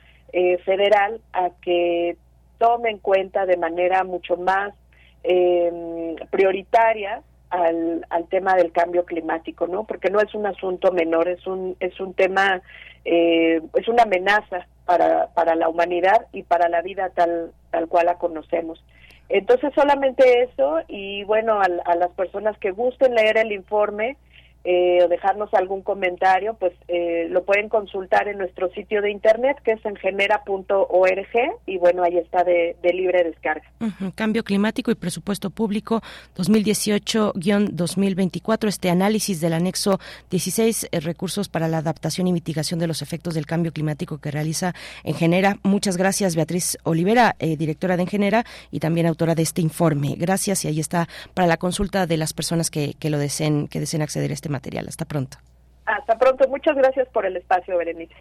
[0.65, 2.17] federal a que
[2.59, 4.75] tome en cuenta de manera mucho más
[5.25, 9.85] eh, prioritaria al, al tema del cambio climático, ¿no?
[9.85, 12.63] Porque no es un asunto menor, es un es un tema
[13.05, 18.07] eh, es una amenaza para para la humanidad y para la vida tal tal cual
[18.07, 18.85] la conocemos.
[19.31, 24.17] Entonces solamente eso y bueno a, a las personas que gusten leer el informe
[24.65, 29.57] eh, o dejarnos algún comentario, pues eh, lo pueden consultar en nuestro sitio de internet
[29.65, 31.29] que es engenera.org
[31.65, 33.71] y bueno, ahí está de, libre descarga.
[34.17, 36.03] Cambio climático y presupuesto público
[36.37, 43.01] 2018-2024, este análisis del anexo 16, eh, recursos para la adaptación y mitigación de los
[43.01, 44.75] efectos del cambio climático que realiza
[45.05, 45.59] Engenera.
[45.63, 50.17] Muchas gracias, Beatriz Olivera, directora de Engenera y también autora de este informe.
[50.19, 53.79] Gracias y ahí está para la consulta de las personas que, que lo deseen, que
[53.81, 54.87] deseen acceder a este material.
[54.89, 55.39] Hasta pronto.
[55.87, 56.49] Hasta pronto.
[56.49, 58.15] Muchas gracias por el espacio, Berenice.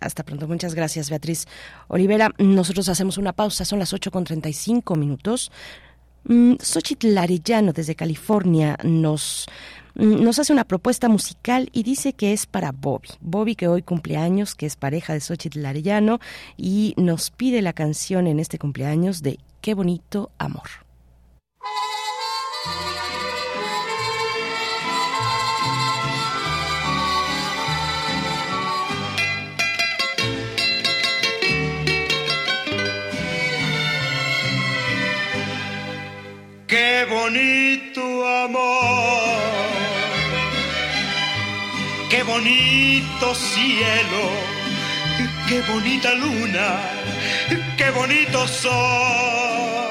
[0.00, 0.48] Hasta pronto.
[0.48, 1.46] Muchas gracias, Beatriz
[1.88, 2.30] Olivera.
[2.38, 3.64] Nosotros hacemos una pausa.
[3.64, 5.52] Son las 8 con 35 minutos.
[6.24, 9.46] Mm, Xochitl Arellano, desde California, nos
[9.94, 13.08] mm, nos hace una propuesta musical y dice que es para Bobby.
[13.20, 16.20] Bobby que hoy cumpleaños, que es pareja de Xochitl Arellano
[16.56, 20.81] y nos pide la canción en este cumpleaños de Qué bonito amor.
[37.32, 39.22] Bonito amor,
[42.10, 44.24] qué bonito cielo,
[45.48, 46.80] qué bonita luna,
[47.78, 49.88] qué bonito sol,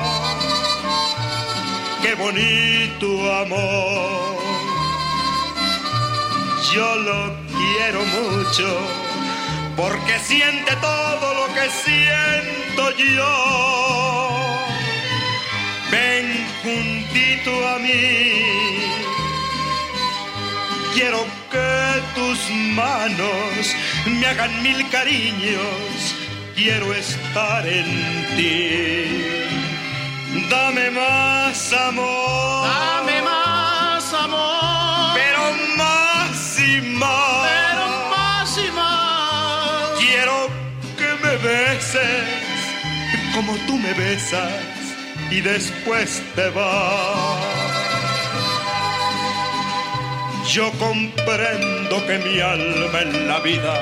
[2.04, 3.08] qué bonito
[3.42, 4.38] amor.
[6.74, 8.70] Yo lo quiero mucho
[9.76, 14.01] porque siente todo lo que siento yo.
[17.92, 18.82] Mí.
[20.94, 26.16] Quiero que tus manos me hagan mil cariños.
[26.56, 27.88] Quiero estar en
[28.36, 29.32] ti.
[30.50, 32.68] Dame más amor.
[32.68, 35.14] Dame más amor.
[35.16, 35.42] Pero
[35.78, 37.48] más y más.
[37.50, 37.86] Pero
[38.16, 40.00] más y más.
[40.00, 40.50] Quiero
[40.98, 42.42] que me beses
[43.36, 44.52] como tú me besas
[45.30, 47.51] y después te vas.
[50.54, 53.74] Yo comprendo que mi alma en la vida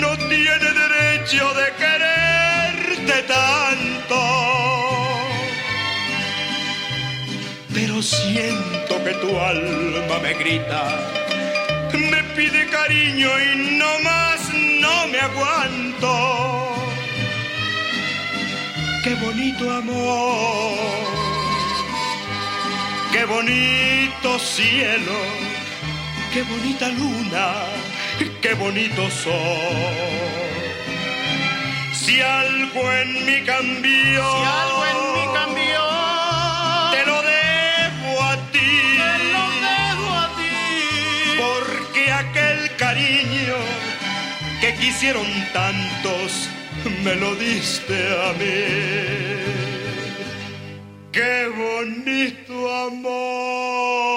[0.00, 4.20] no tiene derecho de quererte tanto.
[7.74, 10.82] Pero siento que tu alma me grita,
[11.92, 14.38] me pide cariño y no más
[14.80, 16.76] no me aguanto.
[19.02, 20.78] Qué bonito amor,
[23.10, 25.55] qué bonito cielo,
[26.36, 27.46] qué bonita luna,
[28.42, 29.32] qué bonito sol.
[31.94, 35.82] Si algo en mí cambió, Si algo en mí cambió,
[36.94, 38.74] te lo debo a ti.
[39.00, 40.56] te lo dejo a ti.
[41.42, 43.58] Porque aquel cariño
[44.60, 46.50] que quisieron tantos
[47.02, 47.96] me lo diste
[48.26, 48.60] a mí.
[51.12, 52.54] Qué bonito
[52.88, 54.16] amor.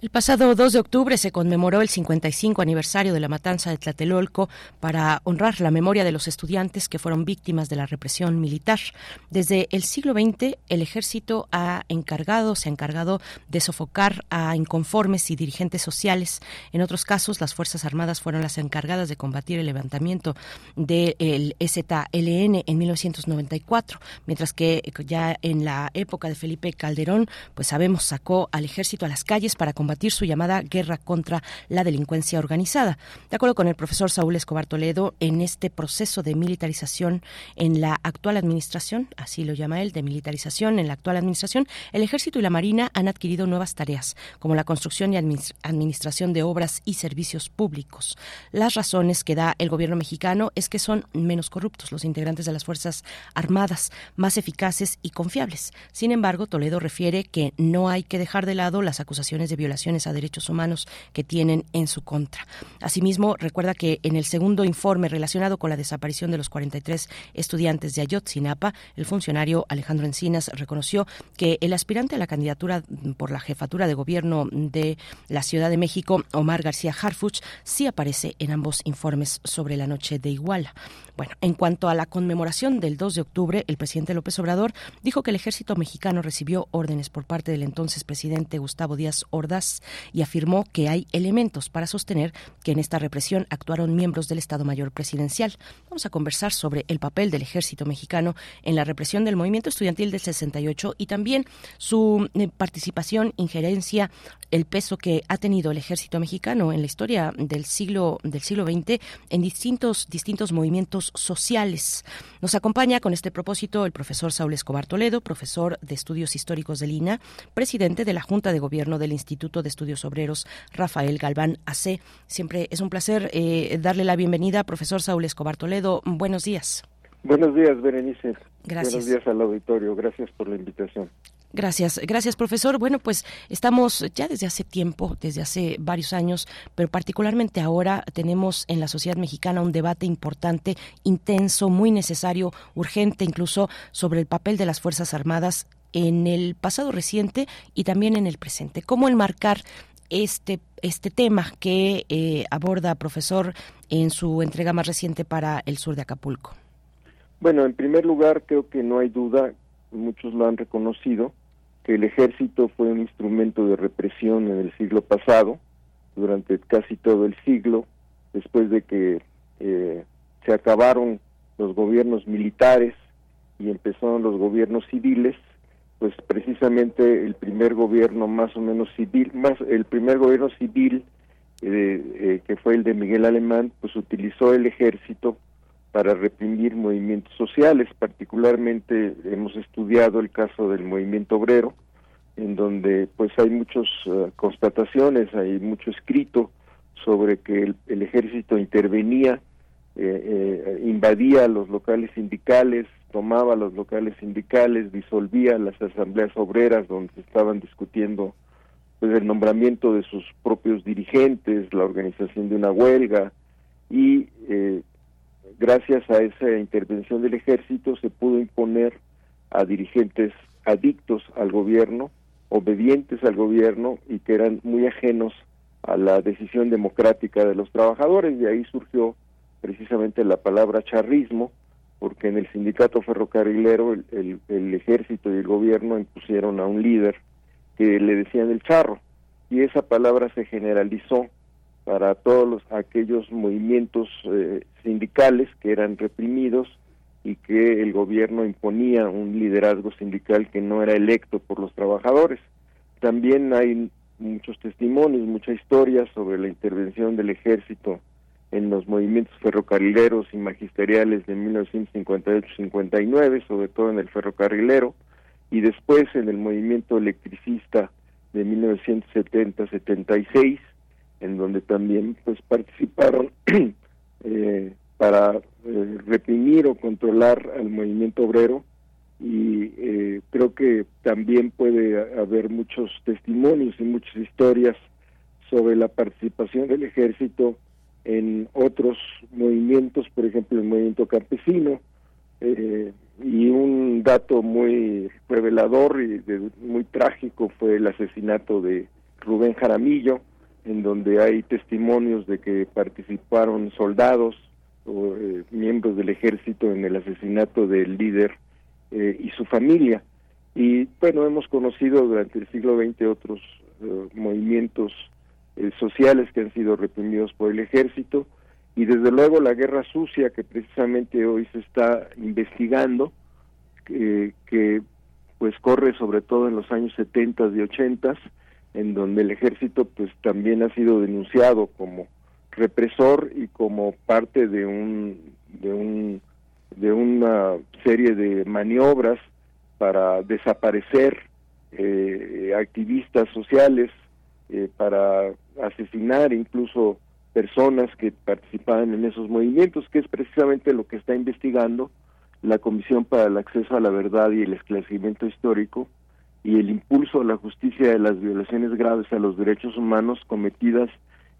[0.00, 4.48] El pasado 2 de octubre se conmemoró el 55 aniversario de la matanza de Tlatelolco
[4.78, 8.78] para honrar la memoria de los estudiantes que fueron víctimas de la represión militar.
[9.30, 15.32] Desde el siglo XX, el ejército ha encargado, se ha encargado de sofocar a inconformes
[15.32, 16.42] y dirigentes sociales.
[16.70, 20.36] En otros casos, las Fuerzas Armadas fueron las encargadas de combatir el levantamiento
[20.76, 27.26] del ZLN en 1994, mientras que ya en la época de Felipe Calderón,
[27.56, 31.84] pues sabemos, sacó al ejército a las calles para combatir su llamada guerra contra la
[31.84, 32.98] delincuencia organizada.
[33.30, 37.22] De acuerdo con el profesor Saúl Escobar Toledo, en este proceso de militarización
[37.56, 42.02] en la actual administración, así lo llama él, de militarización en la actual administración, el
[42.02, 46.42] ejército y la marina han adquirido nuevas tareas, como la construcción y adminis- administración de
[46.42, 48.16] obras y servicios públicos.
[48.52, 52.52] Las razones que da el gobierno mexicano es que son menos corruptos los integrantes de
[52.52, 53.04] las Fuerzas
[53.34, 55.72] Armadas, más eficaces y confiables.
[55.92, 59.56] Sin embargo, Toledo refiere que no hay que dejar de lado las acusaciones de
[60.06, 62.46] a derechos humanos que tienen en su contra.
[62.80, 67.94] Asimismo, recuerda que en el segundo informe relacionado con la desaparición de los 43 estudiantes
[67.94, 71.06] de Ayotzinapa, el funcionario Alejandro Encinas reconoció
[71.36, 72.82] que el aspirante a la candidatura
[73.16, 74.98] por la jefatura de gobierno de
[75.28, 80.18] la Ciudad de México, Omar García Harfuch, sí aparece en ambos informes sobre la noche
[80.18, 80.74] de Iguala.
[81.16, 84.72] Bueno, en cuanto a la conmemoración del 2 de octubre, el presidente López Obrador
[85.02, 89.67] dijo que el ejército mexicano recibió órdenes por parte del entonces presidente Gustavo Díaz Ordaz
[90.12, 92.32] y afirmó que hay elementos para sostener
[92.62, 95.56] que en esta represión actuaron miembros del Estado Mayor Presidencial.
[95.88, 100.10] Vamos a conversar sobre el papel del ejército mexicano en la represión del movimiento estudiantil
[100.10, 101.44] del 68 y también
[101.78, 104.10] su eh, participación, injerencia,
[104.50, 108.64] el peso que ha tenido el ejército mexicano en la historia del siglo del siglo
[108.64, 109.00] XX
[109.30, 112.04] en distintos distintos movimientos sociales.
[112.40, 116.92] Nos acompaña con este propósito el profesor Saúl Escobar Toledo, profesor de Estudios Históricos del
[116.92, 117.20] INA,
[117.54, 122.00] presidente de la Junta de Gobierno del Instituto de Estudios Obreros Rafael Galván AC.
[122.26, 126.02] Siempre es un placer eh, darle la bienvenida, profesor Saúl Escobar Toledo.
[126.04, 126.82] Buenos días.
[127.22, 128.34] Buenos días, Berenice.
[128.64, 128.94] Gracias.
[128.94, 129.94] Buenos días al auditorio.
[129.96, 131.10] Gracias por la invitación.
[131.52, 132.78] Gracias, gracias profesor.
[132.78, 138.64] Bueno, pues estamos ya desde hace tiempo, desde hace varios años, pero particularmente ahora tenemos
[138.68, 144.58] en la sociedad mexicana un debate importante, intenso, muy necesario, urgente incluso sobre el papel
[144.58, 148.82] de las Fuerzas Armadas en el pasado reciente y también en el presente.
[148.82, 149.58] ¿Cómo enmarcar
[150.10, 153.54] este, este tema que eh, aborda, profesor,
[153.90, 156.54] en su entrega más reciente para el sur de Acapulco?
[157.40, 159.52] Bueno, en primer lugar, creo que no hay duda,
[159.92, 161.32] muchos lo han reconocido,
[161.84, 165.58] que el ejército fue un instrumento de represión en el siglo pasado,
[166.16, 167.86] durante casi todo el siglo,
[168.32, 169.22] después de que
[169.60, 170.04] eh,
[170.44, 171.20] se acabaron
[171.58, 172.94] los gobiernos militares
[173.58, 175.36] y empezaron los gobiernos civiles,
[175.98, 181.04] pues precisamente el primer gobierno más o menos civil, más el primer gobierno civil
[181.60, 185.36] eh, eh, que fue el de Miguel Alemán, pues utilizó el ejército
[185.90, 191.74] para reprimir movimientos sociales, particularmente hemos estudiado el caso del movimiento obrero,
[192.36, 196.52] en donde pues hay muchas eh, constataciones, hay mucho escrito
[197.04, 199.40] sobre que el, ejército intervenía,
[200.84, 207.60] invadía los locales sindicales, tomaba los locales sindicales, disolvía las asambleas obreras donde se estaban
[207.60, 208.34] discutiendo
[209.00, 213.32] pues el nombramiento de sus propios dirigentes, la organización de una huelga
[213.90, 214.82] y eh,
[215.58, 218.94] gracias a esa intervención del ejército se pudo imponer
[219.50, 220.32] a dirigentes
[220.64, 222.10] adictos al gobierno,
[222.48, 225.32] obedientes al gobierno y que eran muy ajenos
[225.82, 228.38] a la decisión democrática de los trabajadores.
[228.38, 229.14] De ahí surgió
[229.60, 231.50] precisamente la palabra charrismo,
[231.98, 237.16] porque en el sindicato ferrocarrilero el, el, ejército y el gobierno impusieron a un líder
[237.76, 239.00] que le decían el charro
[239.50, 241.26] y esa palabra se generalizó
[241.84, 246.68] para todos los, aquellos movimientos eh, sindicales que eran reprimidos
[247.24, 252.40] y que el gobierno imponía un liderazgo sindical que no era electo por los trabajadores.
[253.00, 258.00] También hay muchos testimonios, mucha historia sobre la intervención del ejército
[258.50, 264.94] en los movimientos ferrocarrileros y magisteriales de 1958-59, sobre todo en el ferrocarrilero,
[265.50, 267.90] y después en el movimiento electricista
[268.32, 270.58] de 1970-76,
[271.20, 273.30] en donde también pues participaron
[274.24, 278.64] eh, para eh, reprimir o controlar al movimiento obrero
[279.20, 284.76] y eh, creo que también puede haber muchos testimonios y muchas historias
[285.50, 287.58] sobre la participación del ejército
[288.04, 288.96] en otros
[289.32, 291.80] movimientos, por ejemplo el movimiento campesino,
[292.40, 292.92] eh,
[293.22, 296.22] y un dato muy revelador y
[296.60, 298.86] muy trágico fue el asesinato de
[299.20, 300.20] Rubén Jaramillo,
[300.64, 304.36] en donde hay testimonios de que participaron soldados
[304.86, 308.32] o eh, miembros del ejército en el asesinato del líder
[308.92, 310.02] eh, y su familia.
[310.54, 313.40] Y bueno, hemos conocido durante el siglo XX otros
[314.14, 314.92] movimientos
[315.58, 318.26] eh, sociales que han sido reprimidos por el ejército.
[318.76, 323.12] Y desde luego la guerra sucia que precisamente hoy se está investigando
[323.86, 324.82] que
[325.38, 328.14] pues corre sobre todo en los años 70 y 80
[328.74, 332.06] en donde el ejército pues también ha sido denunciado como
[332.52, 336.20] represor y como parte de un de un
[336.76, 337.54] de una
[337.84, 339.18] serie de maniobras
[339.78, 341.18] para desaparecer
[341.72, 343.90] eh, activistas sociales
[344.50, 346.98] eh, para asesinar incluso
[347.32, 351.90] personas que participaban en esos movimientos, que es precisamente lo que está investigando
[352.42, 355.88] la Comisión para el Acceso a la Verdad y el Esclarecimiento Histórico
[356.44, 360.88] y el impulso a la justicia de las violaciones graves a los derechos humanos cometidas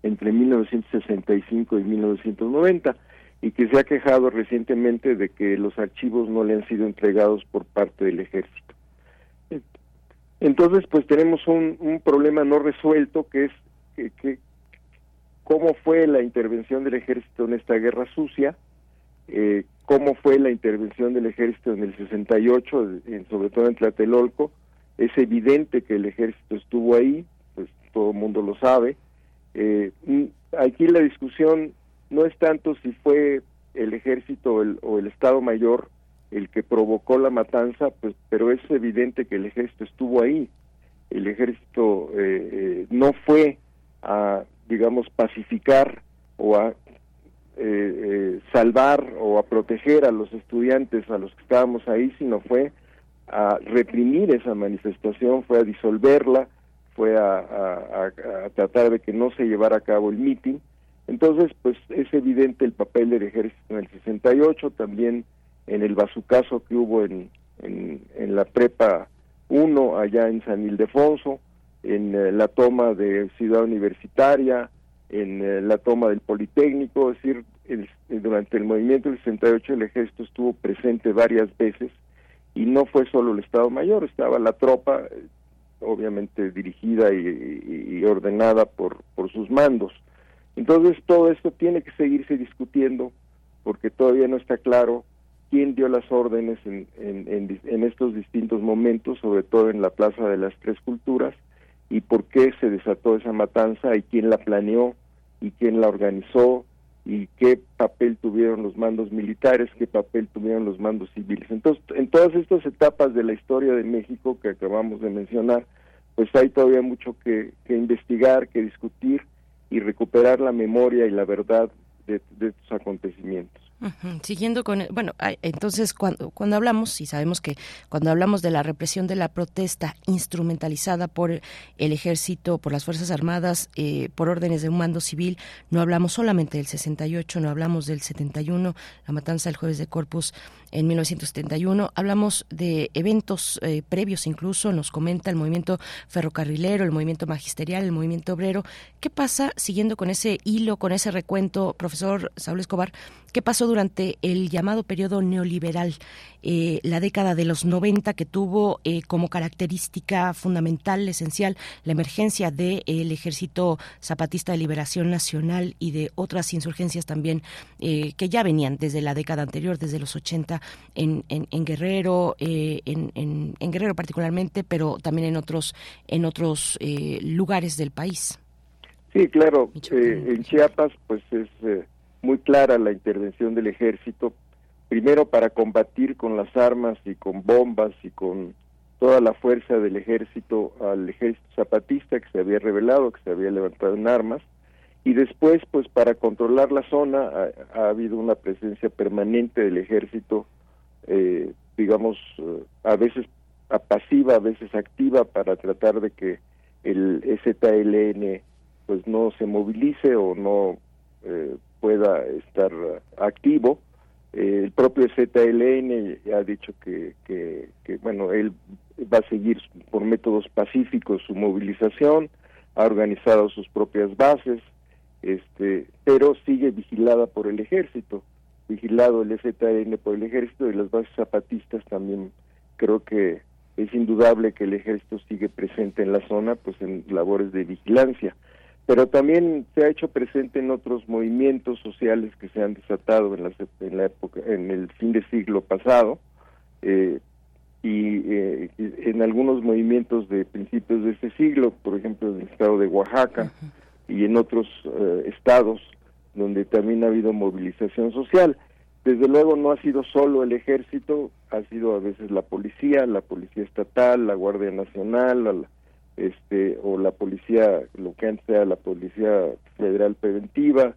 [0.03, 2.97] entre 1965 y 1990
[3.41, 7.45] y que se ha quejado recientemente de que los archivos no le han sido entregados
[7.45, 8.75] por parte del ejército.
[10.41, 13.53] Entonces, pues tenemos un, un problema no resuelto que es
[13.97, 14.39] que,
[15.45, 18.57] cómo fue la intervención del ejército en esta guerra sucia,
[19.29, 23.01] eh, cómo fue la intervención del ejército en el 68,
[23.31, 24.53] sobre todo en Tlatelolco.
[24.99, 27.25] Es evidente que el ejército estuvo ahí,
[27.55, 28.97] pues todo el mundo lo sabe.
[29.55, 29.91] Eh,
[30.59, 31.73] aquí la discusión
[32.11, 33.41] no es tanto si fue
[33.75, 35.89] el ejército el, o el Estado Mayor
[36.31, 40.49] el que provocó la matanza, pues, pero es evidente que el ejército estuvo ahí.
[41.11, 43.59] El ejército eh, eh, no fue
[44.03, 46.03] a, digamos, pacificar
[46.37, 46.75] o a
[47.57, 52.73] eh, salvar o a proteger a los estudiantes, a los que estábamos ahí, sino fue
[53.29, 56.49] a reprimir esa manifestación, fue a disolverla,
[56.95, 60.61] fue a, a, tratar de que no se llevara a cabo el mitin.
[61.07, 65.25] Entonces, pues es evidente el papel del ejército en el 68, también
[65.69, 67.31] en el bazucazo que hubo en,
[67.63, 69.09] en, la prepa
[69.49, 71.41] 1 allá en San Ildefonso,
[71.83, 74.71] en eh, la toma de Ciudad Universitaria,
[75.11, 77.45] en eh, la toma del Politécnico, es decir,
[78.09, 81.91] durante el movimiento del 68 el ejército estuvo presente varias veces
[82.55, 85.03] y no fue solo el Estado Mayor, estaba la tropa,
[85.81, 89.93] obviamente dirigida y, ordenada por, por sus mandos.
[90.57, 93.13] Entonces todo esto tiene que seguirse discutiendo
[93.65, 95.05] porque todavía no está claro
[95.51, 100.55] quién dio las órdenes en, estos distintos momentos, sobre todo en la Plaza de las
[100.61, 101.35] Tres Culturas,
[101.91, 104.95] y por qué se desató esa matanza y quién la planeó
[105.41, 106.67] y quién la organizó
[107.07, 111.51] y qué papel tuvieron los mandos militares, qué papel tuvieron los mandos civiles.
[111.51, 115.65] Entonces, en todas estas etapas de la historia de México que acabamos de mencionar,
[116.15, 119.23] pues hay todavía mucho que, que investigar, que discutir
[119.71, 121.71] y recuperar la memoria y la verdad
[122.07, 123.68] de estos acontecimientos.
[124.23, 127.57] Siguiendo con, bueno, entonces cuando, cuando hablamos, y sabemos que
[127.89, 133.13] cuando hablamos de la represión de la protesta instrumentalizada por el ejército, por las Fuerzas
[133.13, 135.39] Armadas, eh, por órdenes de un mando civil,
[135.71, 138.75] no hablamos solamente del 68, no hablamos del 71,
[139.07, 140.35] la matanza del jueves de Corpus
[140.73, 141.91] en 1971.
[141.95, 145.79] Hablamos de eventos eh, previos incluso, nos comenta el movimiento
[146.09, 148.65] ferrocarrilero, el movimiento magisterial, el movimiento obrero.
[148.99, 152.93] ¿Qué pasa, siguiendo con ese hilo, con ese recuento, profesor Saúl Escobar,
[153.33, 155.95] qué pasó durante el llamado periodo neoliberal,
[156.43, 162.51] eh, la década de los 90 que tuvo eh, como característica fundamental, esencial, la emergencia
[162.51, 167.43] del ejército zapatista de liberación nacional y de otras insurgencias también
[167.79, 170.61] que ya venían desde la década anterior, desde los 80
[170.95, 175.75] en, en, Guerrero, eh, en, en, Guerrero particularmente, pero también en otros,
[176.07, 178.39] en otros eh, lugares del país.
[179.13, 179.71] Sí, claro.
[179.91, 181.49] Eh, en Chiapas, pues es
[182.59, 184.33] clara la intervención del ejército,
[184.89, 188.53] primero para combatir con las armas y con bombas y con
[188.99, 193.53] toda la fuerza del ejército al ejército zapatista que se había revelado, que se había
[193.53, 194.43] levantado en armas,
[195.05, 197.31] y después pues para controlar la zona
[197.77, 200.45] ha, habido una presencia permanente del ejército
[201.07, 203.25] eh, digamos eh, a veces
[203.87, 206.41] pasiva a veces activa para tratar de que
[206.83, 208.43] el ZLN
[208.87, 210.77] pues no se movilice o no
[211.23, 212.73] eh, pueda estar
[213.19, 213.79] activo.
[214.33, 217.15] El propio ZLN ha dicho que,
[218.03, 218.53] bueno él
[219.13, 219.59] va a seguir
[219.91, 222.29] por métodos pacíficos su movilización
[222.75, 224.61] ha organizado sus propias bases
[225.23, 228.23] este, pero sigue vigilada por el ejército,
[228.69, 232.31] vigilado el FTN por el ejército y las bases zapatistas también.
[232.77, 233.43] Creo que
[233.77, 238.37] es indudable que el ejército sigue presente en la zona pues en labores de vigilancia
[238.89, 243.43] pero también se ha hecho presente en otros movimientos sociales que se han desatado en
[243.43, 246.19] la, en la época en el fin de siglo pasado
[246.81, 247.21] eh,
[247.83, 252.79] y eh, en algunos movimientos de principios de este siglo por ejemplo en el estado
[252.79, 253.53] de Oaxaca
[254.09, 255.83] y en otros eh, estados
[256.35, 258.57] donde también ha habido movilización social.
[259.05, 263.21] Desde luego no ha sido solo el ejército, ha sido a veces la policía, la
[263.21, 265.67] policía estatal, la Guardia Nacional,
[266.19, 269.47] este o la policía, lo que antes era la policía
[269.77, 270.95] federal preventiva,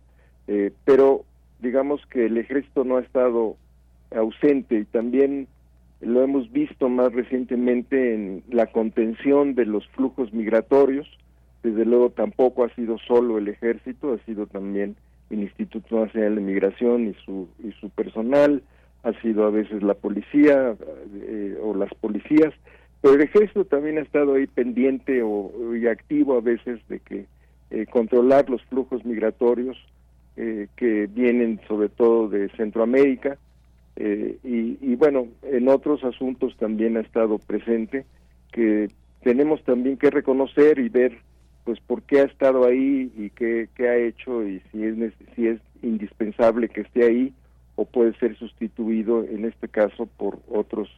[0.48, 1.24] eh, pero
[1.60, 3.56] digamos que el ejército no ha estado
[4.12, 5.48] ausente y también
[6.02, 11.08] lo hemos visto más recientemente en la contención de los flujos migratorios,
[11.64, 14.96] desde luego tampoco ha sido solo el ejército, ha sido también
[15.30, 18.64] el Instituto Nacional de Migración y su, y su personal,
[19.04, 20.76] ha sido a veces la policía
[21.14, 22.54] eh, o las policías,
[23.02, 27.26] pero el ejército también ha estado ahí pendiente o, y activo a veces de que
[27.72, 29.78] eh, controlar los flujos migratorios
[30.38, 33.38] eh, que vienen sobre todo de Centroamérica
[33.98, 38.06] y, y bueno, en otros asuntos también ha estado presente
[38.52, 38.88] que
[39.22, 41.20] tenemos también que reconocer y ver
[41.64, 44.96] pues por qué ha estado ahí y qué, qué ha hecho y si es,
[45.36, 47.34] si es indispensable que esté ahí
[47.76, 50.90] o puede ser sustituido en este caso por otros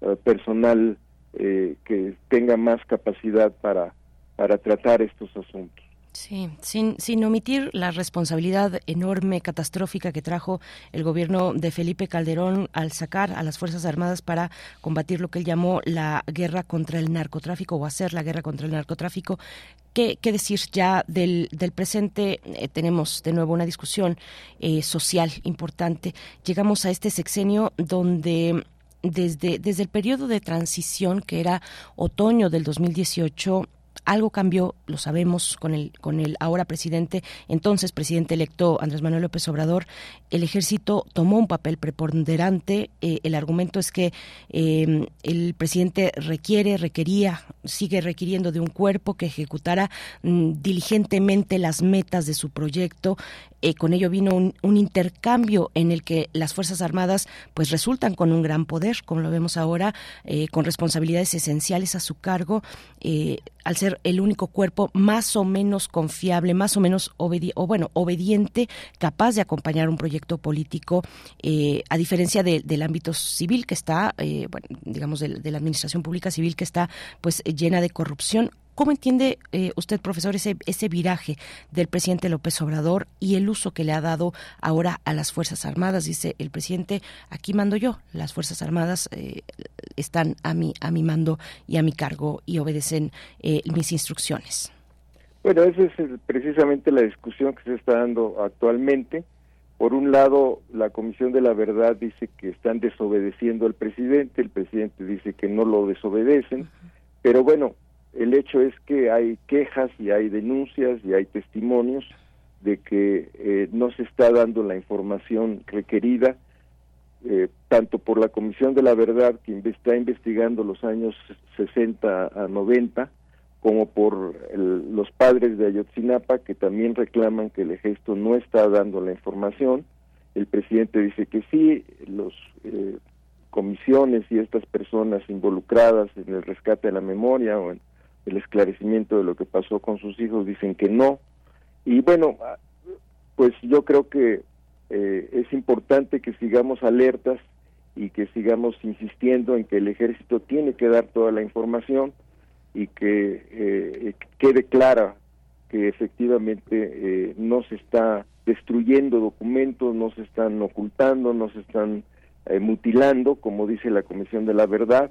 [0.00, 0.98] eh, personal
[1.34, 3.94] eh, que tenga más capacidad para,
[4.36, 5.84] para tratar estos asuntos.
[6.12, 10.60] Sí, sin, sin omitir la responsabilidad enorme, catastrófica que trajo
[10.90, 14.50] el gobierno de Felipe Calderón al sacar a las Fuerzas Armadas para
[14.80, 18.66] combatir lo que él llamó la guerra contra el narcotráfico o hacer la guerra contra
[18.66, 19.38] el narcotráfico.
[19.92, 22.40] ¿Qué, qué decir ya del, del presente?
[22.44, 24.16] Eh, tenemos de nuevo una discusión
[24.58, 26.14] eh, social importante.
[26.44, 28.64] Llegamos a este sexenio donde
[29.10, 31.62] desde, desde el periodo de transición, que era
[31.96, 33.68] otoño del 2018,
[34.08, 39.22] algo cambió, lo sabemos con el con el ahora presidente, entonces presidente electo Andrés Manuel
[39.22, 39.86] López Obrador,
[40.30, 42.90] el ejército tomó un papel preponderante.
[43.00, 44.12] Eh, el argumento es que
[44.48, 49.90] em, el presidente requiere, requería, sigue requiriendo de un cuerpo que ejecutara
[50.22, 53.16] mm, diligentemente las metas de su proyecto.
[53.60, 58.14] Eh, con ello vino un, un, intercambio en el que las Fuerzas Armadas pues resultan
[58.14, 59.94] con un gran poder, como lo vemos ahora,
[60.24, 62.62] eh, con responsabilidades esenciales a su cargo,
[63.68, 67.90] al ser el único cuerpo más o menos confiable, más o menos obedi o bueno,
[67.92, 68.66] obediente,
[68.96, 71.02] capaz de acompañar un proyecto político,
[71.42, 76.02] eh, a diferencia de, del ámbito civil que está, bueno, digamos, de, de la administración
[76.02, 76.88] pública civil que está
[77.20, 81.34] pues llena de corrupción ¿Cómo entiende eh, usted, profesor, ese, ese viraje
[81.72, 84.32] del presidente López Obrador y el uso que le ha dado
[84.62, 86.04] ahora a las Fuerzas Armadas?
[86.04, 89.40] Dice el presidente, aquí mando yo, las Fuerzas Armadas eh,
[89.96, 93.10] están a mi, a mi mando y a mi cargo y obedecen
[93.42, 94.72] eh, mis instrucciones.
[95.42, 99.24] Bueno, esa es precisamente la discusión que se está dando actualmente.
[99.76, 104.50] Por un lado, la Comisión de la Verdad dice que están desobedeciendo al presidente, el
[104.50, 106.68] presidente dice que no lo desobedecen,
[107.22, 107.74] pero bueno,
[108.18, 112.04] el hecho es que hay quejas y hay denuncias y hay testimonios
[112.60, 116.36] de que eh, no se está dando la información requerida,
[117.24, 121.14] eh, tanto por la Comisión de la Verdad, que está investigando los años
[121.56, 123.08] 60 a 90,
[123.60, 129.00] como por los padres de Ayotzinapa, que también reclaman que el ejército no está dando
[129.00, 129.84] la información.
[130.34, 132.34] El presidente dice que sí, los
[132.64, 132.98] eh,
[133.50, 137.80] comisiones y estas personas involucradas en el rescate de la memoria o en
[138.28, 141.18] el esclarecimiento de lo que pasó con sus hijos, dicen que no.
[141.84, 142.56] Y bueno, ah,
[143.36, 144.42] pues yo creo que
[144.90, 147.38] eh, es importante que sigamos alertas
[147.94, 152.12] y que sigamos insistiendo en que el ejército tiene que dar toda la información
[152.74, 155.16] y que eh, quede clara
[155.68, 162.04] que efectivamente eh, no se está destruyendo documentos, no se están ocultando, no se están
[162.60, 165.10] mutilando, como dice la Comisión de la Verdad.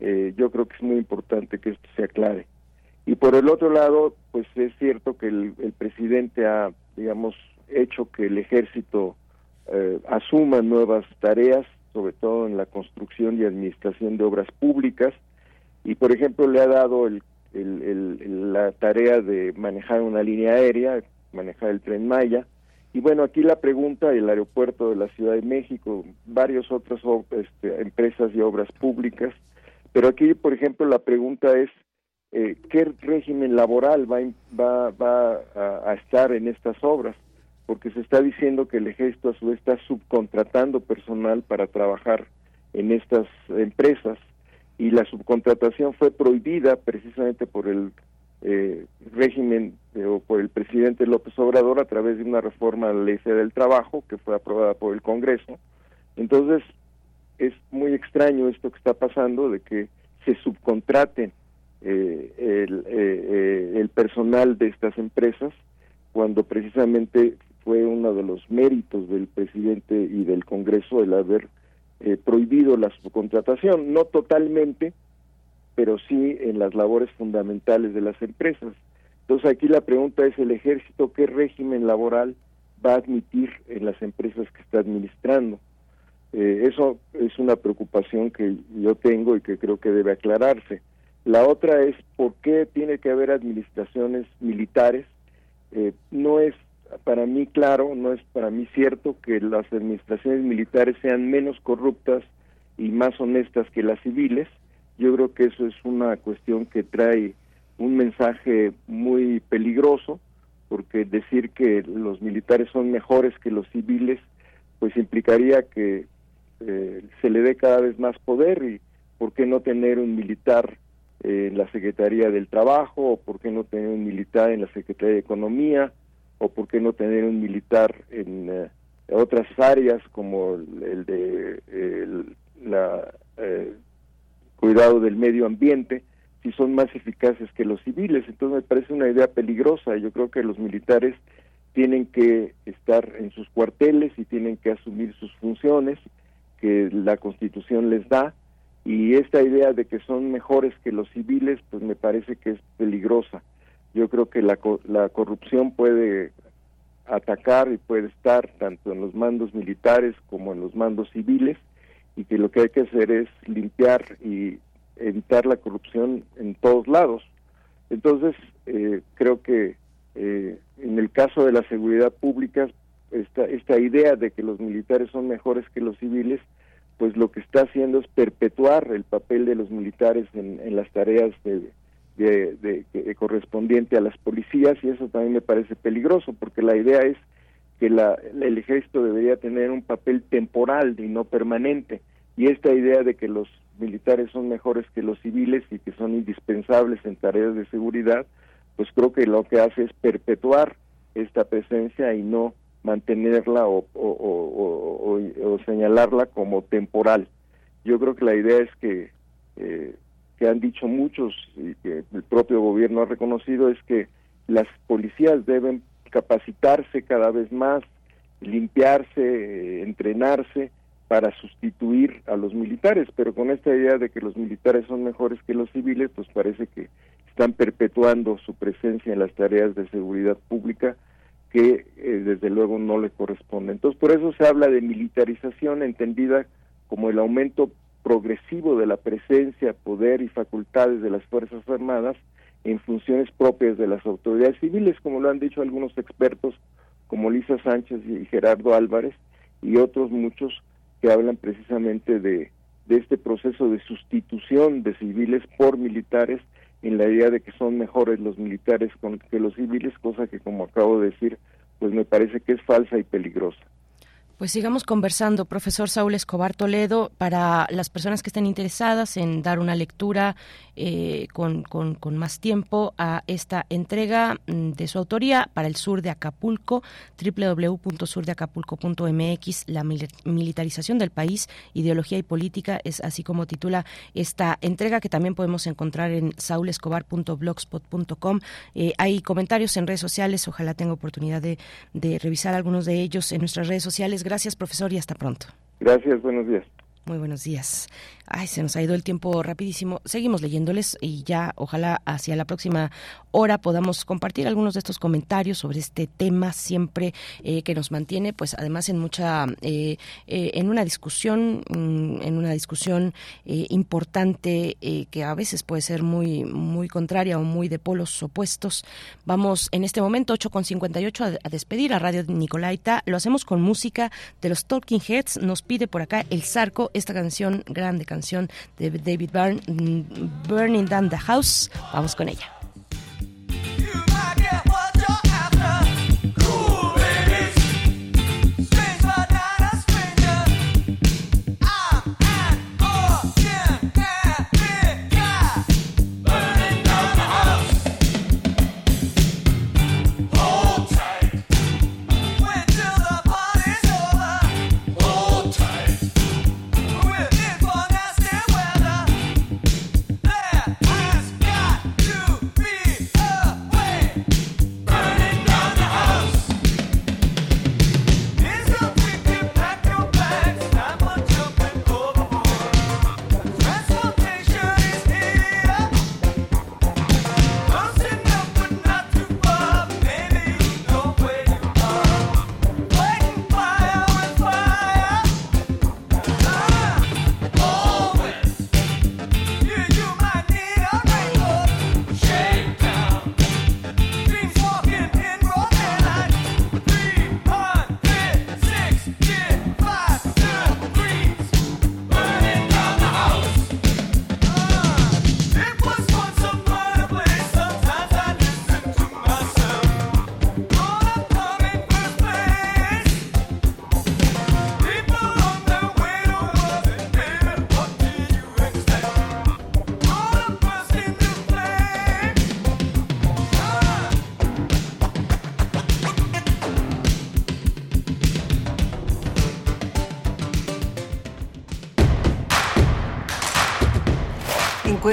[0.00, 2.46] yo creo que es muy importante que esto se aclare.
[3.06, 7.34] Y por el otro lado, pues es cierto que el, presidente ha, digamos,
[7.68, 9.16] hecho que el ejército
[9.66, 15.12] eh, asuma nuevas tareas, sobre todo en la construcción y administración de obras públicas,
[15.84, 17.22] y por ejemplo le ha dado el,
[17.52, 21.02] la tarea de manejar una línea aérea,
[21.32, 22.46] manejar el tren Maya,
[22.94, 27.00] y bueno, aquí la pregunta, el aeropuerto de la Ciudad de México, varias otras
[27.30, 29.34] este, empresas y obras públicas,
[29.92, 31.70] pero aquí, por ejemplo, la pregunta es,
[32.32, 34.20] eh, qué régimen laboral va,
[34.58, 37.14] va, va a, estar en estas obras,
[37.66, 42.26] porque se está diciendo que el ejército a está subcontratando personal para trabajar
[42.72, 44.18] en estas empresas
[44.78, 47.92] y la subcontratación fue prohibida precisamente por el
[48.40, 52.92] eh, régimen eh, o por el presidente López Obrador a través de una reforma a
[52.94, 55.58] la ley del trabajo que fue aprobada por el Congreso.
[56.16, 56.62] Entonces
[57.38, 59.88] es muy extraño esto que está pasando de que
[60.24, 61.32] se subcontraten
[61.84, 65.52] eh, el, eh, eh, el personal de estas empresas
[66.12, 71.48] cuando precisamente fue uno de los méritos del presidente y del Congreso el haber
[72.00, 74.92] eh, prohibido la subcontratación, no totalmente,
[75.74, 78.74] pero sí en las labores fundamentales de las empresas.
[79.22, 82.36] Entonces aquí la pregunta es el ejército qué régimen laboral
[82.84, 85.58] va a admitir en las empresas que está administrando.
[86.32, 90.80] Eso es una preocupación que yo tengo y que creo que debe aclararse.
[91.24, 95.06] La otra es por qué tiene que haber administraciones militares.
[95.70, 96.54] Eh, no es
[97.04, 102.22] para mí claro, no es para mí cierto que las administraciones militares sean menos corruptas
[102.76, 104.48] y más honestas que las civiles.
[104.98, 107.34] Yo creo que eso es una cuestión que trae
[107.78, 110.20] un mensaje muy peligroso,
[110.68, 114.20] porque decir que los militares son mejores que los civiles,
[114.78, 116.06] pues implicaría que
[116.60, 118.80] eh, se le dé cada vez más poder y
[119.18, 120.76] por qué no tener un militar
[121.22, 125.14] en la Secretaría del Trabajo, o por qué no tener un militar en la Secretaría
[125.14, 125.92] de Economía,
[126.38, 128.68] o por qué no tener un militar en eh,
[129.10, 133.72] otras áreas como el, de el, la eh,
[134.56, 136.02] cuidado del medio ambiente,
[136.42, 138.24] si son más eficaces que los civiles.
[138.26, 139.96] Entonces me parece una idea peligrosa.
[139.96, 141.14] Yo creo que los militares
[141.72, 145.98] tienen que estar en sus cuarteles y tienen que asumir sus funciones
[146.60, 148.34] que la Constitución les da
[148.84, 152.60] y esta idea de que son mejores que los civiles pues me parece que es
[152.76, 153.42] peligrosa.
[153.94, 156.32] Yo creo que la, la corrupción puede
[157.06, 161.58] atacar y puede estar tanto en los mandos militares como en los mandos civiles
[162.16, 164.58] y que lo que hay que hacer es limpiar y
[164.96, 167.22] evitar la corrupción en todos lados.
[167.90, 168.34] Entonces,
[168.66, 169.76] eh, creo que
[170.14, 172.68] eh, en el caso de la seguridad pública,
[173.10, 176.40] esta, esta idea de que los militares son mejores que los civiles,
[176.98, 181.32] pues lo que está haciendo es perpetuar el papel de los militares en, las tareas
[181.44, 181.70] de,
[182.16, 187.00] de, de, correspondiente a las policías y eso también me parece peligroso porque la idea
[187.00, 187.16] es
[187.80, 192.00] que la, el ejército debería tener un papel temporal y no permanente
[192.36, 193.48] y esta idea de que los
[193.78, 198.26] militares son mejores que los civiles y que son indispensables en tareas de seguridad,
[198.76, 200.76] pues creo que lo que hace es perpetuar
[201.14, 207.28] esta presencia y no mantenerla o, o, señalarla como temporal.
[207.84, 209.10] Yo creo que la idea es que,
[209.56, 209.94] eh,
[210.38, 214.08] que han dicho muchos y que el propio gobierno ha reconocido es que
[214.48, 217.82] las policías deben capacitarse cada vez más,
[218.40, 220.70] limpiarse, eh, entrenarse
[221.08, 225.38] para sustituir a los militares, pero con esta idea de que los militares son mejores
[225.46, 226.88] que los civiles, pues parece que
[227.28, 230.96] están perpetuando su presencia en las tareas de seguridad pública
[231.52, 233.72] que eh, desde luego no le corresponde.
[233.72, 236.46] Entonces, por eso se habla de militarización entendida
[236.88, 237.70] como el aumento
[238.02, 242.16] progresivo de la presencia, poder y facultades de las Fuerzas Armadas
[242.64, 246.54] en funciones propias de las autoridades civiles, como lo han dicho algunos expertos
[247.06, 249.14] como Lisa Sánchez y Gerardo Álvarez
[249.60, 250.62] y otros muchos
[251.02, 252.50] que hablan precisamente de,
[252.86, 256.40] de este proceso de sustitución de civiles por militares
[256.82, 258.90] en la idea de que son mejores los militares
[259.30, 261.38] que los civiles, cosa que como acabo de decir,
[261.78, 263.60] pues me parece que es falsa y peligrosa.
[264.42, 269.60] Pues sigamos conversando, profesor Saúl Escobar Toledo, para las personas que estén interesadas en dar
[269.60, 270.34] una lectura
[270.76, 276.00] eh, con, con, más tiempo a esta entrega mm, de su autoría para el sur
[276.02, 276.82] de Acapulco,
[277.22, 283.84] www.surdeacapulco.mx, la militarización del país, ideología y política, es así como titula
[284.14, 288.40] esta entrega que también podemos encontrar en saulescobar.blogspot.com.
[288.74, 291.58] Eh, hay comentarios en redes sociales, ojalá tenga oportunidad de,
[291.92, 294.24] de revisar algunos de ellos en nuestras redes sociales.
[294.24, 295.46] Gracias, profesor, y hasta pronto.
[295.80, 296.64] Gracias, buenos días.
[297.04, 297.88] Muy buenos días.
[298.26, 300.00] Ay, se nos ha ido el tiempo rapidísimo.
[300.04, 302.92] Seguimos leyéndoles y ya ojalá hacia la próxima
[303.32, 307.12] hora podamos compartir algunos de estos comentarios sobre este tema siempre
[307.42, 309.96] eh, que nos mantiene, pues además en mucha, eh,
[310.28, 313.12] eh, en una discusión, mm, en una discusión
[313.44, 314.76] importante
[315.10, 318.84] que a veces puede ser muy, muy contraria o muy de polos opuestos.
[319.24, 323.02] Vamos en este momento 8.58 a, a despedir a Radio Nicolaita.
[323.06, 325.38] Lo hacemos con música de los Talking Heads.
[325.42, 328.48] Nos pide por acá el Zarco esta canción, grande canción
[328.78, 331.70] de David Byrne, mm, Burning Down the House.
[331.92, 332.52] Vamos con ella.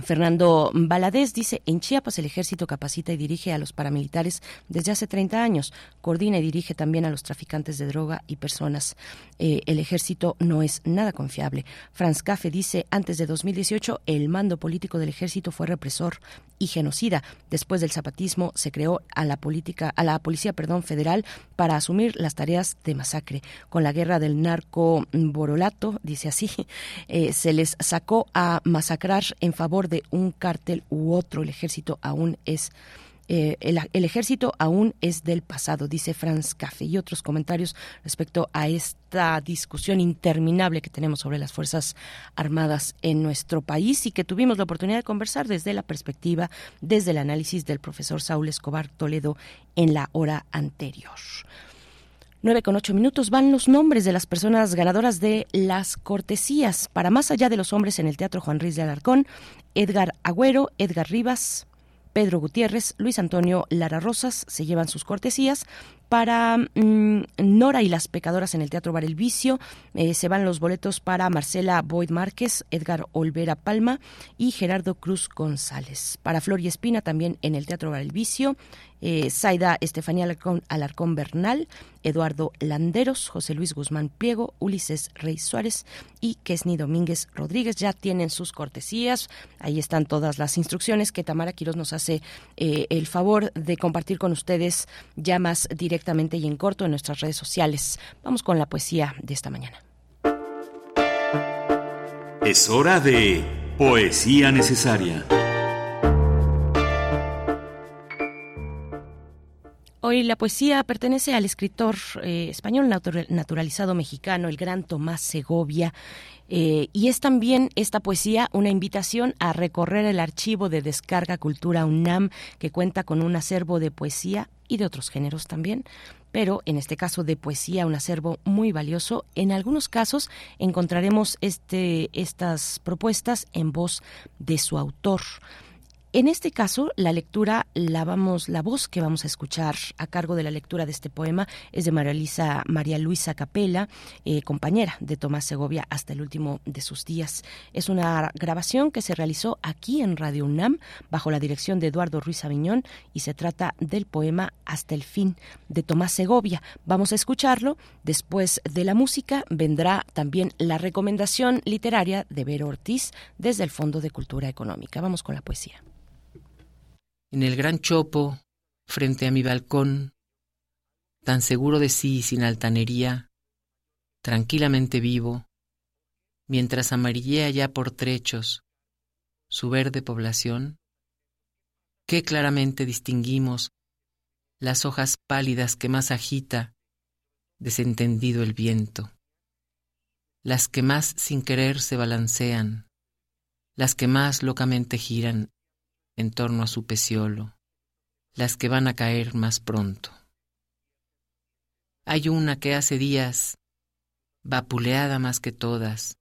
[0.04, 5.08] Fernando Baladés dice, en Chiapas el ejército capacita y dirige a los paramilitares desde hace
[5.08, 8.96] 30 años, coordina y dirige también a los traficantes de droga y personas.
[9.40, 11.66] Eh, el ejército no es nada confiable.
[11.94, 16.20] Franz Café dice, antes de 2018 el mando político del ejército fue represor
[16.60, 17.24] y genocida.
[17.50, 21.26] Después del zapatismo se creó a la política, a la policía, perdón, federal
[21.56, 23.42] para asumir las tareas de masacre.
[23.70, 26.50] Con la guerra del narco borolato, dice así,
[27.08, 31.44] eh, se les sacó a masacrar en favor de un cártel u otro.
[31.44, 32.72] El ejército aún es
[33.30, 36.86] eh, el, ejército aún es del pasado, dice Franz Café.
[36.86, 41.96] Y otros comentarios respecto a esta discusión interminable que tenemos sobre las Fuerzas
[42.36, 46.50] Armadas en nuestro país y que tuvimos la oportunidad de conversar desde la perspectiva,
[46.82, 49.38] desde el análisis del profesor Saúl Escobar Toledo
[49.76, 51.16] en la hora anterior.
[52.44, 57.10] Nueve con ocho minutos van los nombres de las personas ganadoras de las cortesías para
[57.10, 59.28] Más allá de los hombres en el Teatro Juan Ruiz de Alarcón,
[59.74, 61.66] Edgar Agüero, Edgar Rivas,
[62.18, 65.68] Pedro Gutiérrez, Luis Antonio Lara Rosas se llevan sus cortesías.
[66.10, 69.60] Para mm, Nora y las pecadoras en el Teatro Bar El Vicio
[69.94, 74.00] eh, se van los boletos para Marcela Boyd Márquez, Edgar Olvera Palma
[74.38, 76.18] y Gerardo Cruz González.
[76.24, 78.56] Para Flor y Espina también en el Teatro Bar El Vicio
[79.02, 79.30] eh,
[79.82, 80.26] Estefanía
[80.70, 81.68] Alarcón, Bernal,
[82.04, 85.86] Eduardo Landeros, José Luis Guzmán Pliego, Ulises Rey Suárez
[86.22, 87.76] y Kesni Domínguez Rodríguez.
[87.76, 89.30] Ya tienen sus cortesías.
[89.60, 92.22] Ahí están todas las instrucciones que Tamara Quiroz nos hace
[92.56, 95.97] eh, el favor de compartir con ustedes ya más directamente
[96.38, 98.00] y en corto en nuestras redes sociales.
[98.24, 99.84] Vamos con la poesía de esta mañana.
[102.46, 103.44] Es hora de
[103.78, 105.26] Poesía Necesaria.
[110.00, 115.92] Hoy la poesía pertenece al escritor eh, español naturalizado mexicano, el gran Tomás Segovia.
[116.50, 121.86] Eh, y es también esta poesía una invitación a recorrer el archivo de Descarga Cultura
[121.86, 122.30] UNAM,
[122.60, 125.84] que cuenta con un acervo de poesía y de otros géneros también
[126.32, 129.26] pero en este caso de poesía, un acervo muy valioso.
[129.34, 130.30] En algunos casos
[130.60, 134.04] encontraremos este, estas propuestas en voz
[134.38, 135.22] de su autor.
[136.18, 140.34] En este caso, la lectura, la vamos, la voz que vamos a escuchar a cargo
[140.34, 143.88] de la lectura de este poema es de María, María Luisa Capela,
[144.26, 147.44] eh, compañera de Tomás Segovia hasta el último de sus días.
[147.72, 150.80] Es una grabación que se realizó aquí en Radio UNAM
[151.12, 152.84] bajo la dirección de Eduardo Ruiz Aviñón
[153.14, 155.36] y se trata del poema Hasta el fin
[155.70, 156.64] de Tomás Segovia.
[156.84, 157.78] Vamos a escucharlo.
[158.02, 164.02] Después de la música vendrá también la recomendación literaria de Vero Ortiz desde el Fondo
[164.02, 165.00] de Cultura Económica.
[165.00, 165.84] Vamos con la poesía.
[167.30, 168.40] En el gran chopo,
[168.88, 170.14] frente a mi balcón,
[171.26, 173.30] tan seguro de sí y sin altanería,
[174.24, 175.46] tranquilamente vivo,
[176.48, 178.64] mientras amarillea ya por trechos
[179.50, 180.78] su verde población,
[182.08, 183.72] qué claramente distinguimos
[184.62, 186.76] las hojas pálidas que más agita,
[187.60, 189.12] desentendido el viento,
[190.44, 192.88] las que más sin querer se balancean,
[193.76, 195.52] las que más locamente giran
[196.18, 197.56] en torno a su peciolo,
[198.34, 200.12] las que van a caer más pronto.
[202.06, 203.58] Hay una que hace días
[204.44, 206.18] vapuleada más que todas,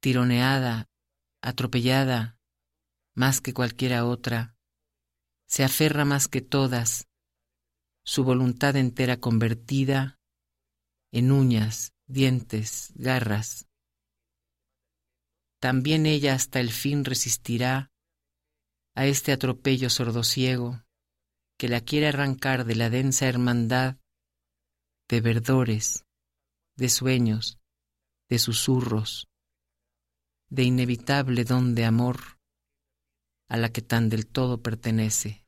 [0.00, 0.86] tironeada,
[1.40, 2.38] atropellada
[3.14, 4.56] más que cualquiera otra,
[5.46, 7.06] se aferra más que todas,
[8.04, 10.18] su voluntad entera convertida
[11.12, 13.68] en uñas, dientes, garras.
[15.60, 17.93] También ella hasta el fin resistirá
[18.94, 20.82] a este atropello sordosiego
[21.58, 23.96] que la quiere arrancar de la densa hermandad
[25.08, 26.04] de verdores,
[26.76, 27.58] de sueños,
[28.28, 29.28] de susurros,
[30.48, 32.38] de inevitable don de amor
[33.48, 35.43] a la que tan del todo pertenece.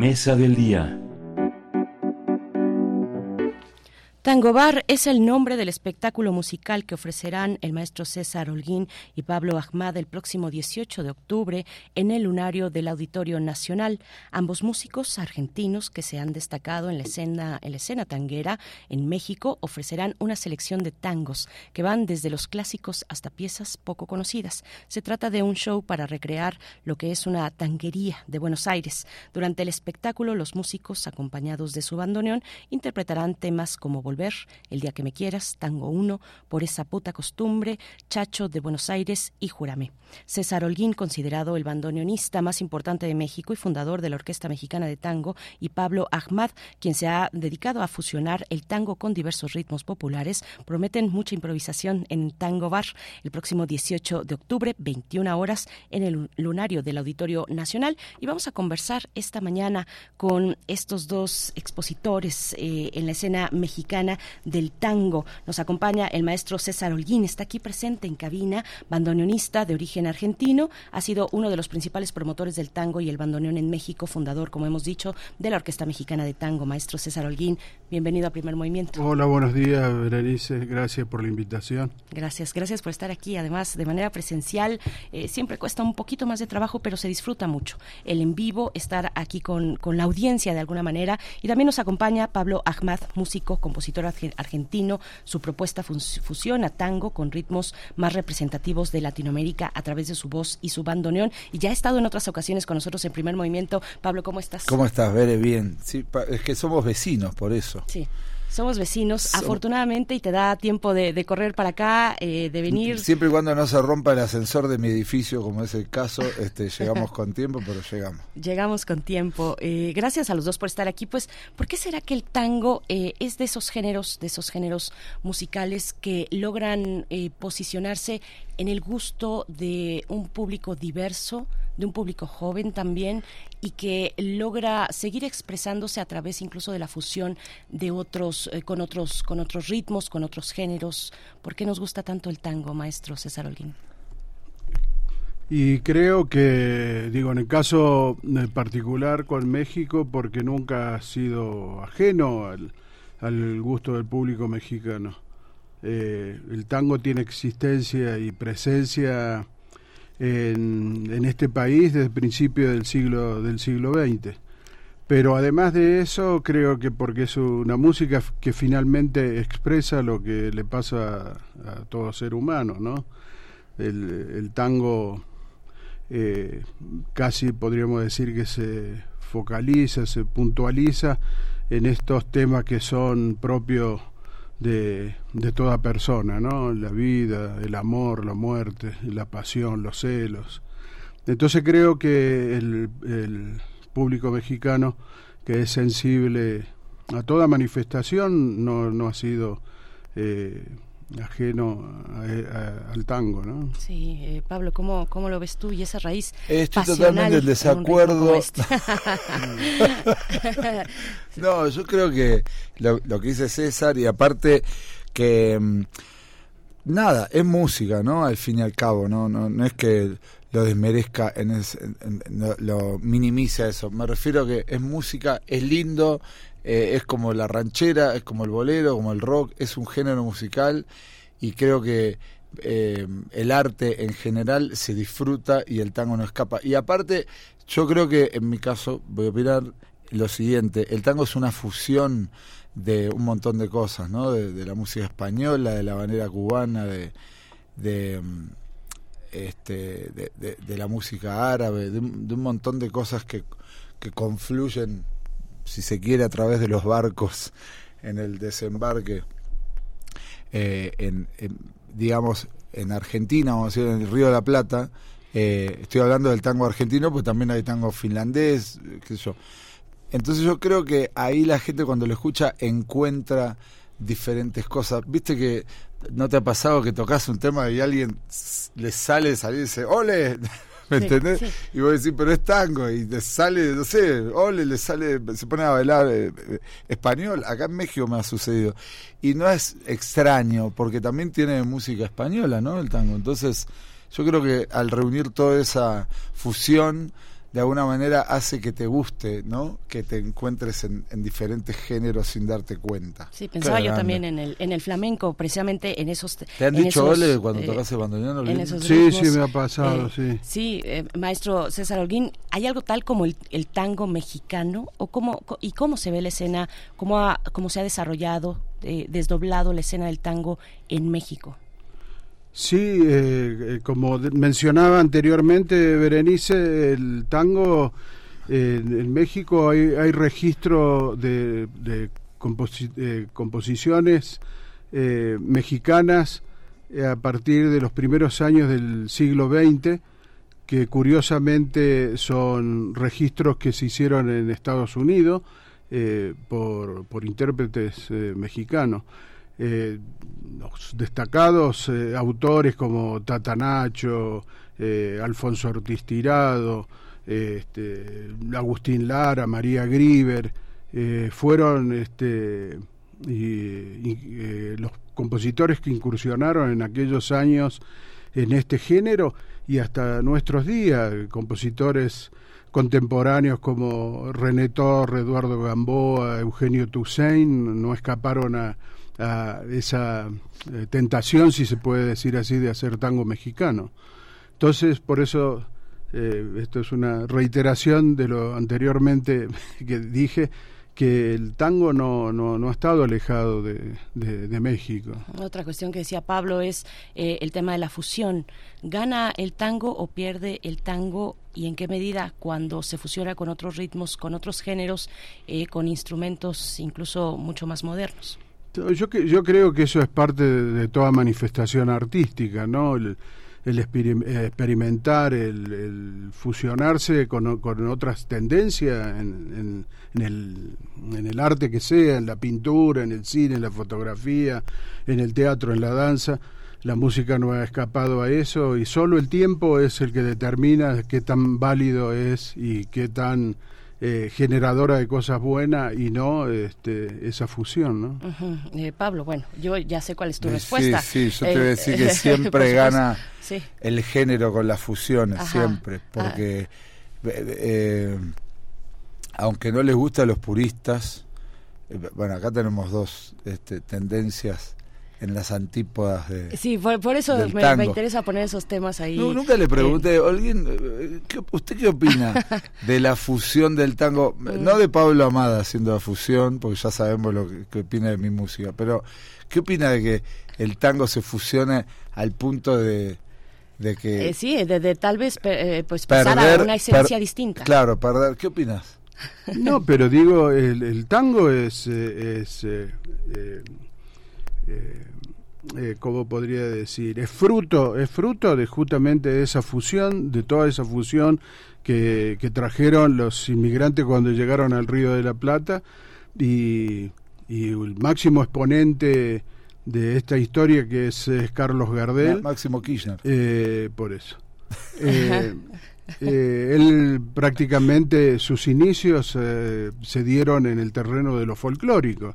[0.00, 0.98] mesa del día.
[4.22, 9.22] Tango Bar es el nombre del espectáculo musical que ofrecerán el maestro César Holguín y
[9.22, 13.98] Pablo Ahmad el próximo 18 de octubre en el lunario del Auditorio Nacional.
[14.30, 19.08] Ambos músicos argentinos que se han destacado en la escena, en la escena tanguera en
[19.08, 24.64] México ofrecerán una selección de tangos que van desde los clásicos hasta piezas poco conocidas.
[24.88, 29.06] Se trata de un show para recrear lo que es una tanguería de Buenos Aires.
[29.32, 34.34] Durante el espectáculo, los músicos, acompañados de su bandoneón, interpretarán temas como Volver,
[34.70, 39.32] El día que me quieras, Tango 1, Por esa puta costumbre, Chacho de Buenos Aires
[39.38, 39.92] y Júrame.
[40.26, 44.86] César Holguín, considerado el bandoneonista más importante de México y fundador de la Orquesta Mexicana
[44.86, 49.52] de Tango, y Pablo Ahmad, quien se ha dedicado a fusionar el tango con diversos
[49.52, 52.86] ritmos populares, prometen mucha improvisación en Tango Bar
[53.22, 57.96] el próximo 18 de octubre, 21 horas, en el lunario del Auditorio Nacional.
[58.18, 63.99] Y vamos a conversar esta mañana con estos dos expositores eh, en la escena mexicana
[64.44, 65.26] del tango.
[65.46, 70.70] Nos acompaña el maestro César Holguín, está aquí presente en cabina, bandoneonista de origen argentino,
[70.92, 74.50] ha sido uno de los principales promotores del tango y el bandoneón en México, fundador,
[74.50, 76.66] como hemos dicho, de la Orquesta Mexicana de Tango.
[76.66, 77.58] Maestro César Holguín,
[77.90, 79.04] bienvenido a Primer Movimiento.
[79.04, 81.90] Hola, buenos días, Berenice, gracias por la invitación.
[82.10, 83.36] Gracias, gracias por estar aquí.
[83.36, 84.80] Además, de manera presencial,
[85.12, 87.76] eh, siempre cuesta un poquito más de trabajo, pero se disfruta mucho.
[88.04, 91.18] El en vivo, estar aquí con, con la audiencia de alguna manera.
[91.42, 93.89] Y también nos acompaña Pablo Ahmad, músico, compositor
[94.36, 95.00] argentino.
[95.24, 100.58] Su propuesta fusiona tango con ritmos más representativos de Latinoamérica a través de su voz
[100.60, 101.32] y su bandoneón.
[101.52, 103.82] Y ya ha estado en otras ocasiones con nosotros en primer movimiento.
[104.00, 104.64] Pablo, ¿cómo estás?
[104.66, 105.36] ¿Cómo estás, Bere?
[105.36, 105.76] Bien.
[105.82, 107.82] Sí, es que somos vecinos, por eso.
[107.86, 108.06] Sí.
[108.50, 112.98] Somos vecinos, afortunadamente, y te da tiempo de, correr para acá, eh, de venir.
[112.98, 116.22] Siempre y cuando no se rompa el ascensor de mi edificio, como es el caso,
[116.40, 118.20] este, llegamos con tiempo, pero llegamos.
[118.34, 119.54] Llegamos con tiempo.
[119.60, 121.06] Eh, gracias a los dos por estar aquí.
[121.06, 124.92] Pues, ¿por qué será que el tango eh, es de esos géneros, de esos géneros
[125.22, 127.06] musicales que logran
[127.38, 128.20] posicionarse
[128.58, 131.46] en el gusto de un público diverso?
[131.80, 133.24] De un público joven también
[133.60, 137.36] y que logra seguir expresándose a través incluso de la fusión
[137.68, 141.12] de otros eh, con otros con otros ritmos, con otros géneros.
[141.42, 143.74] ¿Por qué nos gusta tanto el tango, maestro César Holguín?
[145.52, 148.16] Y creo que, digo, en el caso
[148.54, 152.72] particular con México, porque nunca ha sido ajeno al,
[153.20, 155.16] al gusto del público mexicano.
[155.82, 159.46] Eh, el tango tiene existencia y presencia
[160.20, 164.38] en, este país desde el principio del siglo, del siglo XX.
[165.06, 170.52] Pero además de eso, creo que porque es una música que finalmente expresa lo que
[170.52, 173.04] le pasa a, todo ser humano, ¿no?
[173.78, 175.24] El, tango
[176.10, 176.62] eh,
[177.14, 181.18] casi podríamos decir que se focaliza, se puntualiza
[181.70, 184.02] en estos temas que son propios
[184.60, 186.72] de, de, toda persona, ¿no?
[186.72, 190.62] La vida, el amor, la muerte, la pasión, los celos.
[191.26, 193.60] Entonces creo que el, el
[193.92, 194.96] público mexicano
[195.44, 196.66] que es sensible
[197.14, 199.60] a toda manifestación no, no ha sido
[200.16, 200.64] eh,
[201.22, 202.04] ajeno
[202.92, 203.70] al tango, ¿no?
[203.78, 208.34] Sí, eh, Pablo, ¿cómo, ¿cómo lo ves tú y esa raíz Estoy totalmente en desacuerdo.
[208.34, 208.62] Este?
[211.36, 212.44] no, yo creo que
[212.78, 214.62] lo, que dice César y aparte
[215.12, 215.82] que mm,
[216.84, 218.24] nada, es música, ¿no?
[218.24, 219.28] Al fin y al cabo, ¿no?
[219.28, 220.16] No, no es que
[220.52, 221.62] lo desmerezca, en,
[222.58, 223.90] lo minimiza eso.
[223.90, 226.20] Me refiero a que es música, es lindo,
[226.64, 230.22] eh, es como la ranchera, es como el bolero, como el rock, es un género
[230.22, 230.86] musical
[231.40, 232.18] y creo que
[232.58, 236.60] eh, el arte en general se disfruta y el tango no escapa.
[236.62, 237.26] Y aparte,
[237.66, 239.62] yo creo que en mi caso, voy a opinar
[240.10, 242.30] lo siguiente, el tango es una fusión
[242.74, 244.32] de un montón de cosas, ¿no?
[244.32, 247.12] De, la música española, de la manera cubana, de,
[247.76, 248.48] de mm,
[249.32, 253.44] este, de, la música árabe, de, un montón de cosas que,
[253.98, 255.04] que confluyen
[255.70, 257.52] si se quiere, a través de los barcos
[258.02, 259.22] en el desembarque,
[260.50, 261.28] eh, en,
[261.94, 264.90] digamos, en Argentina, vamos a decir, en el Río de la Plata.
[265.32, 269.36] Eh, estoy hablando del tango argentino, pues también hay tango finlandés, qué sé yo.
[270.10, 273.56] Entonces yo creo que ahí la gente cuando lo escucha encuentra
[273.96, 275.02] diferentes cosas.
[275.06, 275.66] Viste que
[276.10, 278.18] no te ha pasado que tocas un tema y alguien
[278.74, 280.36] le sale salir y dice, ¡ole!
[280.90, 281.38] ¿Me Sí, entendés?
[281.38, 281.46] sí.
[281.72, 285.46] Y vos decís, pero es tango, y te sale, no sé, ole, le sale, se
[285.46, 287.42] pone a bailar eh, eh, español.
[287.46, 288.74] Acá en México me ha sucedido.
[289.22, 292.78] Y no es extraño, porque también tiene música española, ¿no?
[292.80, 293.16] El tango.
[293.16, 293.66] Entonces,
[294.12, 297.12] yo creo que al reunir toda esa fusión,
[297.52, 299.78] de alguna manera hace que te guste, ¿no?
[299.88, 303.28] Que te encuentres en, en diferentes géneros sin darte cuenta.
[303.32, 303.98] Sí, pensaba yo grande.
[304.00, 306.36] también en el, en el flamenco, precisamente en esos...
[306.36, 308.46] ¿Te han en dicho esos, ole cuando eh, tocas el bandoneón?
[308.66, 310.38] Sí, ritmos, sí, me ha pasado, eh, sí.
[310.42, 314.86] Sí, eh, maestro César Holguín, ¿hay algo tal como el, el tango mexicano?
[314.98, 318.58] o cómo, co- ¿Y cómo se ve la escena, cómo, ha- cómo se ha desarrollado,
[318.82, 321.56] eh, desdoblado la escena del tango en México?
[322.52, 327.92] Sí, eh, eh, como mencionaba anteriormente Berenice, el tango
[328.48, 334.40] eh, en, México hay, hay registro de, de composi- eh, composiciones
[334.90, 336.42] eh, mexicanas
[336.92, 340.00] eh, a partir de los primeros años del siglo XX,
[340.66, 345.42] que curiosamente son registros que se hicieron en Estados Unidos
[346.48, 349.02] por, por intérpretes mexicanos.
[349.62, 349.98] Eh,
[350.58, 354.44] los destacados eh, autores como Tatanacho,
[354.78, 356.88] eh, Alfonso Ortiz Tirado,
[357.26, 360.52] este, Agustín Lara, María Grieber,
[360.92, 362.78] eh, fueron este,
[364.78, 367.80] los compositores que incursionaron en aquellos años
[368.34, 369.34] en este género
[369.68, 372.30] y hasta nuestros días, compositores
[372.70, 378.76] contemporáneos como René Torre, Eduardo Gamboa, Eugenio Toussaint, no escaparon a,
[379.20, 380.28] a esa
[380.72, 383.90] eh, tentación, si se puede decir así, de hacer tango mexicano.
[384.52, 385.64] Entonces, por eso,
[386.12, 389.48] eh, esto es una reiteración de lo anteriormente
[389.86, 390.50] que dije,
[390.94, 395.12] que el tango no, no, no ha estado alejado de, de- de México.
[395.38, 396.84] Otra cuestión que decía Pablo es
[397.14, 398.44] eh, el tema de la fusión.
[398.82, 403.48] ¿Gana el tango o pierde el tango y en qué medida cuando se fusiona con
[403.48, 405.08] otros ritmos, con otros géneros,
[405.46, 408.38] eh, con instrumentos incluso mucho más modernos?
[408.72, 412.94] Yo, yo creo que eso es parte de, toda manifestación artística, ¿no?
[412.96, 413.16] El,
[413.64, 419.26] el experim- experimentar, el, el fusionarse con, con otras tendencias en,
[419.58, 420.56] en- en el,
[421.16, 424.62] en el arte que sea, en la pintura, en el cine, en la fotografía,
[425.06, 426.40] en el teatro, en la danza.
[426.82, 431.02] La música no ha escapado a eso y solo el tiempo es el que determina
[431.04, 433.56] qué tan válido es y qué tan
[434.02, 438.20] eh, generadora de cosas buenas y no este, esa fusión, ¿no?
[438.74, 441.02] Eh, Pablo, bueno, yo ya sé cuál es tu Sí, respuesta.
[441.02, 443.62] Sí, yo te Eh, voy a decir que por siempre gana Sí.
[443.80, 445.50] el género con las fusiones, Ajá.
[445.50, 446.68] siempre, porque eh,
[447.24, 448.18] eh,
[449.34, 451.24] aunque no les gusta a los puristas,
[451.90, 454.76] eh, bueno, acá tenemos dos este, tendencias
[455.20, 456.56] en las antípodas de...
[456.56, 457.76] Sí, por, por eso del me, tango.
[457.76, 459.16] me interesa poner esos temas ahí.
[459.18, 462.32] Nu- nunca le Eh, pregunté, Olguín, eh, ¿qué- ¿usted qué opina
[462.86, 464.34] de la fusión del tango?
[464.38, 464.62] Mm.
[464.64, 468.16] No de Pablo Amada haciendo la fusión, porque ya sabemos lo que, que opina de
[468.16, 469.04] mi música, pero
[469.48, 470.22] ¿qué opina de que
[470.58, 471.84] el tango se fusione
[472.14, 473.18] al punto de,
[473.78, 474.30] de que...
[474.30, 477.20] eh, sí, de, de tal vez pe- eh, pues pasar perder- a una esencia per-
[477.20, 477.64] distinta.
[477.64, 478.36] Claro, perder.
[478.36, 478.98] ¿Qué opinas?
[479.54, 482.90] No, pero digo, el, el tango es, eh, es eh,
[484.66, 485.04] eh,
[485.76, 487.18] eh, ¿cómo podría decir?
[487.18, 491.40] Es fruto, es fruto de justamente de esa fusión, de toda esa fusión
[491.82, 495.82] que, que trajeron los inmigrantes cuando llegaron al Río de la Plata
[496.38, 497.10] y,
[497.48, 499.44] y el máximo exponente
[499.86, 502.36] de esta historia que es, es Carlos Gardel.
[502.42, 503.18] Ma- Máximo Kirchner.
[503.24, 504.36] Eh, por eso.
[505.02, 505.54] Eh,
[506.20, 512.34] eh, él prácticamente sus inicios eh, se dieron en el terreno de lo folclórico.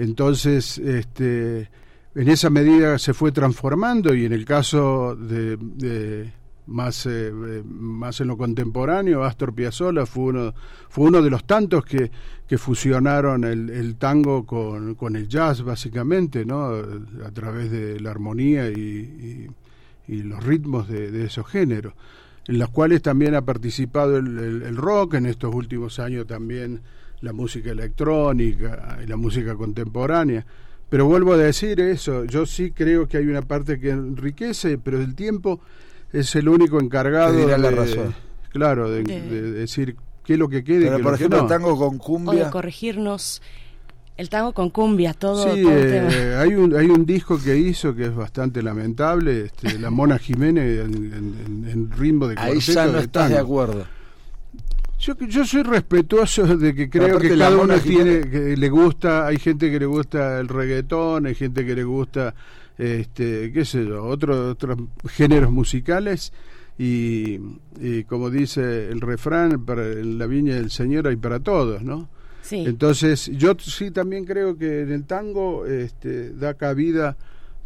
[0.00, 1.68] Entonces, este,
[2.14, 6.32] en esa medida se fue transformando y en el caso de,
[6.66, 7.30] más, eh,
[7.66, 10.54] más en lo contemporáneo, Astor Piazzolla fue uno,
[10.88, 12.10] fue uno de los tantos que,
[12.48, 16.70] que fusionaron el, tango con, con el jazz, básicamente, ¿no?
[17.22, 19.50] a través de la armonía y,
[20.08, 21.92] los ritmos de, esos géneros,
[22.48, 26.80] en los cuales también ha participado el rock, en estos últimos años también
[27.20, 30.44] la música electrónica y la música contemporánea.
[30.88, 35.00] Pero vuelvo a decir eso, yo sí creo que hay una parte que enriquece, pero
[35.00, 35.60] el tiempo
[36.12, 38.14] es el único encargado dirá la de, razón.
[38.50, 41.22] claro, de, De- de decir qué es lo que quede Pero qué por lo que
[41.24, 41.44] ejemplo, no.
[41.44, 42.50] el tango con O de cumbia...
[42.50, 43.40] corregirnos
[44.16, 47.94] el tango con cumbia, todo, Sí, todo eh, hay un hay un disco que hizo
[47.94, 52.58] que es bastante lamentable, este, la Mona Jiménez en, en- en- en ritmo de Ahí
[52.60, 53.86] ya no de estás de acuerdo.
[55.00, 59.38] Yo, yo soy respetuoso de que creo que cada uno tiene que le gusta, hay
[59.38, 62.34] gente que le gusta el reggaetón, hay gente que le gusta
[62.76, 66.32] este, qué sé yo, otro- otros géneros musicales
[66.78, 67.38] y,
[67.80, 72.08] y como dice el refrán, para en la viña del Señor hay para todos, ¿no?
[72.42, 72.64] Sí.
[72.66, 77.16] Entonces, yo sí también creo que en el tango este, da cabida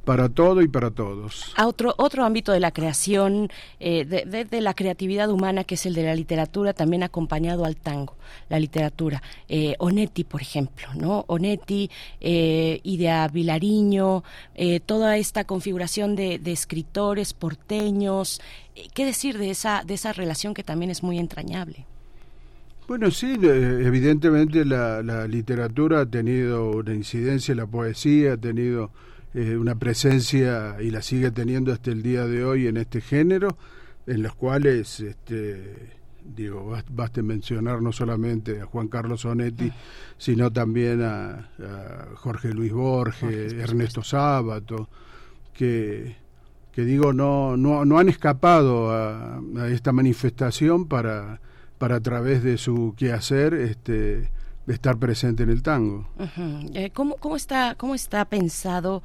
[0.04, 1.52] para todo y para todos.
[1.56, 3.48] A otro, otro ámbito de la creación,
[3.80, 7.64] eh, de, de- de la creatividad humana, que es el de la literatura, también acompañado
[7.64, 8.14] al tango,
[8.48, 9.22] la literatura.
[9.48, 11.24] Eh, Onetti, por ejemplo, ¿no?
[11.28, 14.22] Onetti, eh, Idea Vilariño,
[14.54, 18.40] eh, toda esta configuración de, de escritores porteños.
[18.76, 21.86] Eh, ¿Qué decir de esa, de esa relación que también es muy entrañable?
[22.86, 28.90] Bueno, sí, evidentemente la, la literatura ha tenido una incidencia, la poesía ha tenido
[29.34, 33.56] eh, una presencia y la sigue teniendo hasta el día de hoy en este género,
[34.06, 35.90] en los cuales, este,
[36.24, 39.72] digo, bas- baste mencionar no solamente a Juan Carlos Onetti,
[40.18, 44.88] sino también a, a Jorge Luis Borges, Ernesto Sábato,
[45.52, 46.16] que,
[46.72, 51.40] que digo, no, no, no han escapado a, a esta manifestación para,
[51.78, 54.30] para a través de su quehacer este,
[54.66, 56.08] estar presente en el tango.
[56.74, 59.02] Eh, ¿cómo, cómo está, ¿Cómo está pensado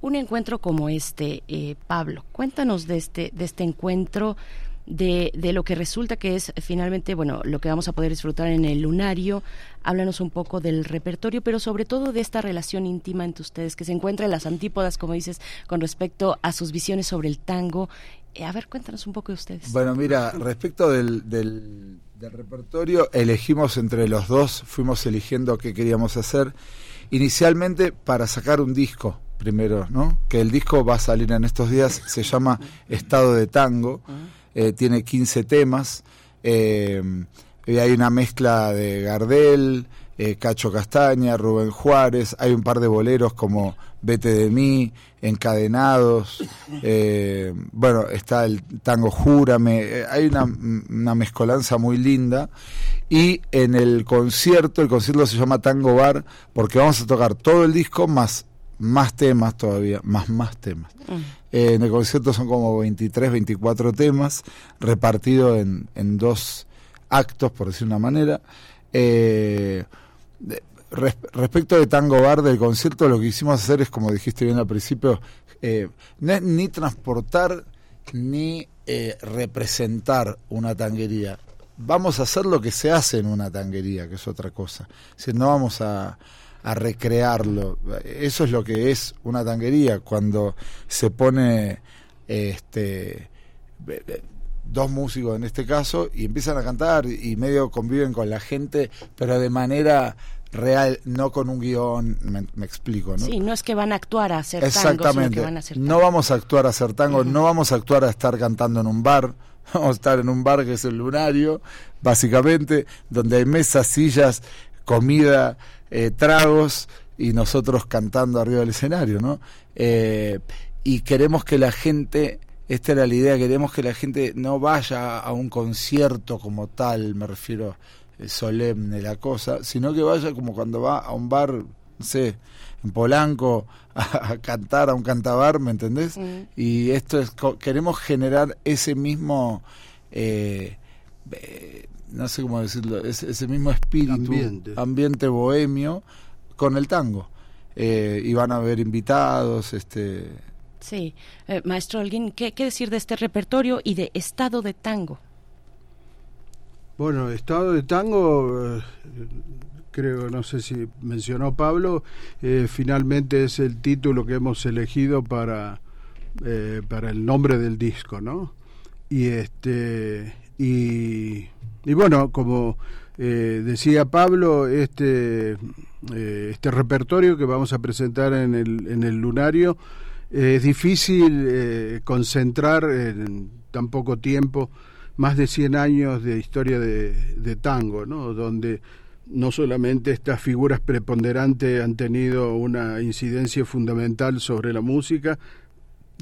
[0.00, 2.24] un encuentro como este, eh, Pablo?
[2.32, 4.36] Cuéntanos de este, de este encuentro,
[4.86, 8.46] de, de lo que resulta que es finalmente, bueno, lo que vamos a poder disfrutar
[8.48, 9.42] en el lunario.
[9.82, 13.84] Háblanos un poco del repertorio, pero sobre todo de esta relación íntima entre ustedes, que
[13.84, 17.88] se encuentra en las antípodas, como dices, con respecto a sus visiones sobre el tango.
[18.34, 19.72] Eh, a ver, cuéntanos un poco de ustedes.
[19.72, 26.16] Bueno, mira, respecto del, del, del repertorio, elegimos entre los dos, fuimos eligiendo qué queríamos
[26.16, 26.54] hacer.
[27.10, 30.18] Inicialmente para sacar un disco, primero, ¿no?
[30.28, 34.00] Que el disco va a salir en estos días, se llama Estado de Tango,
[34.54, 36.04] eh, tiene 15 temas,
[36.42, 37.02] eh,
[37.66, 39.86] y hay una mezcla de Gardel,
[40.16, 46.44] eh, Cacho Castaña, Rubén Juárez, hay un par de boleros como Vete de mí, Encadenados,
[46.82, 52.48] eh, bueno, está el tango Júrame, eh, hay una, una mezcolanza muy linda.
[53.08, 57.64] Y en el concierto, el concierto se llama Tango Bar, porque vamos a tocar todo
[57.64, 58.46] el disco más,
[58.78, 60.92] más temas todavía, más, más temas.
[61.50, 64.44] Eh, en el concierto son como 23, 24 temas,
[64.78, 66.68] repartidos en, en dos
[67.08, 68.40] actos, por decir una manera.
[68.92, 69.82] Eh,
[70.90, 74.58] res- respecto de Tango Bar del concierto, lo que hicimos hacer es, como dijiste bien
[74.58, 75.20] al principio,
[75.62, 75.88] eh,
[76.20, 77.64] es ni transportar
[78.12, 81.38] ni eh, representar una tanguería.
[81.78, 84.88] Vamos a hacer lo que se hace en una tanguería, que es otra cosa.
[85.16, 86.18] Decir, no vamos a,
[86.62, 87.78] a recrearlo.
[88.04, 90.54] Eso es lo que es una tanguería, cuando
[90.88, 91.80] se pone
[92.26, 93.28] este
[94.64, 98.90] dos músicos en este caso y empiezan a cantar y medio conviven con la gente,
[99.14, 100.16] pero de manera
[100.52, 103.24] real, no con un guion, me, me explico, ¿no?
[103.24, 105.34] Sí, no es que van a actuar a hacer tango, sino Exactamente.
[105.34, 108.04] que van a hacer No vamos a actuar a hacer tango, no vamos a actuar
[108.04, 109.34] a estar cantando en un bar.
[109.74, 111.60] Vamos a estar en un bar que es el lunario,
[112.00, 114.44] básicamente, donde hay mesas, sillas,
[114.84, 115.58] comida,
[115.90, 119.40] eh, tragos y nosotros cantando arriba del escenario, ¿no?
[119.74, 120.38] Eh,
[120.84, 125.18] y queremos que la gente, esta era la idea, queremos que la gente no vaya
[125.18, 127.76] a un concierto como tal, me refiero
[128.26, 132.36] solemne la cosa, sino que vaya como cuando va a un bar, no sé,
[132.84, 136.18] en Polanco a, a cantar a un cantabar, ¿me entendés?
[136.56, 139.62] Y esto es, queremos generar ese mismo,
[140.12, 140.76] eh,
[141.32, 144.72] eh, no sé cómo decirlo, ese, ese mismo espíritu, Ambiente.
[144.76, 146.02] ambiente bohemio
[146.56, 147.28] con el tango.
[147.78, 150.30] Eh, y van a haber invitados, este,
[150.80, 151.14] Sí,
[151.48, 155.18] Eh, maestro Holguín, ¿qué, ¿qué decir de este repertorio y de estado de tango?
[156.98, 158.82] Bueno, estado de tango, eh,
[159.90, 162.02] creo, no sé si mencionó Pablo,
[162.40, 165.82] eh, finalmente es el título que hemos elegido para,
[166.42, 168.54] eh, para el nombre del disco, ¿no?
[169.10, 171.48] Y este y,
[171.84, 172.78] y bueno, como
[173.18, 175.58] eh, decía Pablo, este
[176.14, 179.76] este repertorio que vamos a presentar en el, en el lunario
[180.30, 184.70] es difícil concentrar en tan poco tiempo
[185.16, 188.34] más de 100 años de historia de, tango, ¿no?
[188.34, 188.80] donde
[189.26, 195.38] no solamente estas figuras preponderantes han tenido una incidencia fundamental sobre la música,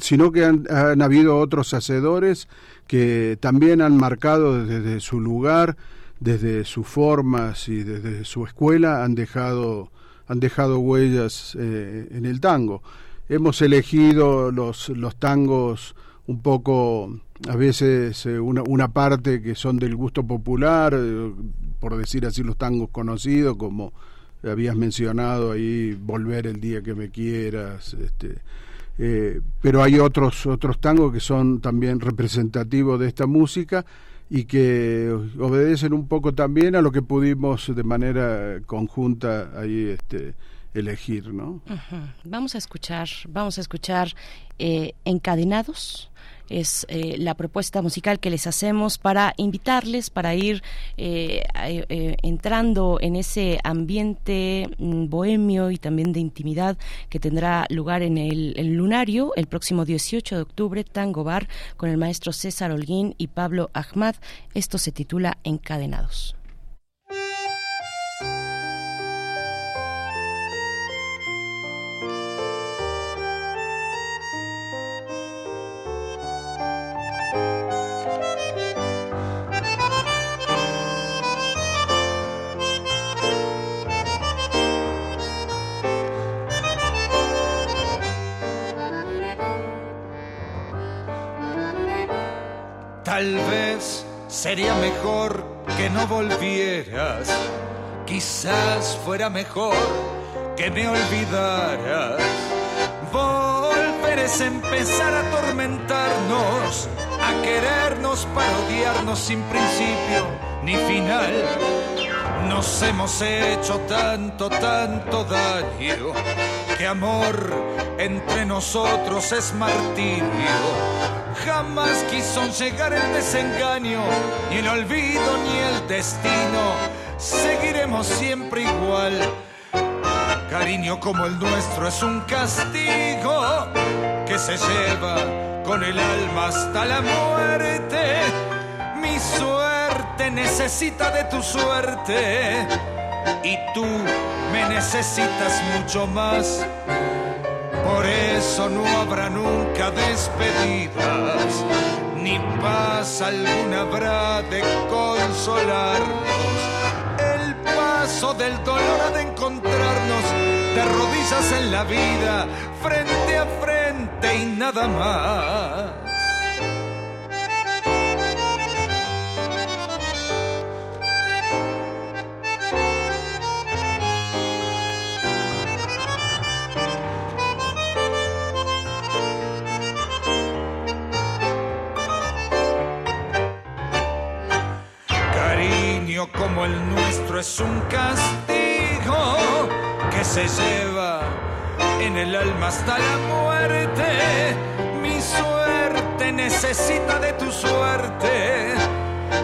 [0.01, 2.49] sino que han, han habido otros hacedores
[2.87, 5.77] que también han marcado desde su lugar,
[6.21, 9.91] desde sus formas y desde su escuela, han dejado,
[10.27, 12.83] han dejado huellas eh, en el tango.
[13.29, 15.95] Hemos elegido los, los tangos
[16.27, 21.33] un poco, a veces eh, una, una parte que son del gusto popular, eh,
[21.81, 23.93] por decir así los tangos conocidos, como
[24.43, 28.37] habías mencionado ahí, Volver el día que me quieras, este,
[28.97, 33.85] Eh, pero hay otros otros tangos que son también representativos de esta música
[34.31, 40.35] y que obedecen un poco también a lo que pudimos de manera conjunta ahí este
[40.75, 41.61] elegir, ¿no?
[42.25, 44.15] Vamos a escuchar, vamos a escuchar
[44.61, 46.11] eh, Encadenados
[46.49, 50.63] es eh, la propuesta musical que les hacemos para invitarles, para ir
[50.97, 56.77] eh, eh, entrando en ese ambiente mm, bohemio y también de intimidad
[57.09, 61.89] que tendrá lugar en el, el, Lunario el próximo 18 de octubre, Tango Bar, con
[61.89, 64.15] el maestro César Holguín y Pablo Ahmad.
[64.55, 66.37] Esto se titula Encadenados.
[93.15, 97.29] Tal vez sería mejor que no volvieras.
[98.07, 99.77] Quizás fuera mejor
[100.57, 102.21] que me olvidaras.
[103.13, 106.89] Volver es empezar a atormentarnos,
[107.23, 110.27] a querernos para odiarnos sin principio
[110.65, 111.35] ni final.
[112.49, 116.13] Nos hemos hecho tanto, tanto daño,
[116.87, 117.53] amor
[117.99, 120.25] entre nosotros es martirio
[121.45, 124.03] jamás quiso llegar el desengaño,
[124.51, 126.75] ni el olvido, ni el destino.
[127.19, 129.21] Seguiremos siempre igual.
[130.51, 133.67] Cariño como el nuestro es un castigo
[134.27, 138.21] que se lleva con el alma hasta la muerte.
[139.01, 142.67] Mi suerte necesita de tu suerte
[143.43, 143.87] y tú
[144.53, 146.65] me necesitas mucho más
[147.85, 151.65] por eso no habrá nunca despedidas,
[152.17, 156.29] ni paz alguna habrá de consolarnos.
[157.19, 160.25] El paso del dolor ha de encontrarnos
[160.75, 162.47] de rodillas en la vida,
[162.83, 166.14] frente a frente y nada más.
[187.45, 189.69] Es un castigo
[190.11, 191.21] que se lleva
[192.01, 194.57] en el alma hasta la muerte.
[195.03, 198.75] Mi suerte necesita de tu suerte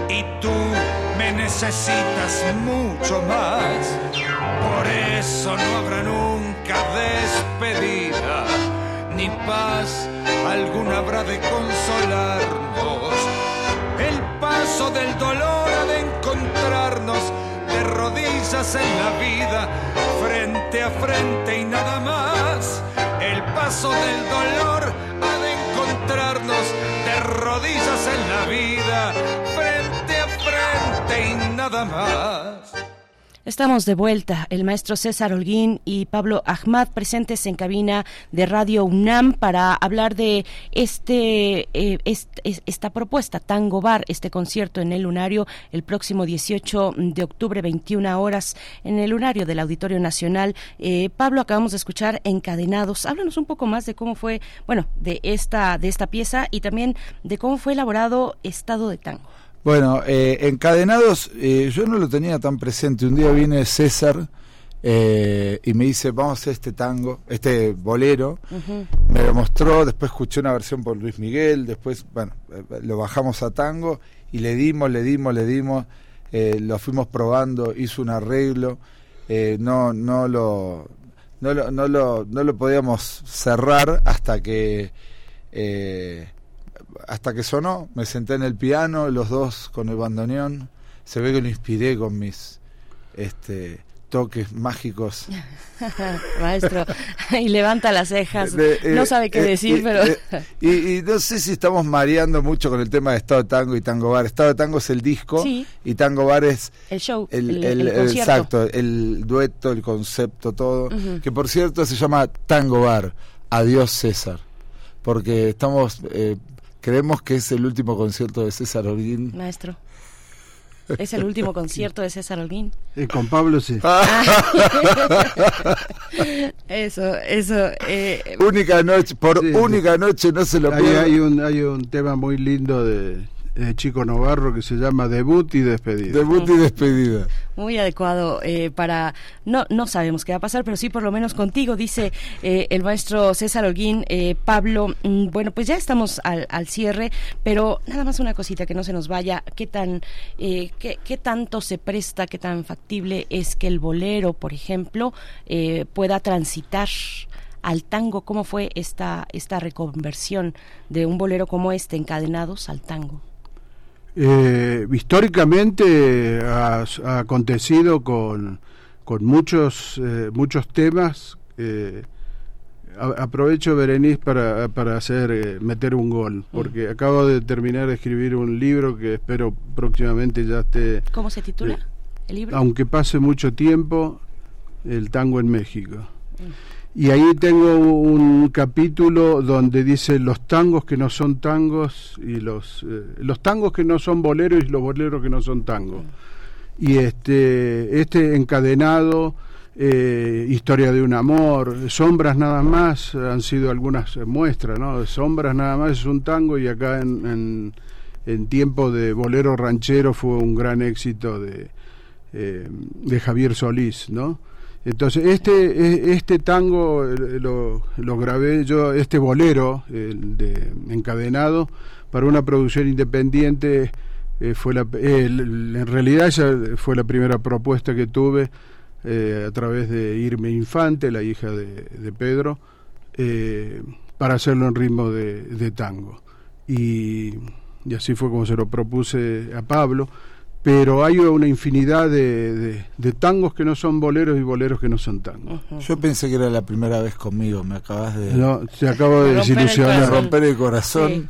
[0.09, 0.57] y tú
[1.19, 3.81] me necesitas mucho más.
[4.65, 8.47] Por eso no habrá nunca despedida
[9.15, 10.09] ni paz
[10.49, 13.15] alguna habrá de consolarnos.
[13.99, 17.40] El paso del dolor ha de encontrarnos
[18.51, 19.69] rodillas en la vida,
[20.21, 22.83] frente a frente y nada más.
[23.21, 29.13] El paso del dolor ha de encontrarnos de rodillas en la vida,
[29.55, 32.80] frente a frente y nada más.
[33.51, 38.85] Estamos de vuelta, el maestro César Holguín y Pablo Ahmad presentes en cabina de Radio
[38.85, 41.99] UNAM para hablar de este, eh,
[42.45, 48.23] esta propuesta, Tango Bar, este concierto en el Lunario el próximo 18 de octubre, 21
[48.23, 48.55] horas,
[48.85, 50.55] en el Lunario del Auditorio Nacional.
[50.79, 53.05] Eh, Pablo, acabamos de escuchar Encadenados.
[53.05, 56.95] Háblanos un poco más de cómo fue, bueno, de esta, de esta pieza y también
[57.25, 59.29] de cómo fue elaborado Estado de Tango.
[59.63, 63.05] Bueno, eh, encadenados, eh, yo no lo tenía tan presente.
[63.05, 64.27] Un día viene César
[64.83, 68.39] eh, y me dice, vamos a hacer este tango, este bolero.
[69.11, 72.33] Me lo mostró, después escuché una versión por Luis Miguel, después, bueno,
[72.83, 74.01] lo bajamos a tango
[74.33, 75.85] y le dimos, le dimos, le dimos,
[76.33, 78.79] lo fuimos probando, hizo un arreglo,
[79.59, 80.89] no, no lo...
[81.43, 84.93] No lo, no, lo, no lo podíamos cerrar hasta que
[87.09, 90.69] hasta que sonó, me senté en el piano, los dos con el bandoneón.
[91.05, 92.61] Se ve que lo inspiré con mis
[93.15, 93.81] este,
[94.11, 95.27] toques mágicos.
[96.41, 96.85] Maestro,
[97.31, 98.55] y levanta las cejas,
[98.85, 100.03] no sabe qué decir, pero...
[100.61, 103.81] y, no sé si estamos mareando mucho con el tema de Estado de Tango y
[103.81, 104.27] Tango Bar.
[104.27, 106.73] Estado de Tango es el disco y Tango Bar es...
[106.91, 110.91] El show, el, el, Exacto, el dueto, el concepto, todo.
[111.23, 113.15] Que por cierto se llama Tango Bar.
[113.49, 114.41] Adiós César.
[115.03, 116.01] Porque estamos...
[116.13, 116.37] Eh,
[116.81, 119.37] Creemos que es el último concierto de César Holguín.
[119.37, 119.77] Maestro.
[120.99, 122.73] ¿Es el último concierto de César Holguín?
[122.97, 123.79] Eh, con Pablo sí.
[126.69, 127.71] eso, eso.
[127.87, 130.99] Eh, única noche, por única noche no se lo Ahí puede.
[130.99, 135.55] hay un, hay un tema muy lindo de, de Chico Novarro que se llama Debut
[135.55, 136.19] y Despedida.
[136.19, 137.27] Debut y despedida.
[137.57, 139.15] Muy adecuado eh, para...
[139.45, 142.13] No, no sabemos qué va a pasar, pero sí por lo menos contigo, dice
[142.43, 144.05] eh, el maestro César Holguín.
[144.09, 147.11] Eh, Pablo, mm, bueno, pues ya estamos al, al cierre,
[147.43, 149.43] pero nada más una cosita que no se nos vaya.
[149.55, 150.03] ¿Qué, tan,
[150.39, 155.13] eh, qué, qué tanto se presta, qué tan factible es que el bolero, por ejemplo,
[155.47, 156.89] eh, pueda transitar
[157.63, 158.23] al tango?
[158.23, 160.55] ¿Cómo fue esta, esta reconversión
[160.89, 163.21] de un bolero como este, encadenados al tango?
[164.17, 168.59] Eh, históricamente ha, ha acontecido con,
[169.05, 171.39] con muchos, eh, muchos temas.
[171.59, 172.03] eh,
[172.99, 177.95] a- aprovecho, Berenice, para, para hacer, eh, meter un gol, porque acabo de terminar de
[177.95, 181.79] escribir un libro que espero próximamente ya esté, ¿Cómo se titula
[182.29, 182.57] el libro?
[182.57, 184.21] aunque pase mucho tiempo,
[184.85, 185.97] el tango en México.
[186.95, 192.85] Y ahí tengo un capítulo donde dice los tangos que no son tangos y los
[192.89, 196.05] eh, los tangos que no son boleros y los boleros que no son tangos.
[196.79, 199.37] Y este este encadenado
[199.77, 205.07] eh, historia de un amor, sombras nada más han sido algunas muestras, ¿no?
[205.07, 207.73] Sombras nada más es un tango y acá en,
[208.27, 211.71] en, tiempo de bolero ranchero fue un gran éxito de
[212.33, 214.41] eh, de Javier Solís, ¿no?
[214.85, 221.69] Entonces, este, e- este tango eh, lo, lo grabé yo, este bolero de encadenado,
[222.11, 223.93] para una producción independiente,
[224.41, 228.51] eh, fue eh, en realidad esa fue la primera propuesta que tuve
[229.03, 232.59] a través de Irme Infante, la hija de, Pedro,
[234.19, 236.21] para hacerlo en ritmo de, tango.
[236.69, 237.33] Y
[237.97, 240.07] así fue como se lo propuse a Pablo
[240.63, 244.89] pero hay una infinidad de, de- de tangos que no son boleros y boleros que
[244.89, 245.61] no son tangos.
[245.87, 248.35] Yo pensé que era la primera vez conmigo, me acabas de...
[248.35, 249.95] No, te acabo de Romper el desilusionar.
[249.97, 250.15] corazón.
[250.23, 251.09] romper el corazón.
[251.13, 251.27] Sí.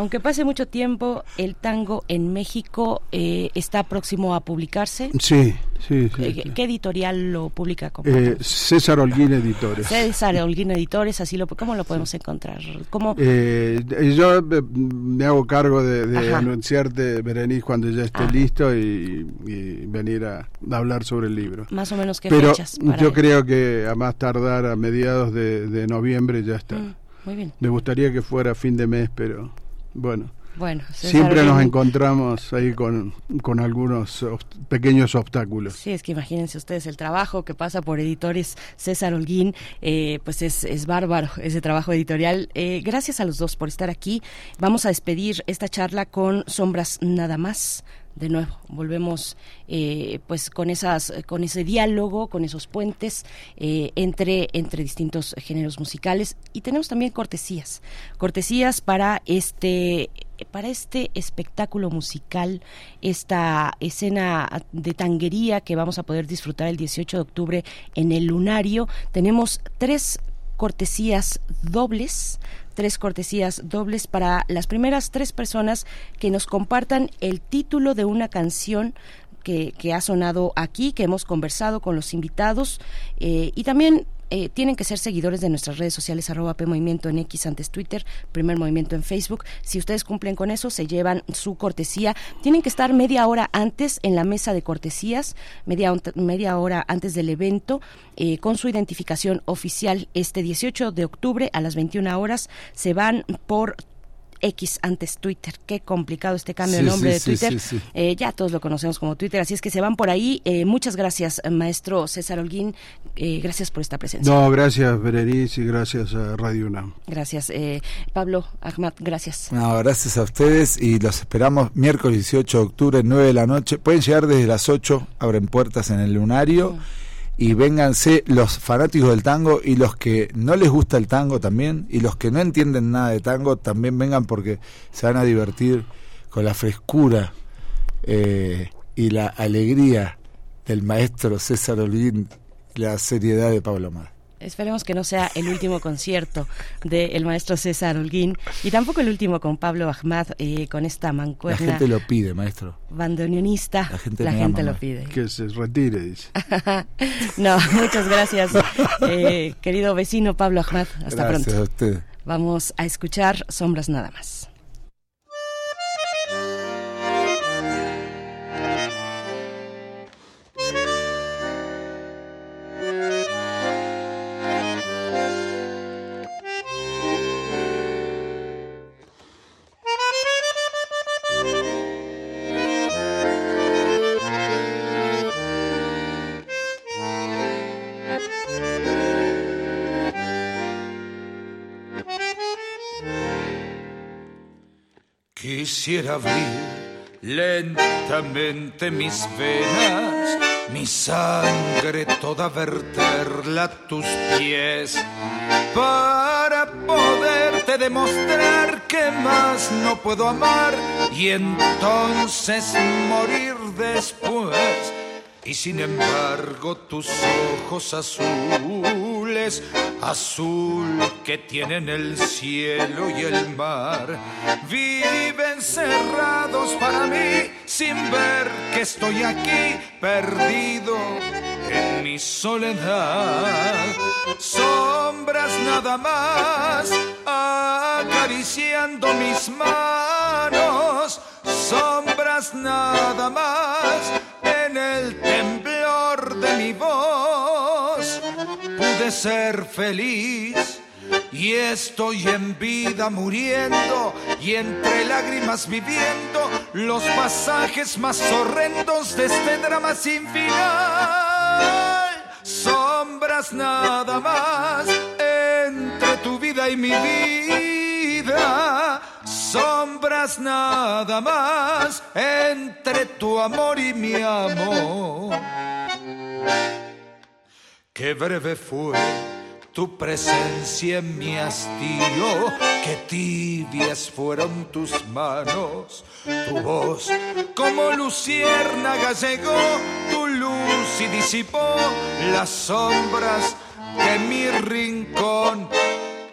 [0.00, 5.10] Aunque pase mucho tiempo, el tango en México eh, está próximo a publicarse.
[5.20, 5.54] Sí,
[5.86, 6.22] sí, sí.
[6.24, 6.50] Eh, sí.
[6.54, 7.92] ¿Qué editorial lo publica?
[8.06, 8.38] Eh.
[8.40, 9.88] César Holguín Editores.
[9.88, 12.60] César Holguín Editores, así lo, ¿cómo lo podemos encontrar?
[12.88, 13.14] ¿Cómo?
[13.18, 13.82] Eh,
[14.16, 16.38] yo eh, me hago cargo de, de Ajá.
[16.38, 18.30] anunciarte, Berenice, cuando ya esté Ah.
[18.32, 21.66] listo y, y venir a, a hablar sobre el libro.
[21.70, 23.12] Más o menos qué Pero fechas para yo él?
[23.12, 26.76] creo que a más tardar a mediados de, de noviembre ya está.
[26.76, 26.94] Mm,
[27.26, 27.52] muy bien.
[27.60, 29.52] Me gustaría que fuera fin de mes, pero
[29.94, 30.30] bueno.
[30.56, 35.74] Bueno, César Siempre nos encontramos ahí con, con algunos obst- pequeños obstáculos.
[35.74, 40.42] Sí, es que imagínense ustedes el trabajo que pasa por editores César Holguín, eh, pues
[40.42, 42.50] es, es bárbaro ese trabajo editorial.
[42.54, 44.22] Eh, gracias a los dos por estar aquí.
[44.58, 47.84] Vamos a despedir esta charla con Sombras Nada más.
[48.16, 49.36] De nuevo, volvemos
[49.68, 53.24] eh, pues con esas, con ese diálogo, con esos puentes
[53.56, 57.82] eh, entre, entre distintos géneros musicales y tenemos también cortesías,
[58.18, 60.10] cortesías para este
[60.50, 62.62] para este espectáculo musical,
[63.02, 67.64] esta escena de tanguería que vamos a poder disfrutar el 18 de octubre
[67.94, 68.88] en el Lunario.
[69.12, 70.18] Tenemos tres
[70.56, 72.38] cortesías dobles
[72.74, 75.86] tres cortesías dobles para las primeras tres personas
[76.18, 78.94] que nos compartan el título de una canción
[79.42, 82.80] que, que ha sonado aquí, que hemos conversado con los invitados
[83.18, 87.18] eh, y también eh, tienen que ser seguidores de nuestras redes sociales, arroba P en
[87.18, 89.44] X antes Twitter, Primer Movimiento en Facebook.
[89.62, 92.14] Si ustedes cumplen con eso, se llevan su cortesía.
[92.42, 95.36] Tienen que estar media hora antes en la mesa de cortesías,
[95.66, 97.80] media, media hora antes del evento,
[98.16, 100.08] eh, con su identificación oficial.
[100.14, 103.76] Este 18 de octubre a las 21 horas se van por
[104.40, 105.54] X antes Twitter.
[105.66, 107.60] Qué complicado este cambio Sí, de nombre sí, de Twitter.
[107.60, 107.82] sí, sí.
[107.94, 110.40] Eh, ya todos lo conocemos como Twitter, así es que se van por ahí.
[110.44, 112.74] Eh, muchas gracias, maestro César Holguín.
[113.16, 114.32] Eh, gracias por esta presencia.
[114.32, 116.94] No, gracias Berenice y gracias a Radio UNAM.
[117.06, 117.50] Gracias.
[117.50, 119.52] Eh, Pablo Ahmad, gracias.
[119.52, 123.78] No, gracias a ustedes y los esperamos miércoles 18 de octubre, 9 de la noche.
[123.78, 126.78] Pueden llegar desde las 8, abren puertas en el lunario
[127.40, 131.86] y vénganse los fanáticos del tango y los que no les gusta el tango también
[131.88, 134.58] y los que no entienden nada de tango también vengan porque
[134.92, 135.86] se van a divertir
[136.28, 137.32] con la frescura
[138.02, 140.18] eh, y la alegría
[140.66, 142.28] del maestro César Olguín
[142.74, 144.19] la seriedad de Pablo Mar.
[144.40, 146.48] Esperemos que no sea el último concierto
[146.82, 151.12] del maestro César Holguín y tampoco el último con Pablo Ahmad, eh, con esta La
[151.12, 152.76] mancuerna gente lo pide, maestro.
[152.90, 153.88] bandoneonista.
[153.92, 155.04] La gente, La me gente ama, lo pide.
[155.04, 156.28] Que se retire, dice.
[157.36, 158.50] no, muchas gracias,
[159.02, 160.86] eh, querido vecino Pablo Ahmad.
[161.04, 161.56] Hasta Gracias pronto.
[161.58, 162.00] a usted.
[162.24, 164.39] Vamos a escuchar Sombras nada más.
[195.80, 200.36] Quisiera abrir lentamente mis venas,
[200.74, 204.04] mi sangre toda verterla a tus
[204.36, 205.02] pies,
[205.74, 210.74] para poderte demostrar que más no puedo amar
[211.16, 212.74] y entonces
[213.08, 214.92] morir después.
[215.46, 217.08] Y sin embargo tus
[217.64, 218.60] ojos azules,
[220.02, 224.18] azul que tienen el cielo y el mar,
[224.68, 230.96] viven cerrados para mí sin ver que estoy aquí perdido
[231.70, 233.74] en mi soledad.
[234.38, 236.90] Sombras nada más
[237.26, 244.12] acariciando mis manos, sombras nada más
[244.42, 247.29] en el temblor de mi voz
[249.10, 250.80] ser feliz
[251.32, 259.58] y estoy en vida muriendo y entre lágrimas viviendo los pasajes más horrendos de este
[259.58, 262.06] drama sin final.
[262.42, 264.86] Sombras nada más
[265.18, 269.00] entre tu vida y mi vida
[269.50, 275.36] sombras nada más entre tu amor y mi amor.
[278.00, 278.96] Qué breve fue
[279.74, 282.50] tu presencia en mi hastío,
[282.82, 286.02] qué tibias fueron tus manos,
[286.48, 287.10] tu voz
[287.54, 289.54] como luciérnaga llegó,
[290.10, 291.76] tu luz y disipó
[292.32, 293.54] las sombras
[293.98, 295.68] de mi rincón.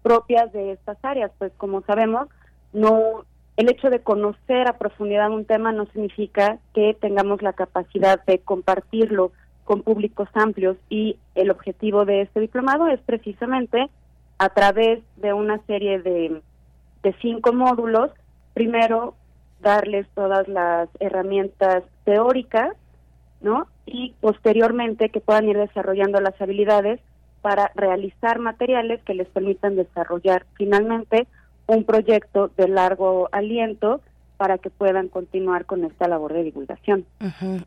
[0.04, 1.32] propias de estas áreas.
[1.40, 2.28] Pues como sabemos,
[2.72, 3.26] no
[3.58, 8.40] el hecho de conocer a profundidad un tema no significa que tengamos la capacidad de
[8.40, 9.32] compartirlo
[9.64, 13.90] con públicos amplios y el objetivo de este diplomado es precisamente
[14.40, 16.42] a través de una serie de,
[17.04, 18.12] de cinco módulos,
[18.54, 19.16] primero
[19.62, 22.76] darles todas las herramientas teóricas,
[23.40, 23.68] ¿no?
[23.86, 27.00] Y posteriormente que puedan ir desarrollando las habilidades
[27.44, 31.28] para realizar materiales que les permitan desarrollar finalmente
[31.68, 34.02] un proyecto de largo aliento
[34.38, 37.06] para que puedan continuar con esta labor de divulgación.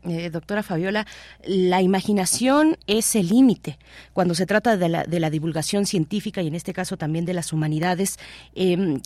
[0.03, 1.05] eh, doctora Fabiola,
[1.45, 3.77] la imaginación es el límite
[4.13, 7.33] cuando se trata de la, de la, divulgación científica y en este caso también de
[7.33, 8.17] las humanidades.
[8.55, 8.99] Eh,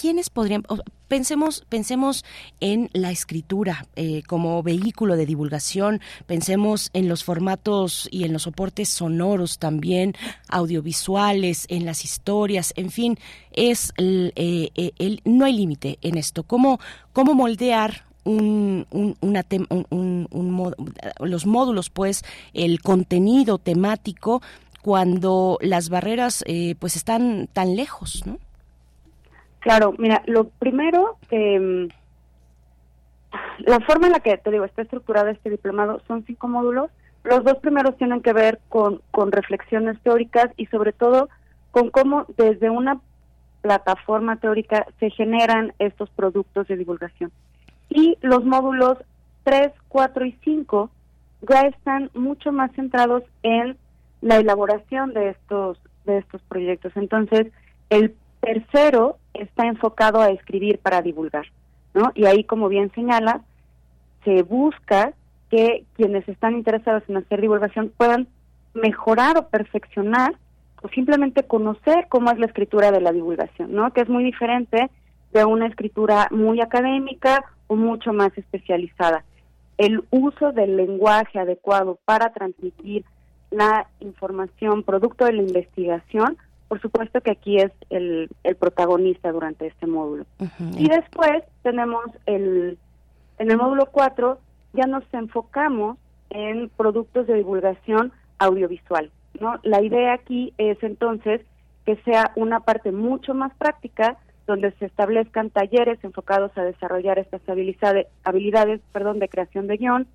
[0.00, 0.64] ¿Quiénes podrían,
[1.12, 2.24] pensemos, pensemos
[2.60, 8.44] en la escritura eh, como vehículo de divulgación, pensemos en los formatos y en los
[8.44, 10.14] soportes sonoros también,
[10.48, 13.18] audiovisuales, en las historias, en fin,
[13.52, 16.44] es el, eh, el, no hay límite en esto.
[16.44, 16.80] ¿Cómo,
[17.12, 20.74] cómo moldear un, un, una un, un,
[21.20, 22.24] los módulos, pues,
[22.54, 24.40] el contenido temático
[24.80, 28.38] cuando las barreras eh, pues están tan lejos, ¿no?
[29.62, 31.88] Claro, mira, lo primero, eh,
[33.60, 36.90] la forma en la que te digo está estructurado este diplomado son cinco módulos.
[37.22, 41.28] Los dos primeros tienen que ver con, con reflexiones teóricas y sobre todo
[41.70, 43.00] con cómo desde una
[43.60, 47.30] plataforma teórica se generan estos productos de divulgación.
[47.88, 48.98] Y los módulos
[49.44, 50.90] 3, 4 y 5
[51.48, 53.76] ya están mucho más centrados en
[54.22, 56.92] la elaboración de estos de estos proyectos.
[56.96, 57.52] Entonces,
[57.90, 61.46] el tercero está enfocado a escribir para divulgar,
[61.94, 62.12] ¿no?
[62.14, 63.42] Y ahí, como bien señala,
[64.24, 65.12] se busca
[65.50, 68.28] que quienes están interesados en hacer divulgación puedan
[68.74, 70.34] mejorar o perfeccionar
[70.82, 73.92] o simplemente conocer cómo es la escritura de la divulgación, ¿no?
[73.92, 74.90] Que es muy diferente
[75.32, 79.24] de una escritura muy académica o mucho más especializada.
[79.78, 83.04] El uso del lenguaje adecuado para transmitir
[83.50, 86.36] la información producto de la investigación,
[86.72, 90.24] por supuesto que aquí es el, el protagonista durante este módulo.
[90.74, 92.78] Y después tenemos el,
[93.36, 94.38] en el módulo 4,
[94.72, 95.98] ya nos enfocamos
[96.30, 99.10] en productos de divulgación audiovisual.
[99.38, 99.60] ¿no?
[99.64, 101.42] La idea aquí es entonces
[101.84, 107.46] que sea una parte mucho más práctica donde se establezcan talleres enfocados a desarrollar estas
[107.50, 110.06] habilidades, habilidades perdón, de creación de guion,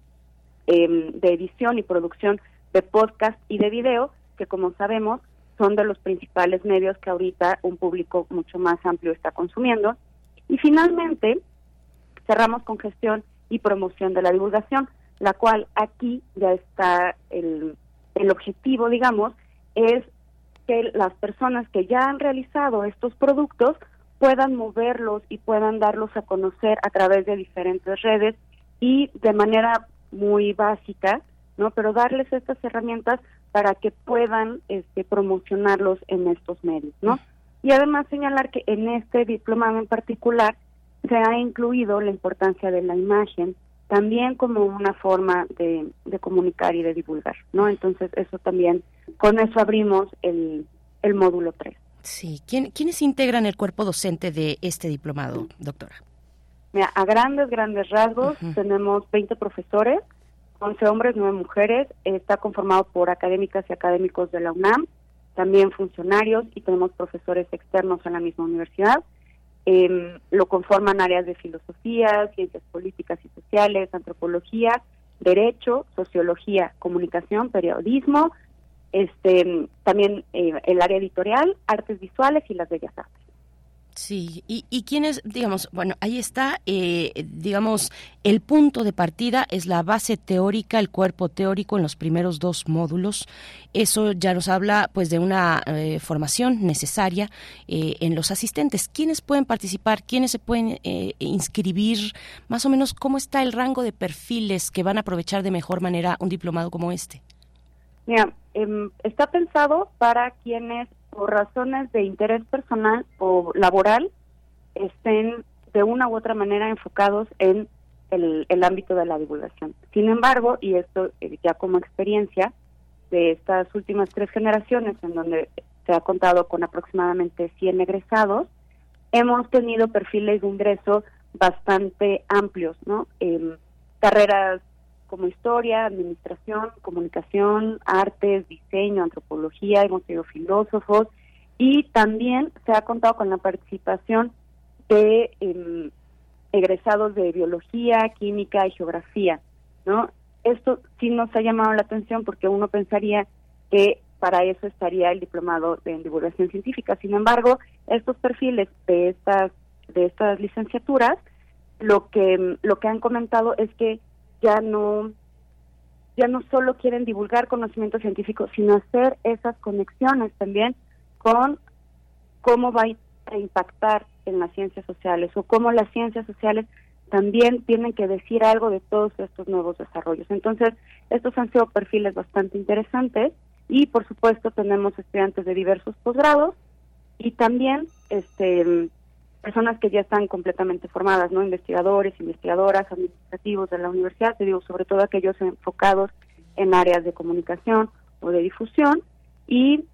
[0.65, 2.41] em, de edición y producción
[2.73, 5.21] de podcast y de video, que como sabemos
[5.57, 9.95] son de los principales medios que ahorita un público mucho más amplio está consumiendo.
[10.47, 11.39] Y finalmente,
[12.25, 17.75] cerramos con gestión y promoción de la divulgación, la cual aquí ya está el,
[18.15, 19.33] el objetivo, digamos,
[19.75, 20.03] es
[20.67, 23.77] que las personas que ya han realizado estos productos
[24.19, 28.35] puedan moverlos y puedan darlos a conocer a través de diferentes redes
[28.79, 31.21] y de manera muy básica,
[31.57, 31.71] ¿no?
[31.71, 33.19] Pero darles estas herramientas
[33.51, 37.19] para que puedan este, promocionarlos en estos medios, ¿no?
[37.63, 40.55] Y además señalar que en este diplomado en particular
[41.07, 43.55] se ha incluido la importancia de la imagen
[43.87, 47.67] también como una forma de, de comunicar y de divulgar, ¿no?
[47.67, 48.83] Entonces eso también,
[49.17, 50.67] con eso abrimos el,
[51.01, 51.75] el módulo 3.
[52.01, 55.95] Sí, ¿Quién, ¿quiénes integran el cuerpo docente de este diplomado, doctora?
[56.73, 59.99] Mira, a grandes, grandes rasgos tenemos 20 profesores,
[60.59, 64.87] 11 hombres, 9 mujeres, está conformado por académicas y académicos de la UNAM,
[65.35, 69.03] también funcionarios y tenemos profesores externos en la misma universidad.
[69.65, 74.81] Em, lo conforman áreas de filosofía, ciencias políticas y sociales, antropología,
[75.19, 78.31] derecho, sociología, comunicación, periodismo,
[78.91, 83.26] este también eh, el área editorial, artes visuales y las bellas artes.
[83.97, 87.91] Sí, y, y quiénes, digamos, bueno, ahí está, eh, digamos,
[88.23, 92.67] el punto de partida es la base teórica, el cuerpo teórico en los primeros dos
[92.67, 93.27] módulos.
[93.73, 97.31] Eso ya nos habla, pues, de una eh, formación necesaria
[97.67, 98.87] eh, en los asistentes.
[98.87, 100.03] ¿Quiénes pueden participar?
[100.03, 100.77] ¿Quiénes se pueden
[101.17, 102.13] inscribir?
[102.49, 105.81] Más o menos, ¿cómo está el rango de perfiles que van a aprovechar de mejor
[105.81, 107.23] manera un diplomado como este?
[108.05, 110.87] Mira, em, está pensado para quienes
[111.17, 114.11] por razones de interés personal o laboral
[114.75, 117.67] estén de una u otra manera enfocados en
[118.11, 119.73] el, ámbito de la divulgación.
[119.93, 122.53] Sin embargo, y esto eh, ya como experiencia
[123.09, 125.49] de estas últimas tres generaciones en donde
[125.87, 128.47] se ha contado con aproximadamente 100 egresados,
[129.11, 133.07] hemos tenido perfiles de ingreso bastante amplios, ¿no?
[133.99, 134.61] carreras
[135.07, 141.07] como historia, administración, comunicación, artes, diseño, antropología, hemos tenido filósofos
[141.57, 144.31] y también se ha contado con la participación
[144.89, 145.91] de em,
[146.51, 149.39] egresados de biología, química y geografía,
[149.85, 150.09] ¿no?
[150.43, 153.27] Esto sí nos ha llamado la atención porque uno pensaría
[153.69, 156.95] que para eso estaría el diplomado en divulgación científica.
[157.01, 159.51] Sin embargo, estos perfiles de estas
[159.87, 161.17] de estas licenciaturas
[161.79, 163.99] lo que lo que han comentado es que
[164.41, 165.11] ya no
[166.15, 170.75] ya no solo quieren divulgar conocimiento científico, sino hacer esas conexiones también
[171.19, 171.59] con
[172.41, 172.83] cómo va
[173.27, 176.65] a impactar en las ciencias sociales o cómo las ciencias sociales
[177.09, 180.25] también tienen que decir algo de todos estos nuevos desarrollos.
[180.29, 180.73] Entonces,
[181.09, 183.31] estos han sido perfiles bastante interesantes
[183.69, 186.55] y por supuesto tenemos estudiantes de diversos posgrados
[187.17, 188.89] y también este
[189.41, 191.43] personas que ya están completamente formadas, ¿no?
[191.43, 196.11] Investigadores, investigadoras, administrativos de la universidad, te digo, sobre todo aquellos enfocados
[196.55, 199.01] en áreas de comunicación o de difusión
[199.47, 199.85] y,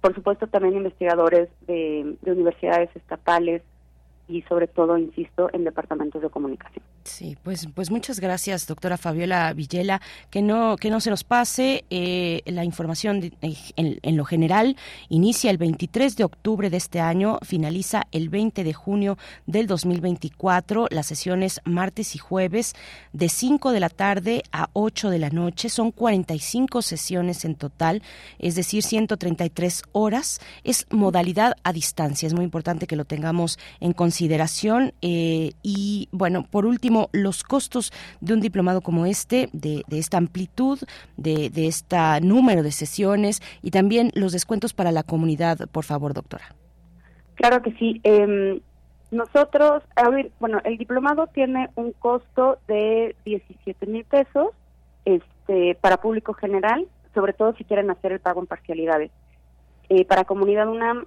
[0.00, 3.62] por supuesto, también investigadores de, de universidades estatales
[4.28, 6.84] y sobre todo, insisto, en departamentos de comunicación.
[7.04, 10.00] Sí, pues, pues muchas gracias, doctora Fabiola Villela.
[10.30, 14.76] Que no, que no se nos pase eh, la información en, lo general.
[15.08, 20.86] Inicia el 23 de octubre de este año, finaliza el 20 de junio del 2024.
[20.90, 22.74] Las sesiones martes y jueves
[23.12, 25.68] de 5 de la tarde a 8 de la noche.
[25.68, 28.02] Son 45 sesiones en total,
[28.38, 30.40] es decir, 133 horas.
[30.62, 32.26] Es modalidad a distancia.
[32.26, 34.94] Es muy importante que lo tengamos en consideración.
[35.02, 40.78] Eh, y bueno, por último, los costos de un diplomado como este, de, esta amplitud,
[41.16, 46.14] de, de este número de sesiones y también los descuentos para la comunidad, por favor,
[46.14, 46.54] doctora.
[47.34, 48.00] Claro que sí.
[48.04, 48.60] Em,
[49.10, 54.50] nosotros, a ver, bueno, el diplomado tiene un costo de 17 mil pesos
[55.04, 59.10] este, para público general, sobre todo si quieren hacer el pago en parcialidades.
[59.88, 61.04] Eh, para comunidad UNAM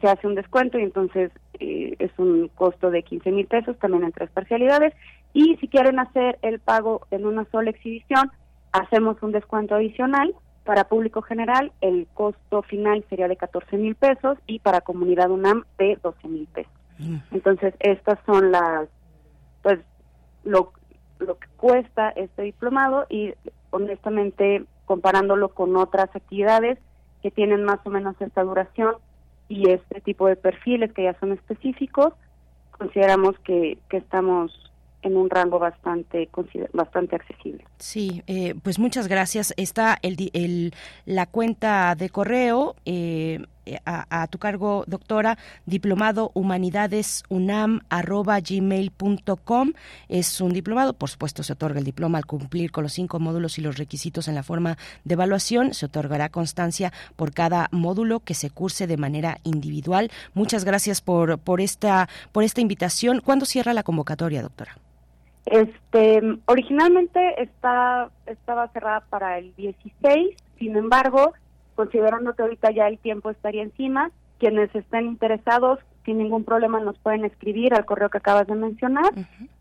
[0.00, 4.04] se hace un descuento y entonces eh, es un costo de 15 mil pesos también
[4.04, 4.94] en tres parcialidades.
[5.32, 8.30] Y si quieren hacer el pago en una sola exhibición,
[8.72, 10.34] hacemos un descuento adicional.
[10.64, 15.64] Para público general, el costo final sería de 14 mil pesos y para comunidad UNAM
[15.78, 16.72] de 12 mil pesos.
[16.98, 17.16] Mm.
[17.32, 18.88] Entonces, estas son las,
[19.62, 19.80] pues,
[20.44, 20.72] lo,
[21.18, 23.32] lo que cuesta este diplomado y
[23.70, 26.78] honestamente comparándolo con otras actividades
[27.22, 28.94] que tienen más o menos esta duración
[29.48, 32.12] y este tipo de perfiles que ya son específicos,
[32.70, 34.52] consideramos que, que estamos
[35.02, 36.28] en un rango bastante
[36.72, 37.64] bastante accesible.
[37.78, 39.54] Sí, eh, pues muchas gracias.
[39.56, 43.44] Está el, el la cuenta de correo eh,
[43.84, 49.72] a, tu cargo, doctora, diplomado humanidades unam gmail.com.
[50.08, 53.58] Es un diplomado, por supuesto, se otorga el diploma al cumplir con los cinco módulos
[53.58, 55.74] y los requisitos en la forma de evaluación.
[55.74, 60.10] Se otorgará constancia por cada módulo que se curse de manera individual.
[60.34, 63.20] Muchas gracias por, por, esta, por esta invitación.
[63.24, 64.76] ¿Cuándo cierra la convocatoria, doctora?
[65.46, 71.32] Este, originalmente está, estaba cerrada para el 16, sin embargo,
[71.78, 76.98] considerando que ahorita ya el tiempo estaría encima, quienes estén interesados sin ningún problema nos
[76.98, 79.12] pueden escribir al correo que acabas de mencionar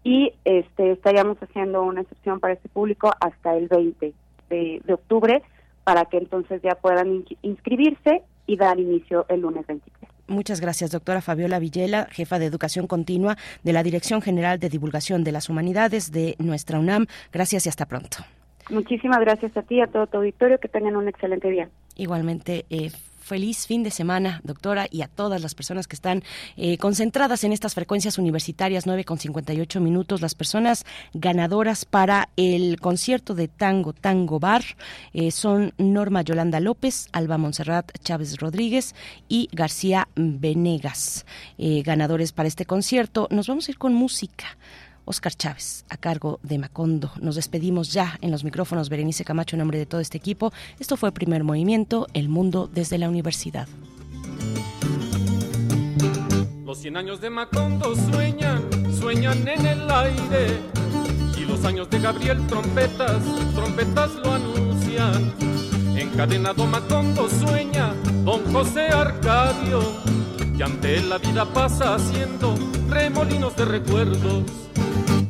[0.03, 4.13] y este estaríamos haciendo una excepción para este público hasta el 20
[4.49, 5.43] de, de octubre
[5.83, 10.09] para que entonces ya puedan inscribirse y dar inicio el lunes 23.
[10.25, 15.23] Muchas gracias, doctora Fabiola Villela, jefa de Educación Continua de la Dirección General de Divulgación
[15.23, 17.05] de las Humanidades de nuestra UNAM.
[17.31, 18.25] Gracias y hasta pronto.
[18.69, 20.59] Muchísimas gracias a ti a todo tu auditorio.
[20.59, 21.69] Que tengan un excelente día.
[21.95, 22.91] Igualmente, eh,
[23.27, 26.23] feliz fin de semana, doctora, y a todas las personas que están
[26.55, 32.79] eh, concentradas en estas frecuencias universitarias, 9 con 58 minutos, las personas ganadoras para el
[32.79, 34.63] concierto de tango, Tango Bar,
[35.13, 38.95] eh, son Norma Yolanda López, Alba Monserrat Chávez Rodríguez
[39.27, 41.25] y García Venegas,
[41.57, 43.27] eh, ganadores para este concierto.
[43.29, 44.57] Nos vamos a ir con música.
[45.07, 47.11] Oscar Chávez, a cargo de Macondo.
[47.21, 50.51] Nos despedimos ya en los micrófonos Berenice Camacho en nombre de todo este equipo.
[50.79, 53.69] Esto fue Primer Movimiento, El Mundo desde la Universidad.
[56.65, 58.61] Los 100 años de Macondo sueñan,
[58.93, 60.59] sueñan en el aire.
[61.37, 63.23] Y los años de Gabriel trompetas,
[63.55, 65.33] trompetas lo anuncian.
[65.97, 67.93] Encadenado Macondo sueña,
[68.25, 69.79] don José Arcadio.
[70.57, 72.55] Y ante él la vida pasa haciendo
[72.89, 74.66] remolinos de recuerdos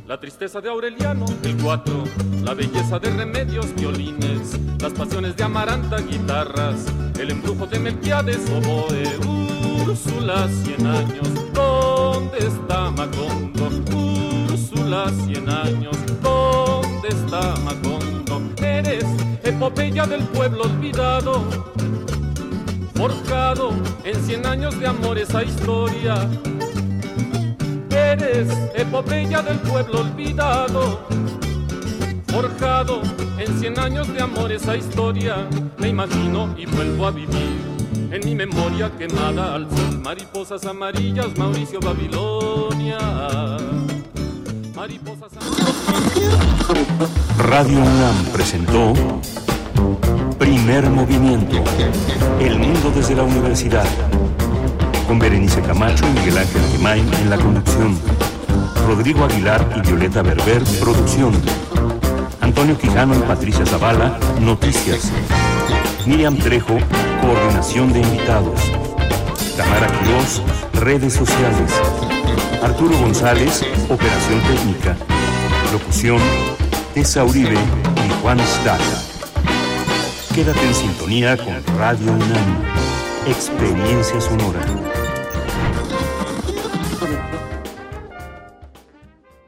[0.08, 2.04] la tristeza de Aureliano, el 4,
[2.44, 6.86] la belleza de Remedios, violines, las pasiones de Amaranta, guitarras,
[7.20, 9.04] el embrujo de Melquiades, oboe,
[9.86, 13.70] Úrsula, cien años, ¿dónde está Macondo?
[14.50, 18.42] Úrsula, cien años, ¿dónde está Macondo?
[18.64, 19.04] Eres
[19.44, 21.44] epopeya del pueblo olvidado,
[22.96, 23.72] forjado
[24.06, 26.30] en cien años de amor esa historia
[28.18, 31.08] eres epopeya del pueblo olvidado,
[32.28, 33.02] forjado
[33.38, 35.48] en cien años de amor esa historia,
[35.78, 37.78] me imagino y vuelvo a vivir
[38.12, 42.98] en mi memoria quemada al sol, mariposas amarillas, Mauricio Babilonia.
[44.76, 46.38] Mariposas amarillas.
[47.38, 48.94] Radio UNAM presentó
[50.40, 51.64] Primer Movimiento,
[52.40, 53.86] El Mundo desde la Universidad
[55.08, 57.98] con Berenice Camacho y Miguel Ángel Gemain en la conducción,
[58.86, 61.34] Rodrigo Aguilar y Violeta Berber, producción,
[62.42, 65.12] Antonio Quijano y Patricia Zavala, noticias,
[66.06, 66.78] Miriam Trejo,
[67.22, 68.60] coordinación de invitados,
[69.56, 70.42] Tamara Quiroz,
[70.74, 71.72] redes sociales,
[72.62, 74.98] Arturo González, operación técnica,
[75.72, 76.20] locución,
[76.94, 79.04] Tessa Uribe y Juan Stata.
[80.36, 82.78] Quédate en sintonía con Radio UNAM.
[83.28, 84.87] Experiencia sonora.